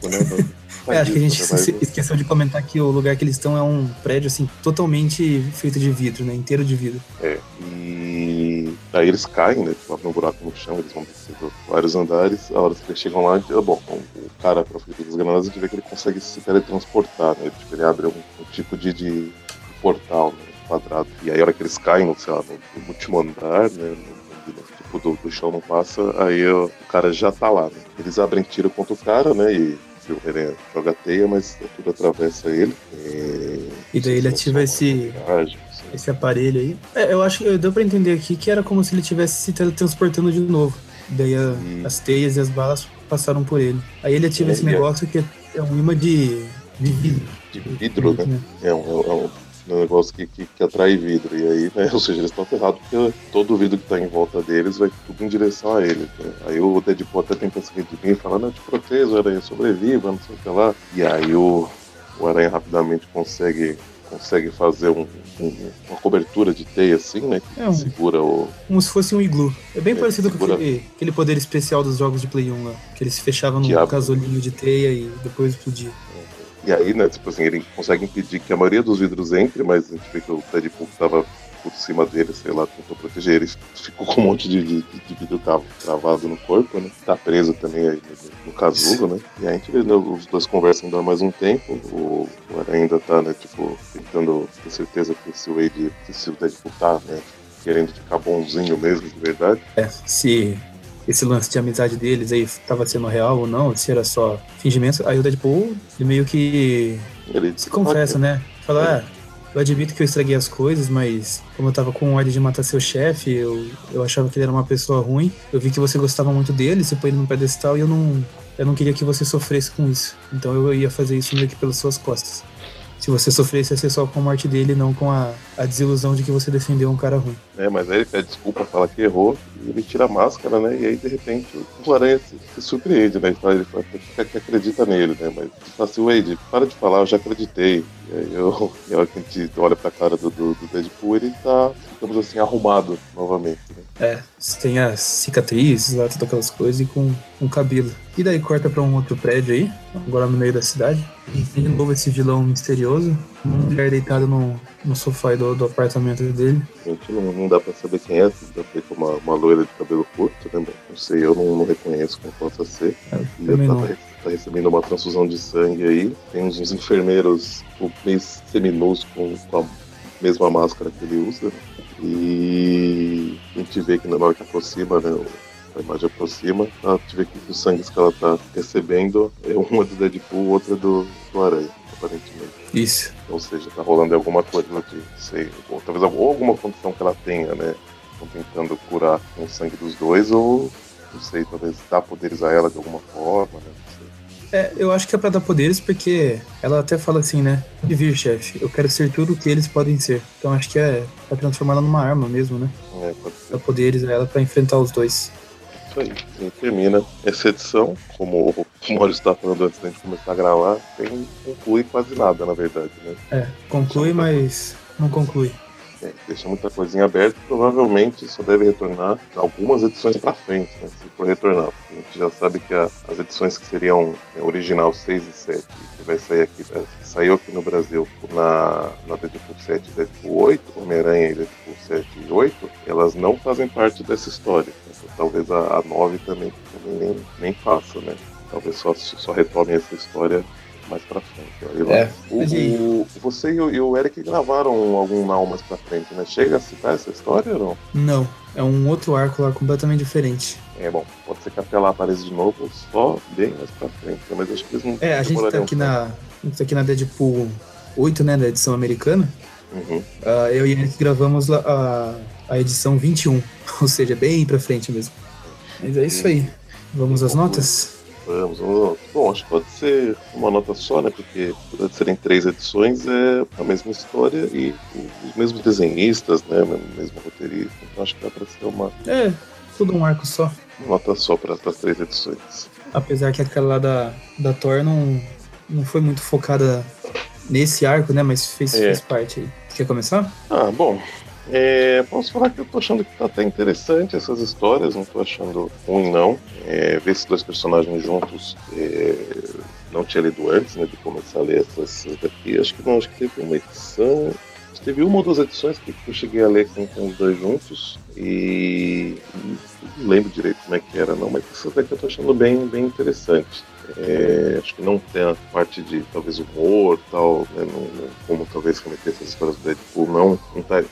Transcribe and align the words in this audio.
Né? 0.04 0.46
É, 0.90 1.00
acho 1.00 1.12
que 1.12 1.18
a 1.18 1.22
gente 1.22 1.44
se- 1.44 1.76
esqueceu 1.82 2.16
de 2.16 2.24
comentar 2.24 2.62
que 2.62 2.80
o 2.80 2.92
lugar 2.92 3.16
que 3.18 3.24
eles 3.24 3.36
estão 3.36 3.58
é 3.58 3.62
um 3.64 3.90
prédio, 4.04 4.28
assim, 4.28 4.48
totalmente 4.62 5.42
feito 5.54 5.80
de 5.80 5.90
vidro, 5.92 6.24
né? 6.24 6.36
Inteiro 6.36 6.64
de 6.64 6.76
vidro. 6.76 7.02
É, 7.20 7.40
e 7.62 8.74
aí 8.94 9.08
eles 9.08 9.26
caem, 9.26 9.66
né? 9.66 9.72
Tipo, 9.74 9.94
abrem 9.96 10.10
um 10.10 10.14
buraco 10.14 10.38
no 10.46 10.56
chão, 10.56 10.78
eles 10.78 10.94
vão 10.94 11.04
descendo 11.04 11.52
vários 11.68 11.96
andares. 11.96 12.52
A 12.52 12.60
hora 12.62 12.76
que 12.76 12.82
eles 12.88 13.00
chegam 13.00 13.26
lá, 13.26 13.36
ah, 13.36 13.62
bom, 13.62 13.82
o 13.90 14.02
cara, 14.42 14.64
pra 14.64 14.80
fazer 14.80 15.04
das 15.04 15.16
granadas, 15.16 15.46
a 15.46 15.50
gente 15.50 15.60
vê 15.60 15.68
que 15.68 15.76
ele 15.76 15.82
consegue 15.82 16.20
se 16.22 16.40
teletransportar, 16.42 17.36
né? 17.42 17.52
Tipo, 17.58 17.76
ele 17.76 17.84
abre 17.84 18.08
um, 18.08 18.12
um 18.12 18.44
tipo 18.52 18.78
de, 18.78 18.94
de 18.94 19.32
portal, 19.82 20.32
né? 20.38 20.47
Quadrado. 20.68 21.08
E 21.24 21.32
aí 21.32 21.40
a 21.40 21.44
hora 21.44 21.54
que 21.54 21.62
eles 21.64 21.78
caem, 21.78 22.14
sei 22.18 22.34
lá, 22.34 22.44
no, 22.44 22.82
no 22.82 22.88
último 22.90 23.20
andar, 23.20 23.70
né? 23.70 23.96
no- 23.96 24.54
no- 24.54 24.54
tipo, 24.78 25.00
do, 25.00 25.18
do 25.22 25.32
chão 25.32 25.52
não 25.52 25.60
passa, 25.62 26.02
aí 26.24 26.48
o 26.48 26.70
cara 26.90 27.12
já 27.12 27.32
tá 27.32 27.50
lá, 27.50 27.66
né? 27.66 27.80
Eles 28.00 28.18
abrem 28.20 28.44
tiro 28.44 28.70
contra 28.70 28.94
o 28.94 28.98
cara, 28.98 29.34
né? 29.34 29.54
E 29.54 29.78
o 30.10 30.22
Aranha 30.26 30.54
joga 30.74 30.94
teia, 30.94 31.28
mas 31.28 31.58
tudo 31.76 31.90
atravessa 31.90 32.50
ele. 32.50 32.74
É, 32.94 33.60
E 33.94 34.00
daí 34.00 34.14
ele 34.14 34.28
ativa 34.30 34.64
esse, 34.64 35.12
Viagem, 35.28 35.58
esse 35.94 36.10
aparelho 36.10 36.62
aí. 36.62 36.78
É, 36.96 37.12
eu 37.12 37.22
acho 37.22 37.40
que 37.40 37.58
deu 37.58 37.74
pra 37.74 37.84
entender 37.84 38.14
aqui 38.14 38.38
que 38.38 38.50
era 38.50 38.64
como 38.64 38.82
se 38.84 38.94
ele 38.94 39.02
estivesse 39.02 39.42
se 39.42 39.52
teletransportando 39.52 40.32
de 40.32 40.40
novo. 40.40 40.78
Daí 41.10 41.36
a- 41.36 41.56
as 41.86 42.00
teias 42.00 42.38
e 42.38 42.40
as 42.40 42.48
balas 42.50 42.88
passaram 43.10 43.44
por 43.44 43.60
ele. 43.60 43.80
Aí 44.02 44.14
ele 44.14 44.28
ativa 44.28 44.50
É, 44.50 44.54
esse 44.54 44.64
e 44.66 44.70
é- 44.70 44.72
negócio 44.72 45.06
que 45.08 45.18
é 45.56 45.62
um 45.62 45.78
imã 45.78 45.94
de, 45.96 46.46
de 46.80 46.92
vidro. 46.94 47.28
de 47.52 47.60
vidro, 47.60 48.14
né? 48.26 48.40
É 48.62 48.74
um, 48.74 48.80
é 48.80 49.14
um- 49.14 49.26
é 49.26 49.30
um 49.70 49.80
negócio 49.80 50.14
que, 50.14 50.26
que, 50.28 50.46
que 50.46 50.64
atrai 50.64 50.96
vidro. 50.98 51.38
E 51.38 51.44
aí, 51.48 51.72
né? 51.76 51.90
Ou 51.94 52.00
seja, 52.00 52.20
eles 52.20 52.32
estão 52.32 52.46
ferrados 52.46 52.80
porque 52.82 53.14
todo 53.32 53.54
o 53.54 53.58
vidro 53.58 53.78
que 53.78 53.88
tá 53.88 54.00
em 54.00 54.08
volta 54.08 54.42
deles 54.42 54.78
vai 54.78 54.92
tudo 55.06 55.24
em 55.24 55.28
direção 55.28 55.76
a 55.78 55.84
ele. 55.86 56.08
né? 56.20 56.32
Aí 56.48 56.60
o 56.60 56.82
Deadpool 56.82 57.22
até 57.22 57.36
tenta 57.36 57.62
se 57.62 57.72
redimir 57.76 58.12
e 58.12 58.16
fala, 58.16 58.40
não, 58.40 58.52
te 58.52 58.62
protejo, 58.62 59.18
Aranha, 59.18 59.42
sobreviva, 59.42 60.12
não 60.12 60.20
sei 60.20 60.36
o 60.36 60.40
que 60.40 60.50
lá. 60.50 60.76
E 60.96 61.04
aí 61.04 61.36
o, 61.36 61.68
o 62.20 62.28
Aranha 62.28 62.50
rapidamente 62.50 63.08
consegue 63.14 63.78
consegue 64.10 64.50
fazer 64.52 64.88
um- 64.88 65.06
um- 65.38 65.70
uma 65.90 66.00
cobertura 66.00 66.54
de 66.54 66.64
teia 66.64 66.96
assim, 66.96 67.20
né? 67.20 67.42
Que 67.42 67.60
É 67.62 67.68
um- 67.68 67.74
segura 67.74 68.24
o. 68.24 68.48
Como 68.66 68.82
se 68.82 68.90
fosse 68.90 69.14
um 69.14 69.22
iglu. 69.22 69.54
É 69.76 69.82
bem 69.82 69.94
É, 69.94 69.98
parecido 69.98 70.30
com 70.30 70.36
segura- 70.38 70.54
aquele, 70.54 70.86
aquele 70.96 71.12
poder 71.12 71.36
especial 71.36 71.84
dos 71.84 71.98
jogos 71.98 72.22
de 72.22 72.28
Play 72.28 72.50
1 72.50 72.64
lá. 72.64 72.74
Que 72.96 73.04
ele 73.04 73.12
se 73.12 73.20
fechava 73.20 73.60
num 73.60 73.68
casolinho 73.86 74.40
de 74.40 74.50
teia 74.50 74.94
e 74.94 75.12
depois 75.22 75.56
explodia. 75.56 75.92
E 76.68 76.74
aí, 76.74 76.94
né, 76.94 77.08
tipo 77.08 77.30
assim, 77.30 77.44
ele 77.44 77.66
consegue 77.74 78.04
impedir 78.04 78.42
que 78.42 78.52
a 78.52 78.58
maioria 78.58 78.84
dos 78.84 79.00
vidros 79.00 79.32
entre, 79.32 79.64
mas 79.64 79.90
a 79.90 79.96
gente 79.96 80.04
vê 80.12 80.20
que 80.20 80.30
o 80.30 80.44
Deadpool 80.52 80.90
tava 81.00 81.26
por 81.64 81.72
cima 81.72 82.06
dele, 82.06 82.34
sei 82.34 82.52
lá, 82.52 82.68
tentou 82.68 82.94
proteger 82.98 83.36
ele, 83.36 83.50
ficou 83.74 84.06
com 84.06 84.20
um 84.20 84.26
monte 84.26 84.50
de, 84.50 84.62
de, 84.62 84.82
de 84.82 85.16
vidro 85.18 85.40
tra- 85.40 85.62
travado 85.80 86.28
no 86.28 86.36
corpo, 86.36 86.78
né? 86.82 86.92
Tá 87.06 87.16
preso 87.16 87.54
também 87.54 87.88
aí 87.88 88.02
no, 88.46 88.52
casulo, 88.52 89.16
né? 89.16 89.22
E 89.40 89.48
aí 89.48 89.56
a 89.56 89.58
gente 89.58 89.72
vê, 89.72 89.82
né, 89.82 89.94
os 89.94 90.26
dois 90.26 90.46
conversam 90.46 90.88
ainda 90.90 91.02
mais 91.02 91.22
um 91.22 91.32
tempo, 91.32 91.72
o, 91.90 92.28
o 92.52 92.72
ainda 92.72 93.00
tá, 93.00 93.22
né, 93.22 93.34
tipo, 93.34 93.78
tentando 93.94 94.50
ter 94.62 94.70
certeza 94.70 95.16
que 95.16 95.38
se 95.38 95.50
o 95.50 95.56
Wade, 95.56 95.90
se 96.12 96.30
o 96.30 96.34
Deadpool 96.34 96.72
tá, 96.78 97.00
né, 97.06 97.22
querendo 97.64 97.94
ficar 97.94 98.18
bonzinho 98.18 98.78
mesmo, 98.78 99.08
de 99.08 99.20
verdade. 99.22 99.62
É, 99.78 99.88
se 99.88 100.58
esse 101.08 101.24
lance 101.24 101.50
de 101.50 101.58
amizade 101.58 101.96
deles 101.96 102.32
aí 102.32 102.48
tava 102.68 102.86
sendo 102.86 103.08
real 103.08 103.40
ou 103.40 103.48
não, 103.48 103.76
se 103.76 103.92
era 103.92 104.04
só 104.04 104.40
fingimento. 104.60 105.08
Aí 105.08 105.18
o 105.18 105.24
Deadpool, 105.24 105.76
ele 106.00 106.08
meio 106.08 106.26
que 106.26 107.00
Ele 107.34 107.54
se 107.56 107.70
confessa, 107.70 108.20
né? 108.20 108.42
Fala, 108.66 109.02
ah, 109.06 109.18
eu 109.56 109.62
admito 109.62 109.96
que 109.96 110.04
eu 110.04 110.06
estraguei 110.06 110.36
as 110.36 110.48
coisas, 110.48 110.90
mas 110.90 111.42
como 111.56 111.70
eu 111.70 111.74
tava 111.74 111.92
com 111.92 112.14
ordem 112.14 112.32
de 112.32 112.40
matar 112.40 112.64
seu 112.64 112.80
chefe, 112.80 113.34
eu, 113.34 113.66
eu 113.92 114.04
achava 114.04 114.30
que 114.30 114.38
ele 114.38 114.44
era 114.44 114.52
uma 114.52 114.64
pessoa 114.64 115.02
ruim. 115.02 115.32
Eu 115.52 115.60
vi 115.60 115.72
que 115.72 115.80
você 115.80 115.98
gostava 115.98 116.32
muito 116.32 116.52
dele, 116.52 116.84
você 116.84 116.96
põe 116.96 117.10
ele 117.10 117.18
num 117.18 117.26
pedestal 117.26 117.78
e 117.78 117.80
eu 117.80 117.88
não, 117.88 118.24
eu 118.58 118.66
não 118.66 118.76
queria 118.76 118.94
que 118.94 119.04
você 119.04 119.24
sofresse 119.24 119.72
com 119.72 119.90
isso. 119.90 120.16
Então 120.34 120.54
eu 120.54 120.74
ia 120.74 120.90
fazer 120.90 121.18
isso 121.18 121.36
meio 121.36 121.48
que 121.48 121.56
pelas 121.56 121.78
suas 121.78 121.98
costas. 121.98 122.44
Se 123.00 123.12
você 123.12 123.32
sofresse, 123.32 123.74
ia 123.74 123.78
ser 123.78 123.90
só 123.90 124.06
com 124.06 124.20
a 124.20 124.24
morte 124.24 124.48
dele, 124.48 124.76
não 124.76 124.94
com 124.94 125.10
a, 125.10 125.32
a 125.58 125.66
desilusão 125.66 126.14
de 126.14 126.24
que 126.24 126.32
você 126.32 126.52
defendeu 126.52 126.90
um 126.92 126.98
cara 126.98 127.18
ruim. 127.18 127.36
É, 127.58 127.70
mas 127.70 127.90
aí 127.90 127.98
ele 127.98 128.06
pede 128.06 128.28
desculpa, 128.28 128.66
fala 128.66 128.88
que 128.88 129.02
errou, 129.02 129.38
ele 129.66 129.82
tira 129.82 130.06
a 130.06 130.08
máscara, 130.08 130.60
né? 130.60 130.78
E 130.80 130.86
aí, 130.86 130.96
de 130.96 131.08
repente, 131.08 131.48
o 131.86 131.94
Aranha 131.94 132.20
se, 132.20 132.36
se 132.56 132.62
surpreende, 132.62 133.20
né? 133.20 133.30
Ele 133.30 133.66
fala, 133.66 133.84
que, 133.84 134.38
acredita 134.38 134.86
nele, 134.86 135.18
né? 135.20 135.32
Mas 135.36 135.50
fala 135.76 135.90
assim, 135.90 136.04
Wade, 136.04 136.40
para 136.52 136.66
de 136.66 136.76
falar, 136.76 137.00
eu 137.00 137.06
já 137.06 137.18
acreditei. 137.18 137.84
E 138.10 138.18
aí, 138.18 138.34
eu, 138.34 138.72
e 138.90 138.94
a 138.94 138.98
hora 138.98 139.08
que 139.08 139.20
a 139.20 139.22
gente 139.22 139.52
olha 139.58 139.76
pra 139.76 139.92
cara 139.92 140.18
do, 140.18 140.30
do, 140.30 140.54
do 140.54 140.68
Deadpool, 140.72 141.16
ele 141.16 141.32
tá, 141.44 141.72
digamos 142.00 142.18
assim, 142.18 142.40
arrumado 142.40 142.98
novamente, 143.16 143.60
né? 143.76 143.84
É, 144.00 144.20
tem 144.62 144.80
as 144.80 145.00
cicatrizes 145.00 145.96
lá, 145.96 146.08
todas 146.08 146.24
aquelas 146.24 146.50
coisas 146.50 146.82
e 146.82 146.86
com 146.86 147.12
um 147.42 147.48
cabelo. 147.48 147.92
E 148.18 148.24
daí 148.24 148.40
corta 148.40 148.70
pra 148.70 148.82
um 148.82 148.96
outro 148.96 149.16
prédio 149.16 149.54
aí, 149.54 149.72
agora 150.08 150.26
no 150.26 150.38
meio 150.38 150.54
da 150.54 150.62
cidade. 150.62 151.06
E 151.34 151.42
tem 151.42 151.64
de 151.64 151.70
novo 151.70 151.92
esse 151.92 152.10
vilão 152.10 152.44
misterioso, 152.44 153.18
uma 153.44 153.58
mulher 153.58 153.92
deitada 153.92 154.26
no, 154.26 154.60
no 154.86 154.96
sofá 154.96 155.36
do, 155.36 155.56
do 155.56 155.66
apartamento 155.66 156.24
dele. 156.24 156.62
Gente 156.86 157.12
não, 157.12 157.22
não 157.34 157.48
dá 157.48 157.60
pra 157.60 157.74
saber 157.74 158.00
quem 158.00 158.20
é, 158.20 158.28
dá 158.30 158.32
pra 158.54 158.64
ver 158.74 158.82
que 158.82 158.94
é 158.94 158.98
uma, 158.98 159.12
uma 159.16 159.36
loira 159.36 159.64
de 159.64 159.70
cabelo 159.78 160.06
curto, 160.16 160.50
né? 160.54 160.66
Não 160.90 160.96
sei, 160.98 161.26
eu 161.26 161.36
não, 161.36 161.58
não 161.58 161.66
reconheço 161.66 162.20
quem 162.22 162.32
possa 162.32 162.64
ser. 162.64 162.96
Eu 163.12 163.56
E 163.56 163.58
tá, 163.58 163.74
não. 163.74 163.88
tá- 163.88 163.98
tá 164.24 164.30
recebendo 164.30 164.68
uma 164.70 164.82
transfusão 164.82 165.28
de 165.28 165.38
sangue 165.38 165.84
aí. 165.84 166.16
Tem 166.32 166.44
uns, 166.44 166.60
uns 166.60 166.72
enfermeiros 166.72 167.64
tipo, 167.74 167.92
meio 168.06 168.20
seminus 168.20 169.04
com, 169.16 169.36
com 169.50 169.60
a 169.62 169.66
mesma 170.22 170.50
máscara 170.50 170.92
que 170.92 171.06
ele 171.06 171.28
usa. 171.28 171.52
E 172.02 173.40
a 173.56 173.60
gente 173.60 173.82
vê 173.82 173.98
que 173.98 174.08
na 174.08 174.18
hora 174.18 174.34
que 174.34 174.44
aproxima, 174.44 175.00
né? 175.00 175.10
O- 175.78 175.80
A 175.80 175.84
imagem 175.84 176.08
aproxima, 176.08 176.68
a 176.84 176.92
gente 176.98 177.16
vê 177.16 177.26
que 177.26 177.32
os 177.52 177.60
sangues 177.62 177.90
que 177.90 178.00
ela 178.00 178.12
tá 178.12 178.38
recebendo 178.56 179.32
é 179.46 179.54
um 179.54 179.82
é 179.82 179.86
do 179.86 179.96
Deadpool, 179.96 180.40
o 180.46 180.50
outro 180.50 180.74
é 180.74 180.78
do, 180.78 181.08
do 181.32 181.44
Aranha, 181.44 181.70
aparentemente. 181.94 182.52
Isso. 182.74 183.14
Ou 183.30 183.40
seja, 183.40 183.70
tá 183.76 183.82
rolando 183.82 184.14
alguma 184.16 184.44
coisa 184.44 184.68
de, 184.90 185.02
sei, 185.18 185.50
ou 185.70 185.82
talvez 185.86 186.04
ou 186.04 186.30
alguma 186.30 186.56
condição 186.56 186.92
que 186.92 187.02
ela 187.02 187.16
tenha, 187.26 187.54
né? 187.56 187.76
Estão 188.14 188.28
tentando 188.30 188.78
curar 188.90 189.20
com 189.36 189.44
o 189.44 189.50
sangue 189.50 189.78
dos 189.78 189.94
dois, 189.96 190.32
ou 190.32 190.72
não 191.14 191.22
sei, 191.22 191.46
talvez 191.46 191.76
dar 191.90 192.02
poderes 192.02 192.42
a 192.44 192.52
ela 192.52 192.70
de 192.70 192.78
alguma 192.78 193.00
forma, 193.14 193.60
né? 193.60 193.72
É, 194.50 194.72
eu 194.78 194.94
acho 194.94 195.06
que 195.10 195.14
é 195.14 195.18
pra 195.20 195.30
dar 195.30 195.42
poderes 195.42 195.78
porque 195.82 196.40
ela 196.62 196.80
até 196.80 196.98
fala 196.98 197.20
assim, 197.20 197.42
né? 197.42 197.66
De 197.84 197.94
vir, 197.94 198.16
chefe, 198.16 198.58
eu 198.62 198.70
quero 198.70 198.90
ser 198.90 199.12
tudo 199.12 199.34
o 199.34 199.36
que 199.36 199.50
eles 199.50 199.68
podem 199.68 200.00
ser. 200.00 200.22
Então 200.40 200.54
acho 200.54 200.70
que 200.70 200.80
é 200.80 201.04
pra 201.28 201.38
transformar 201.38 201.74
ela 201.74 201.82
numa 201.82 202.02
arma 202.02 202.30
mesmo, 202.30 202.58
né? 202.58 202.70
É, 203.04 203.14
pode 203.22 203.36
ser. 203.36 203.52
Dar 203.52 203.60
poderes 203.60 204.04
a 204.06 204.12
ela 204.12 204.26
pra 204.26 204.42
enfrentar 204.42 204.78
os 204.80 204.90
dois. 204.90 205.32
Isso 205.98 206.00
aí. 206.02 206.48
E 206.48 206.52
termina 206.52 207.04
essa 207.26 207.50
edição, 207.50 207.96
como 208.18 208.50
o 208.50 208.94
Maurício 208.94 209.20
estava 209.20 209.36
falando 209.36 209.66
antes 209.66 209.80
da 209.80 209.90
gente 209.90 210.00
começar 210.02 210.32
a 210.32 210.36
gravar, 210.36 210.78
tem, 210.96 211.28
conclui 211.44 211.84
quase 211.84 212.16
nada, 212.16 212.46
na 212.46 212.54
verdade, 212.54 212.92
né? 213.04 213.16
É, 213.32 213.48
conclui, 213.70 214.14
mas 214.14 214.76
não 215.00 215.10
conclui. 215.10 215.52
É, 216.04 216.12
deixa 216.28 216.48
muita 216.48 216.70
coisinha 216.70 217.06
aberta, 217.06 217.36
provavelmente 217.48 218.28
só 218.28 218.44
deve 218.44 218.66
retornar 218.66 219.18
algumas 219.36 219.82
edições 219.82 220.16
pra 220.16 220.32
frente, 220.32 220.70
né, 220.80 220.90
se 220.90 221.10
for 221.18 221.26
retornar. 221.26 221.70
A 221.90 221.94
gente 221.96 222.20
já 222.20 222.30
sabe 222.30 222.60
que 222.60 222.72
a- 222.72 222.88
as 223.08 223.18
edições 223.18 223.58
que 223.58 223.66
seriam 223.66 224.14
é, 224.38 224.44
original 224.44 224.94
6 224.94 225.24
e 225.28 225.34
7, 225.34 225.64
que 225.98 226.04
vai 226.04 226.20
sair 226.20 226.42
aqui, 226.44 226.64
é, 226.72 226.80
que 227.02 227.08
saiu 227.08 227.34
aqui 227.34 227.52
no 227.52 227.64
Brasil 227.64 228.08
na, 228.32 228.92
na 229.08 229.16
Deadpool 229.16 229.56
7 229.60 229.88
e 229.90 229.92
Deadpool 229.94 230.40
8, 230.44 230.62
Homem-Aranha 230.76 231.30
e 231.32 231.34
Deadpool 231.34 231.76
7 231.88 232.08
e 232.30 232.32
8, 232.32 232.70
elas 232.86 233.16
não 233.16 233.36
fazem 233.36 233.68
parte 233.68 234.04
dessa 234.04 234.30
história. 234.30 234.72
Talvez 235.18 235.50
a, 235.52 235.80
a 235.80 235.84
9 235.84 236.20
também, 236.20 236.54
também 236.72 237.00
nem, 237.00 237.16
nem 237.40 237.54
faça, 237.54 238.00
né? 238.02 238.16
Talvez 238.52 238.76
só, 238.78 238.94
só 238.94 239.32
retome 239.32 239.74
essa 239.74 239.96
história 239.96 240.44
mais 240.90 241.02
pra 241.04 241.20
frente. 241.20 241.50
Olha 241.70 241.86
lá. 241.86 241.96
É, 241.98 242.12
O, 242.32 242.44
e- 242.44 242.76
o- 242.78 243.08
você 243.22 243.52
e 243.52 243.60
o, 243.60 243.70
e 243.70 243.82
o 243.82 243.98
Eric 243.98 244.22
gravaram 244.24 244.72
algum 244.96 245.26
Now 245.26 245.46
mais 245.46 245.62
pra 245.64 245.76
frente, 245.78 246.14
né? 246.14 246.24
Chega 246.26 246.56
a 246.58 246.60
citar 246.60 246.94
essa 246.96 247.10
história 247.10 247.54
ou 247.54 247.60
não? 247.60 247.78
Não, 247.94 248.28
é 248.56 248.64
um 248.64 248.88
outro 248.88 249.16
arco 249.16 249.42
lá 249.42 249.52
completamente 249.52 250.00
diferente. 250.00 250.58
É 250.80 250.90
bom, 250.90 251.04
pode 251.26 251.42
ser 251.44 251.50
que 251.52 251.60
até 251.60 251.78
lá 251.78 251.90
apareça 251.90 252.24
de 252.24 252.32
novo, 252.34 252.70
só 252.92 253.18
bem 253.36 253.54
mais 253.58 253.70
pra 253.72 253.90
frente, 253.90 254.22
mas 254.30 254.52
acho 254.52 254.64
que 254.64 254.76
eles 254.76 254.86
não 254.86 254.98
É, 255.02 255.18
a 255.18 255.24
gente 255.24 255.42
tá 255.52 255.58
aqui 255.58 255.76
na, 255.76 256.10
Estamos 256.38 256.62
aqui 256.62 256.76
na 256.76 256.84
Deadpool 256.84 257.50
8, 257.98 258.24
né, 258.24 258.38
da 258.38 258.48
edição 258.48 258.74
americana. 258.76 259.28
Uhum. 259.74 259.98
Uh, 259.98 260.48
eu 260.54 260.66
e 260.66 260.72
ele 260.72 260.92
gravamos 260.98 261.52
a, 261.52 262.16
a 262.50 262.60
edição 262.60 262.98
21, 262.98 263.42
ou 263.82 263.88
seja, 263.88 264.16
bem 264.16 264.46
pra 264.46 264.60
frente 264.60 264.92
mesmo. 264.92 265.14
Mas 265.82 265.98
é 265.98 266.06
isso 266.06 266.26
aí. 266.26 266.50
Vamos 266.94 267.22
às 267.22 267.36
notas? 267.36 267.98
Vamos, 268.26 268.60
vamos. 268.60 268.98
Bom, 269.14 269.32
acho 269.32 269.44
que 269.44 269.50
pode 269.50 269.70
ser 269.70 270.18
uma 270.34 270.52
nota 270.52 270.74
só, 270.74 271.02
né? 271.02 271.10
Porque 271.10 271.54
apesar 271.70 271.88
de 271.88 271.96
serem 271.96 272.16
três 272.16 272.46
edições, 272.46 273.08
é 273.08 273.46
a 273.58 273.64
mesma 273.64 273.92
história 273.92 274.50
e 274.52 274.76
os 275.30 275.36
mesmos 275.36 275.62
desenhistas, 275.62 276.44
né? 276.44 276.62
O 276.62 277.00
mesmo 277.00 277.22
roteirista. 277.24 277.74
Então 277.84 278.04
acho 278.04 278.16
que 278.16 278.24
dá 278.24 278.30
pra 278.30 278.46
ser 278.46 278.66
uma. 278.66 278.92
É, 279.06 279.32
tudo 279.78 279.96
um 279.96 280.04
arco 280.04 280.26
só. 280.28 280.52
Uma 280.80 280.98
nota 280.98 281.16
só 281.16 281.38
para 281.38 281.54
as 281.54 281.78
três 281.78 282.00
edições. 282.02 282.70
Apesar 282.94 283.32
que 283.32 283.42
aquela 283.42 283.68
lá 283.68 283.80
da, 283.80 284.14
da 284.38 284.54
Thor 284.54 284.84
não, 284.84 285.22
não 285.70 285.86
foi 285.86 286.02
muito 286.02 286.22
focada 286.22 286.86
nesse 287.50 287.86
arco, 287.86 288.12
né? 288.12 288.24
Mas 288.24 288.46
fez, 288.46 288.74
é. 288.74 288.80
fez 288.80 289.02
parte 289.02 289.40
aí. 289.40 289.50
Quer 289.74 289.88
começar? 289.88 290.30
Ah, 290.50 290.70
bom. 290.72 291.00
É, 291.50 292.04
posso 292.10 292.32
falar 292.32 292.50
que 292.50 292.60
eu 292.60 292.66
tô 292.66 292.78
achando 292.78 293.06
que 293.06 293.18
tá 293.18 293.26
até 293.26 293.44
interessante 293.44 294.16
essas 294.16 294.40
histórias, 294.42 294.96
não 294.96 295.06
tô 295.06 295.22
achando 295.22 295.72
ruim 295.88 296.12
não. 296.12 296.38
É, 296.66 297.00
ver 297.00 297.12
esses 297.12 297.26
dois 297.26 297.44
personagens 297.44 298.04
juntos 298.04 298.58
é, 298.74 299.16
não 299.92 300.04
tinha 300.04 300.24
lido 300.24 300.50
antes, 300.50 300.76
né, 300.76 300.86
de 300.86 300.98
começar 300.98 301.40
a 301.40 301.44
ler 301.44 301.62
essas, 301.62 302.06
daqui. 302.22 302.60
Acho 302.60 302.74
que 302.74 302.88
não, 302.88 302.98
acho 302.98 303.10
que 303.10 303.28
teve 303.28 303.42
uma 303.42 303.56
edição. 303.56 304.34
Teve 304.84 305.04
uma 305.04 305.18
ou 305.18 305.24
duas 305.24 305.40
edições 305.40 305.80
que 305.80 305.94
eu 306.08 306.14
cheguei 306.14 306.42
a 306.44 306.48
ler 306.48 306.70
com, 306.70 306.88
com 306.88 307.08
os 307.08 307.18
dois 307.18 307.38
juntos 307.38 308.00
e 308.16 309.18
não 309.98 310.08
lembro 310.08 310.30
direito 310.30 310.58
como 310.64 310.76
é 310.76 310.80
que 310.80 310.98
era 310.98 311.14
não, 311.14 311.30
mas 311.30 311.44
essas 311.52 311.74
daqui 311.74 311.92
eu 311.92 311.98
tô 311.98 312.08
achando 312.08 312.34
bem, 312.34 312.68
bem 312.68 312.86
interessante. 312.86 313.66
É, 313.98 314.58
acho 314.62 314.76
que 314.76 314.82
não 314.82 314.98
tem 314.98 315.24
a 315.24 315.36
parte 315.52 315.82
de 315.82 316.04
talvez 316.14 316.40
humor 316.40 317.00
tal, 317.12 317.48
né, 317.56 317.66
não, 317.66 317.82
não, 317.82 318.10
como 318.26 318.48
talvez 318.52 318.80
remeter 318.80 319.14
essas 319.14 319.30
histórias 319.30 319.58
do 319.58 319.64
Deadpool, 319.64 320.08
não, 320.08 320.40
não 320.56 320.62
tá, 320.62 320.84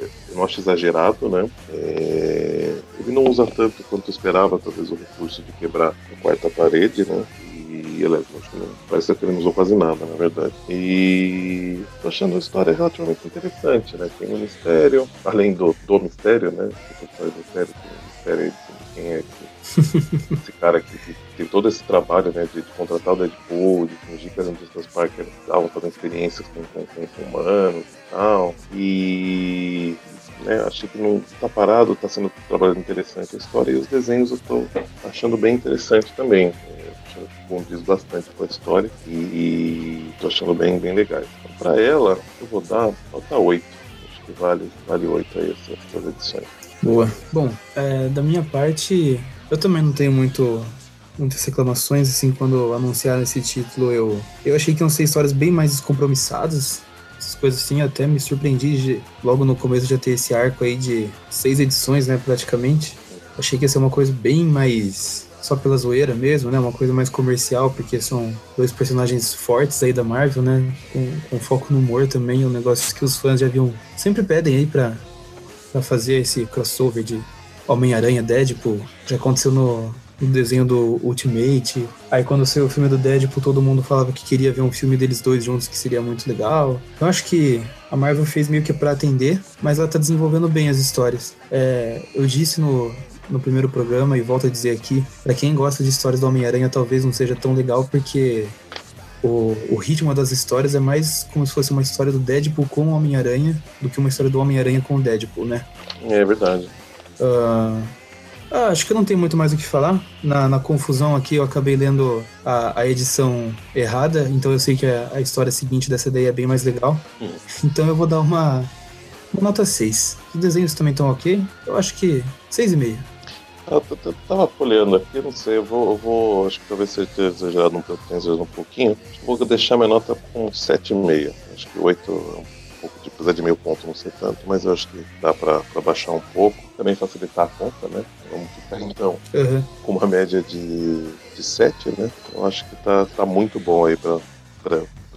eu 0.00 0.34
não 0.34 0.44
acho 0.44 0.60
exagerado, 0.60 1.28
né? 1.28 1.48
É, 1.70 2.74
ele 3.00 3.12
não 3.12 3.24
usa 3.24 3.46
tanto 3.46 3.82
quanto 3.84 4.10
esperava, 4.10 4.58
talvez 4.58 4.90
o 4.90 4.94
recurso 4.94 5.42
de 5.42 5.52
quebrar 5.52 5.94
a 6.12 6.22
quarta 6.22 6.50
parede, 6.50 7.04
né? 7.04 7.24
E 7.40 8.02
ele, 8.02 8.08
não, 8.08 8.68
parece 8.88 9.14
que 9.14 9.24
ele 9.24 9.32
não 9.32 9.40
usou 9.40 9.52
quase 9.52 9.74
nada, 9.74 10.04
na 10.04 10.16
verdade. 10.16 10.54
E 10.68 11.82
tô 12.02 12.08
achando 12.08 12.36
a 12.36 12.38
história 12.38 12.72
relativamente 12.72 13.26
interessante, 13.26 13.96
né? 13.96 14.10
Tem 14.18 14.32
um 14.32 14.38
mistério, 14.38 15.08
além 15.24 15.52
do, 15.52 15.74
do 15.86 16.00
mistério, 16.00 16.50
né? 16.50 16.70
Faz 17.16 17.36
mistério, 17.36 17.74
tem 17.74 17.90
um 17.90 18.04
mistério 18.06 18.50
de 18.50 18.94
quem 18.94 19.12
é 19.12 19.22
que 19.22 19.54
esse 20.34 20.52
cara 20.60 20.80
que, 20.80 20.96
que, 20.98 21.16
tem 21.36 21.46
todo 21.46 21.68
esse 21.68 21.82
trabalho 21.84 22.32
né, 22.32 22.46
de, 22.52 22.62
de, 22.62 22.70
contratar 22.72 23.14
o 23.14 23.16
Deadpool, 23.16 23.86
de 23.86 23.94
fingir 23.96 24.32
que 24.32 24.40
as 24.40 24.46
indústrias 24.46 24.86
Parker 24.86 25.26
estavam 25.40 25.68
fazendo 25.68 25.90
experiências 25.90 26.46
com, 26.48 26.62
com, 26.62 26.86
com, 26.86 27.22
humanos 27.22 27.84
tal. 28.14 28.54
E 28.72 29.96
né, 30.44 30.62
achei 30.66 30.88
que 30.88 30.98
não 30.98 31.16
está 31.16 31.48
parado, 31.48 31.92
está 31.92 32.08
sendo 32.08 32.26
um 32.26 32.48
trabalho 32.48 32.78
interessante 32.78 33.34
a 33.34 33.38
história. 33.38 33.72
E 33.72 33.74
os 33.74 33.86
desenhos 33.88 34.30
eu 34.30 34.36
estou 34.36 34.66
achando 35.04 35.36
bem 35.36 35.56
interessante 35.56 36.12
também. 36.16 36.52
Acho 37.06 37.18
que 37.18 37.48
condiz 37.48 37.80
bastante 37.82 38.30
com 38.36 38.44
a 38.44 38.46
história 38.46 38.90
e 39.06 40.10
estou 40.14 40.28
achando 40.28 40.54
bem, 40.54 40.78
bem 40.78 40.94
legais. 40.94 41.26
Então, 41.40 41.56
para 41.58 41.80
ela, 41.80 42.18
eu 42.40 42.46
vou 42.46 42.60
dar 42.60 42.92
nota 43.12 43.36
8. 43.36 43.64
Acho 44.10 44.22
que 44.22 44.32
vale, 44.32 44.70
vale 44.86 45.06
8 45.06 45.38
aí 45.38 45.50
essas, 45.52 45.78
essas 45.88 46.08
edições. 46.08 46.46
Boa. 46.82 47.10
Bom, 47.32 47.50
é, 47.74 48.08
da 48.08 48.22
minha 48.22 48.42
parte, 48.42 49.20
eu 49.50 49.56
também 49.56 49.82
não 49.82 49.92
tenho 49.92 50.12
muito 50.12 50.64
muitas 51.16 51.44
reclamações, 51.44 52.08
assim, 52.08 52.32
quando 52.32 52.72
anunciaram 52.72 53.22
esse 53.22 53.40
título, 53.40 53.92
eu, 53.92 54.20
eu 54.44 54.56
achei 54.56 54.74
que 54.74 54.82
iam 54.82 54.88
ser 54.88 55.04
histórias 55.04 55.32
bem 55.32 55.48
mais 55.48 55.70
descompromissadas, 55.70 56.82
essas 57.24 57.34
coisas 57.34 57.60
assim, 57.62 57.80
até 57.80 58.06
me 58.06 58.20
surpreendi 58.20 58.76
de, 58.76 59.02
logo 59.22 59.44
no 59.44 59.56
começo 59.56 59.86
já 59.86 59.96
ter 59.96 60.12
esse 60.12 60.34
arco 60.34 60.62
aí 60.62 60.76
de 60.76 61.08
seis 61.30 61.58
edições, 61.58 62.06
né, 62.06 62.20
praticamente. 62.22 62.96
Achei 63.38 63.58
que 63.58 63.64
ia 63.64 63.68
ser 63.68 63.78
uma 63.78 63.90
coisa 63.90 64.12
bem 64.12 64.44
mais 64.44 65.26
só 65.40 65.56
pela 65.56 65.76
zoeira 65.76 66.14
mesmo, 66.14 66.50
né, 66.50 66.58
uma 66.58 66.72
coisa 66.72 66.92
mais 66.92 67.08
comercial, 67.08 67.70
porque 67.70 68.00
são 68.00 68.34
dois 68.56 68.72
personagens 68.72 69.34
fortes 69.34 69.82
aí 69.82 69.92
da 69.92 70.04
Marvel, 70.04 70.42
né, 70.42 70.72
com, 70.92 71.12
com 71.30 71.38
foco 71.38 71.72
no 71.72 71.78
humor 71.78 72.06
também, 72.06 72.44
um 72.46 72.50
negócio 72.50 72.94
que 72.94 73.04
os 73.04 73.16
fãs 73.16 73.40
já 73.40 73.48
viam, 73.48 73.72
sempre 73.96 74.22
pedem 74.22 74.56
aí 74.56 74.66
pra, 74.66 74.96
pra 75.72 75.82
fazer 75.82 76.20
esse 76.20 76.46
crossover 76.46 77.02
de 77.02 77.20
Homem-Aranha, 77.68 78.22
Deadpool, 78.22 78.80
já 79.06 79.16
aconteceu 79.16 79.52
no, 79.52 79.94
no, 80.20 80.28
desenho 80.28 80.64
do 80.64 81.00
Ultimate. 81.02 81.86
Aí 82.10 82.24
quando 82.24 82.44
saiu 82.46 82.66
o 82.66 82.68
filme 82.68 82.88
do 82.88 82.98
Deadpool, 82.98 83.42
todo 83.42 83.62
mundo 83.62 83.82
falava 83.82 84.12
que 84.12 84.24
queria 84.24 84.52
ver 84.52 84.62
um 84.62 84.72
filme 84.72 84.96
deles 84.96 85.20
dois 85.20 85.44
juntos, 85.44 85.68
que 85.68 85.76
seria 85.76 86.00
muito 86.00 86.26
legal. 86.28 86.80
Eu 87.00 87.06
acho 87.06 87.24
que 87.24 87.62
a 87.90 87.96
Marvel 87.96 88.24
fez 88.24 88.48
meio 88.48 88.62
que 88.62 88.72
para 88.72 88.92
atender, 88.92 89.40
mas 89.62 89.78
ela 89.78 89.88
tá 89.88 89.98
desenvolvendo 89.98 90.48
bem 90.48 90.68
as 90.68 90.78
histórias. 90.78 91.34
É, 91.50 92.02
eu 92.14 92.26
disse 92.26 92.60
no, 92.60 92.94
no 93.28 93.40
primeiro 93.40 93.68
programa 93.68 94.16
e 94.18 94.20
volto 94.20 94.46
a 94.46 94.50
dizer 94.50 94.70
aqui, 94.70 95.04
para 95.22 95.34
quem 95.34 95.54
gosta 95.54 95.82
de 95.82 95.90
histórias 95.90 96.20
do 96.20 96.26
Homem-Aranha, 96.26 96.68
talvez 96.68 97.04
não 97.04 97.12
seja 97.12 97.34
tão 97.34 97.54
legal 97.54 97.84
porque 97.84 98.46
o, 99.22 99.56
o, 99.70 99.76
ritmo 99.76 100.14
das 100.14 100.30
histórias 100.30 100.74
é 100.74 100.80
mais 100.80 101.26
como 101.32 101.46
se 101.46 101.52
fosse 101.52 101.72
uma 101.72 101.80
história 101.80 102.12
do 102.12 102.18
Deadpool 102.18 102.66
com 102.68 102.88
o 102.88 102.90
Homem-Aranha 102.90 103.56
do 103.80 103.88
que 103.88 103.98
uma 103.98 104.08
história 104.08 104.30
do 104.30 104.38
Homem-Aranha 104.38 104.82
com 104.82 104.96
o 104.96 105.00
Deadpool, 105.00 105.46
né? 105.46 105.64
É 106.02 106.24
verdade. 106.24 106.68
Uh, 107.18 107.82
ah, 108.54 108.68
acho 108.68 108.86
que 108.86 108.94
não 108.94 109.04
tem 109.04 109.16
muito 109.16 109.36
mais 109.36 109.52
o 109.52 109.56
que 109.56 109.64
falar. 109.64 110.00
Na, 110.22 110.48
na 110.48 110.60
confusão 110.60 111.16
aqui, 111.16 111.34
eu 111.34 111.42
acabei 111.42 111.74
lendo 111.74 112.24
a, 112.44 112.82
a, 112.82 112.86
edição 112.86 113.52
errada, 113.74 114.28
então 114.30 114.52
eu 114.52 114.60
sei 114.60 114.76
que 114.76 114.86
a, 114.86 115.10
a, 115.12 115.20
história 115.20 115.50
seguinte 115.50 115.90
dessa 115.90 116.08
daí 116.08 116.26
é 116.26 116.32
bem 116.32 116.46
mais 116.46 116.62
legal. 116.62 116.96
Hum. 117.20 117.32
Então 117.64 117.84
eu 117.88 117.96
vou 117.96 118.06
dar 118.06 118.20
uma, 118.20 118.64
uma 119.32 119.42
nota 119.42 119.64
6. 119.64 120.18
Os 120.32 120.40
desenhos 120.40 120.72
também 120.72 120.92
estão 120.92 121.10
ok. 121.10 121.42
Eu 121.66 121.76
acho 121.76 121.94
que 121.94 122.22
6,5. 122.48 122.96
Eu, 123.68 123.82
eu 124.04 124.14
tava 124.28 124.46
folheando 124.46 124.94
aqui, 124.94 125.20
não 125.20 125.32
sei, 125.32 125.56
eu 125.56 125.64
vou, 125.64 125.90
eu 125.90 125.96
vou 125.96 126.46
acho 126.46 126.60
que 126.60 126.68
talvez 126.68 126.90
seja 126.90 127.10
exagerado 127.18 127.76
um, 127.76 127.82
pouquinho, 127.82 128.40
um 128.40 128.46
pouquinho. 128.46 128.98
Vou 129.26 129.44
deixar 129.44 129.76
minha 129.76 129.88
nota 129.88 130.16
com 130.32 130.48
7,5. 130.48 131.34
Acho 131.52 131.66
que 131.66 131.78
8 131.80 132.10
é 132.12 132.40
um 132.40 132.53
pouco 132.84 133.00
de, 133.02 133.08
apesar 133.08 133.32
de 133.32 133.42
meio 133.42 133.56
ponto, 133.56 133.86
não 133.86 133.94
sei 133.94 134.12
tanto, 134.18 134.38
mas 134.46 134.64
eu 134.64 134.72
acho 134.72 134.88
que 134.88 135.04
dá 135.20 135.32
pra 135.32 135.62
baixar 135.82 136.12
um 136.12 136.20
pouco. 136.32 136.56
Também 136.76 136.94
facilitar 136.94 137.46
a 137.46 137.48
conta, 137.48 137.88
né? 137.88 138.04
Vamos 138.30 138.50
ficar 138.50 138.80
então 138.80 139.16
uhum. 139.32 139.62
com 139.82 139.92
uma 139.92 140.06
média 140.06 140.42
de, 140.42 141.12
de 141.34 141.42
7, 141.42 141.94
né? 141.98 142.10
Eu 142.34 142.44
acho 142.44 142.64
que 142.68 142.76
tá, 142.76 143.06
tá 143.16 143.24
muito 143.24 143.58
bom 143.60 143.86
aí 143.86 143.96
pra 143.96 144.18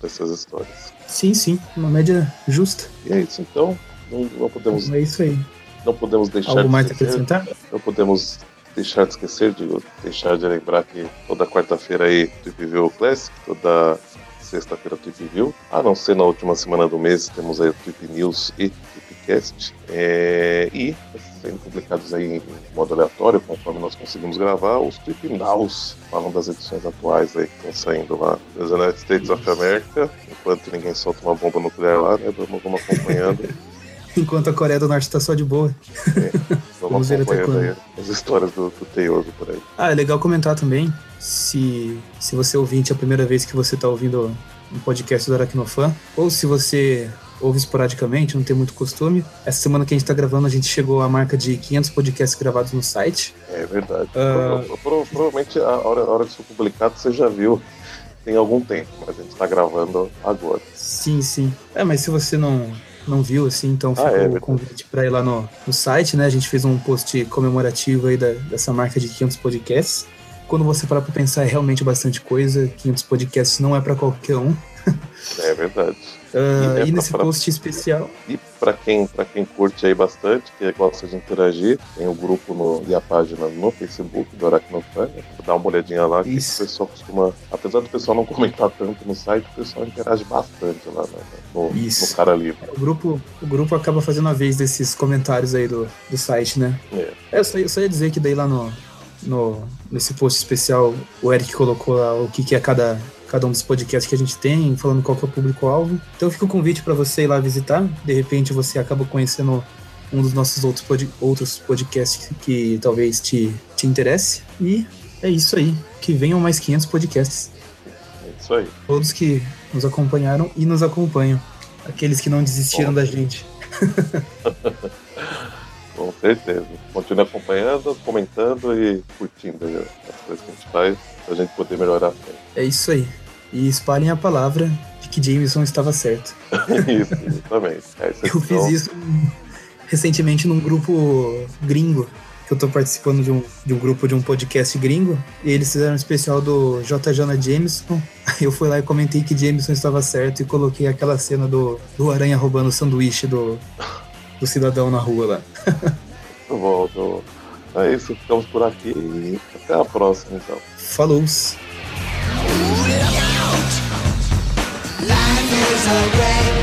essas 0.04 0.30
histórias. 0.32 0.94
Sim, 1.08 1.34
sim, 1.34 1.60
uma 1.76 1.90
média 1.90 2.32
justa. 2.48 2.86
E 3.06 3.14
é 3.14 3.20
isso, 3.22 3.42
então. 3.42 3.78
Não, 4.12 4.24
não 4.38 4.50
podemos. 4.50 4.90
É 4.92 5.00
isso 5.00 5.22
aí. 5.24 5.38
Não 5.86 5.94
podemos 5.94 6.30
deixar. 6.30 6.52
Algo 6.52 6.64
de 6.64 6.70
mais 6.70 6.86
esquecer, 6.86 7.22
acrescentar? 7.22 7.48
Não 7.72 7.80
podemos 7.80 8.40
deixar 8.76 9.06
de 9.06 9.12
esquecer, 9.12 9.54
de 9.54 9.68
deixar 10.04 10.38
de 10.38 10.46
lembrar 10.46 10.84
que 10.84 11.08
toda 11.28 11.48
quarta-feira 11.48 12.06
aí 12.06 12.32
do 12.46 12.52
View 12.52 12.90
Classic, 12.92 13.34
toda 13.46 14.00
sexta-feira 14.48 14.98
Trip 14.98 15.24
View. 15.34 15.54
A 15.72 15.84
não 15.84 15.96
ser 15.96 16.16
na 16.16 16.24
última 16.24 16.56
semana 16.56 16.88
do 16.88 16.98
mês, 16.98 17.30
temos 17.30 17.62
aí 17.62 17.70
o 17.70 17.74
Trip 17.74 18.08
News 18.08 18.52
e 18.58 18.70
Tripcast. 18.70 19.76
É, 19.90 20.70
e 20.74 20.96
sendo 21.42 21.60
publicados 21.60 22.14
aí 22.14 22.38
em 22.38 22.42
modo 22.76 22.94
aleatório, 22.94 23.40
conforme 23.42 23.80
nós 23.80 23.96
conseguimos 23.96 24.38
gravar, 24.38 24.80
os 24.80 24.98
Trip 25.00 25.30
Nows, 25.30 25.96
falam 26.10 26.32
das 26.32 26.48
edições 26.48 26.86
atuais 26.86 27.36
aí 27.36 27.48
que 27.48 27.56
estão 27.58 27.74
saindo 27.74 28.20
lá 28.20 28.40
nos 28.56 28.72
United 28.72 29.00
States 29.00 29.30
of 29.30 29.50
America, 29.50 30.10
enquanto 30.30 30.72
ninguém 30.72 30.94
solta 30.94 31.22
uma 31.24 31.36
bomba 31.36 31.60
nuclear 31.60 32.02
lá, 32.02 32.18
né? 32.18 32.34
Vamos 32.36 32.82
acompanhando. 32.82 33.48
Enquanto 34.18 34.50
a 34.50 34.54
Coreia 34.54 34.80
do 34.80 34.88
Norte 34.88 35.04
está 35.04 35.20
só 35.20 35.34
de 35.34 35.44
boa. 35.44 35.74
É, 36.16 36.32
vamos, 36.82 37.10
vamos 37.10 37.12
acompanhando 37.12 37.60
aí 37.60 37.76
as 38.00 38.08
histórias 38.08 38.52
do, 38.52 38.70
do 38.70 38.86
Teioso 38.94 39.28
por 39.38 39.50
aí. 39.50 39.62
Ah, 39.78 39.92
é 39.92 39.96
legal 39.96 40.20
comentar 40.20 40.56
também 40.56 40.92
se, 41.20 41.98
se 42.20 42.36
você 42.36 42.58
ouvinte 42.58 42.92
é 42.92 42.96
a 42.96 42.98
primeira 42.98 43.26
vez 43.26 43.46
que 43.46 43.56
você 43.56 43.76
está 43.76 43.88
ouvindo 43.88 44.36
um 44.72 44.80
podcast 44.80 45.30
do 45.30 45.36
Aracnofan, 45.36 45.96
ou 46.16 46.30
se 46.30 46.46
você 46.46 47.10
ouve 47.40 47.58
esporadicamente, 47.58 48.36
não 48.36 48.44
tem 48.44 48.56
muito 48.56 48.74
costume. 48.74 49.24
Essa 49.46 49.62
semana 49.62 49.86
que 49.86 49.94
a 49.94 49.96
gente 49.96 50.04
está 50.04 50.14
gravando, 50.14 50.48
a 50.48 50.50
gente 50.50 50.68
chegou 50.68 51.02
à 51.02 51.08
marca 51.10 51.38
de 51.38 51.58
500 51.58 51.90
podcasts 51.92 52.40
gravados 52.40 52.72
no 52.74 52.82
site. 52.82 53.34
É 53.50 53.66
verdade. 53.66 54.10
Uh... 54.16 54.78
provavelmente 54.82 55.60
a 55.60 55.78
hora, 55.78 56.02
a 56.02 56.10
hora 56.10 56.26
de 56.26 56.32
ser 56.32 56.44
publicado 56.44 56.98
você 56.98 57.12
já 57.12 57.30
viu 57.30 57.62
tem 58.26 58.36
algum 58.36 58.60
tempo, 58.60 58.90
mas 59.00 59.18
a 59.18 59.22
gente 59.22 59.32
está 59.32 59.48
gravando 59.48 60.12
agora. 60.22 60.62
Sim, 60.76 61.22
sim. 61.22 61.54
É, 61.74 61.86
mas 61.86 62.02
se 62.02 62.10
você 62.10 62.36
não, 62.36 62.74
não 63.10 63.22
viu, 63.22 63.46
assim, 63.46 63.70
então 63.70 63.94
ah, 63.98 64.12
é, 64.12 64.28
o 64.28 64.40
convite 64.40 64.86
para 64.86 65.06
ir 65.06 65.10
lá 65.10 65.24
no, 65.24 65.48
no 65.66 65.74
site, 65.74 66.16
né? 66.16 66.26
A 66.26 66.30
gente 66.30 66.48
fez 66.48 66.66
um 66.66 66.78
post 66.78 67.26
comemorativo 67.26 68.08
aí 68.08 68.18
da, 68.18 68.34
dessa 68.50 68.74
marca 68.74 69.00
de 69.00 69.08
500 69.08 69.38
podcasts 69.38 70.06
quando 70.48 70.64
você 70.64 70.88
parar 70.88 71.02
pra 71.02 71.14
pensar, 71.14 71.44
é 71.44 71.46
realmente 71.46 71.84
bastante 71.84 72.22
coisa. 72.22 72.68
500 72.68 73.04
podcasts 73.04 73.60
não 73.60 73.76
é 73.76 73.82
para 73.82 73.96
qualquer 73.96 74.38
um. 74.38 74.56
É 75.40 75.54
verdade. 75.54 75.98
Uh, 76.34 76.78
e, 76.78 76.82
é 76.82 76.88
e 76.88 76.92
nesse 76.92 77.12
pra, 77.12 77.20
post 77.20 77.50
especial. 77.50 78.10
E 78.28 78.38
para 78.60 78.74
quem, 78.74 79.08
quem 79.34 79.46
curte 79.46 79.86
aí 79.86 79.94
bastante, 79.94 80.52
que 80.58 80.72
gosta 80.74 81.08
de 81.08 81.16
interagir, 81.16 81.80
tem 81.96 82.08
o 82.08 82.14
grupo 82.14 82.54
no, 82.54 82.84
e 82.88 82.94
a 82.94 83.02
página 83.02 83.48
no 83.48 83.72
Facebook 83.72 84.36
do 84.36 84.48
Aracnofânia. 84.48 85.24
Dá 85.46 85.56
uma 85.56 85.68
olhadinha 85.68 86.06
lá 86.06 86.24
que 86.24 86.30
Isso. 86.30 86.64
o 86.64 86.66
pessoal 86.66 86.90
costuma. 86.90 87.34
Apesar 87.52 87.80
do 87.80 87.90
pessoal 87.90 88.16
não 88.16 88.26
comentar 88.26 88.70
tanto 88.72 89.08
no 89.08 89.16
site, 89.16 89.46
o 89.54 89.56
pessoal 89.56 89.86
interage 89.86 90.24
bastante 90.26 90.82
lá 90.94 91.04
né, 91.04 91.20
no, 91.54 91.70
no 91.74 92.16
cara 92.16 92.36
livre. 92.36 92.60
O 92.76 92.80
grupo, 92.80 93.22
o 93.42 93.48
grupo 93.48 93.76
acaba 93.76 94.02
fazendo 94.02 94.28
a 94.30 94.34
vez 94.34 94.58
desses 94.58 94.94
comentários 94.94 95.56
aí 95.56 95.68
do, 95.68 95.88
do 96.10 96.18
site, 96.18 96.60
né? 96.60 96.80
É. 96.92 97.14
é 97.32 97.40
eu, 97.40 97.44
só, 97.44 97.58
eu 97.58 97.70
só 97.70 97.80
ia 97.80 97.90
dizer 97.90 98.12
que 98.12 98.20
daí 98.20 98.36
lá 98.36 98.48
no, 98.48 98.72
no, 99.24 99.64
nesse 99.92 100.14
post 100.14 100.38
especial 100.38 100.94
o 101.22 101.34
Eric 101.34 101.54
colocou 101.54 101.96
lá 101.96 102.14
o 102.14 102.30
que, 102.30 102.44
que 102.44 102.56
é 102.56 102.60
cada, 102.60 103.00
cada 103.28 103.46
um 103.46 103.52
dos 103.52 103.62
podcasts 103.62 104.08
que 104.08 104.16
a 104.16 104.18
gente 104.18 104.38
tem, 104.38 104.76
falando 104.76 105.04
qual 105.04 105.18
que 105.18 105.26
é 105.26 105.28
o 105.28 105.32
público-alvo. 105.32 106.00
Então 106.16 106.30
fica 106.32 106.46
o 106.46 106.48
convite 106.48 106.82
para 106.82 106.94
você 106.94 107.24
ir 107.24 107.28
lá 107.28 107.40
visitar. 107.40 107.84
De 108.04 108.14
repente 108.14 108.54
você 108.54 108.80
acaba 108.80 109.06
conhecendo 109.06 109.64
um 110.12 110.22
dos 110.22 110.34
nossos 110.34 110.64
outros, 110.64 110.84
pod 110.84 111.10
outros 111.20 111.58
podcasts 111.58 112.30
que 112.42 112.80
talvez 112.82 113.20
te, 113.20 113.54
te 113.76 113.86
interesse. 113.86 114.42
E 114.60 114.86
é 115.22 115.30
isso 115.30 115.56
aí. 115.56 115.76
Que 116.02 116.14
venham 116.14 116.40
mais 116.40 116.60
500 116.60 116.86
podcasts. 116.86 117.52
É 118.26 118.32
isso 118.40 118.54
aí. 118.54 118.68
Todos 118.86 119.12
que 119.12 119.44
nos 119.74 119.84
acompanharam 119.84 120.50
e 120.56 120.66
nos 120.66 120.82
acompanham. 120.82 121.42
Aqueles 121.86 122.22
que 122.22 122.30
não 122.30 122.44
desistiram 122.44 122.90
Bom. 122.90 122.96
da 122.96 123.06
gente. 123.06 123.46
Com 125.98 126.14
certeza. 126.22 126.68
Continue 126.94 127.24
acompanhando, 127.24 127.96
comentando 128.06 128.80
e 128.80 129.04
curtindo 129.18 129.66
as 130.08 130.16
coisas 130.28 130.46
que 130.46 130.52
a 130.52 130.54
gente 130.54 130.68
faz 130.72 130.98
pra 131.26 131.36
gente 131.36 131.50
poder 131.56 131.78
melhorar. 131.78 132.14
É 132.56 132.64
isso 132.64 132.92
aí. 132.92 133.06
E 133.52 133.68
espalhem 133.68 134.12
a 134.12 134.16
palavra 134.16 134.70
de 135.02 135.10
que 135.10 135.22
Jameson 135.22 135.64
estava 135.64 135.92
certo. 135.92 136.36
isso, 136.88 137.14
exatamente. 137.26 137.84
É 138.00 138.14
eu 138.24 138.40
fiz 138.40 138.66
isso 138.68 138.92
recentemente 139.88 140.48
num 140.48 140.60
grupo 140.60 141.48
gringo. 141.64 142.08
Que 142.46 142.54
eu 142.54 142.58
tô 142.58 142.70
participando 142.70 143.22
de 143.22 143.30
um, 143.30 143.44
de 143.66 143.74
um 143.74 143.80
grupo 143.80 144.08
de 144.08 144.16
um 144.16 144.22
podcast 144.22 144.78
gringo. 144.78 145.22
E 145.44 145.52
eles 145.52 145.70
fizeram 145.70 145.94
um 145.94 145.96
especial 145.96 146.40
do 146.40 146.82
J. 146.84 147.12
Jonah 147.12 147.36
Jameson. 147.36 148.02
Eu 148.40 148.54
fui 148.54 148.70
lá 148.70 148.80
e 148.80 148.82
comentei 148.82 149.22
que 149.22 149.36
Jameson 149.36 149.74
estava 149.74 150.02
certo 150.02 150.42
e 150.42 150.46
coloquei 150.46 150.88
aquela 150.88 151.18
cena 151.18 151.46
do, 151.46 151.78
do 151.98 152.10
aranha 152.10 152.38
roubando 152.38 152.68
o 152.68 152.72
sanduíche 152.72 153.28
do, 153.28 153.60
do 154.40 154.48
cidadão 154.48 154.90
na 154.90 154.98
rua 154.98 155.26
lá. 155.26 155.42
Muito 155.68 156.62
bom, 156.62 156.90
então. 156.92 157.24
É 157.76 157.94
isso, 157.94 158.16
ficamos 158.16 158.46
por 158.48 158.64
aqui 158.64 158.90
e 158.90 159.40
até 159.56 159.74
a 159.76 159.86
próxima 159.86 160.38
então. 160.38 160.58
Falou! 160.78 161.20
Life 165.00 165.54
is 165.74 165.88
a 165.88 166.57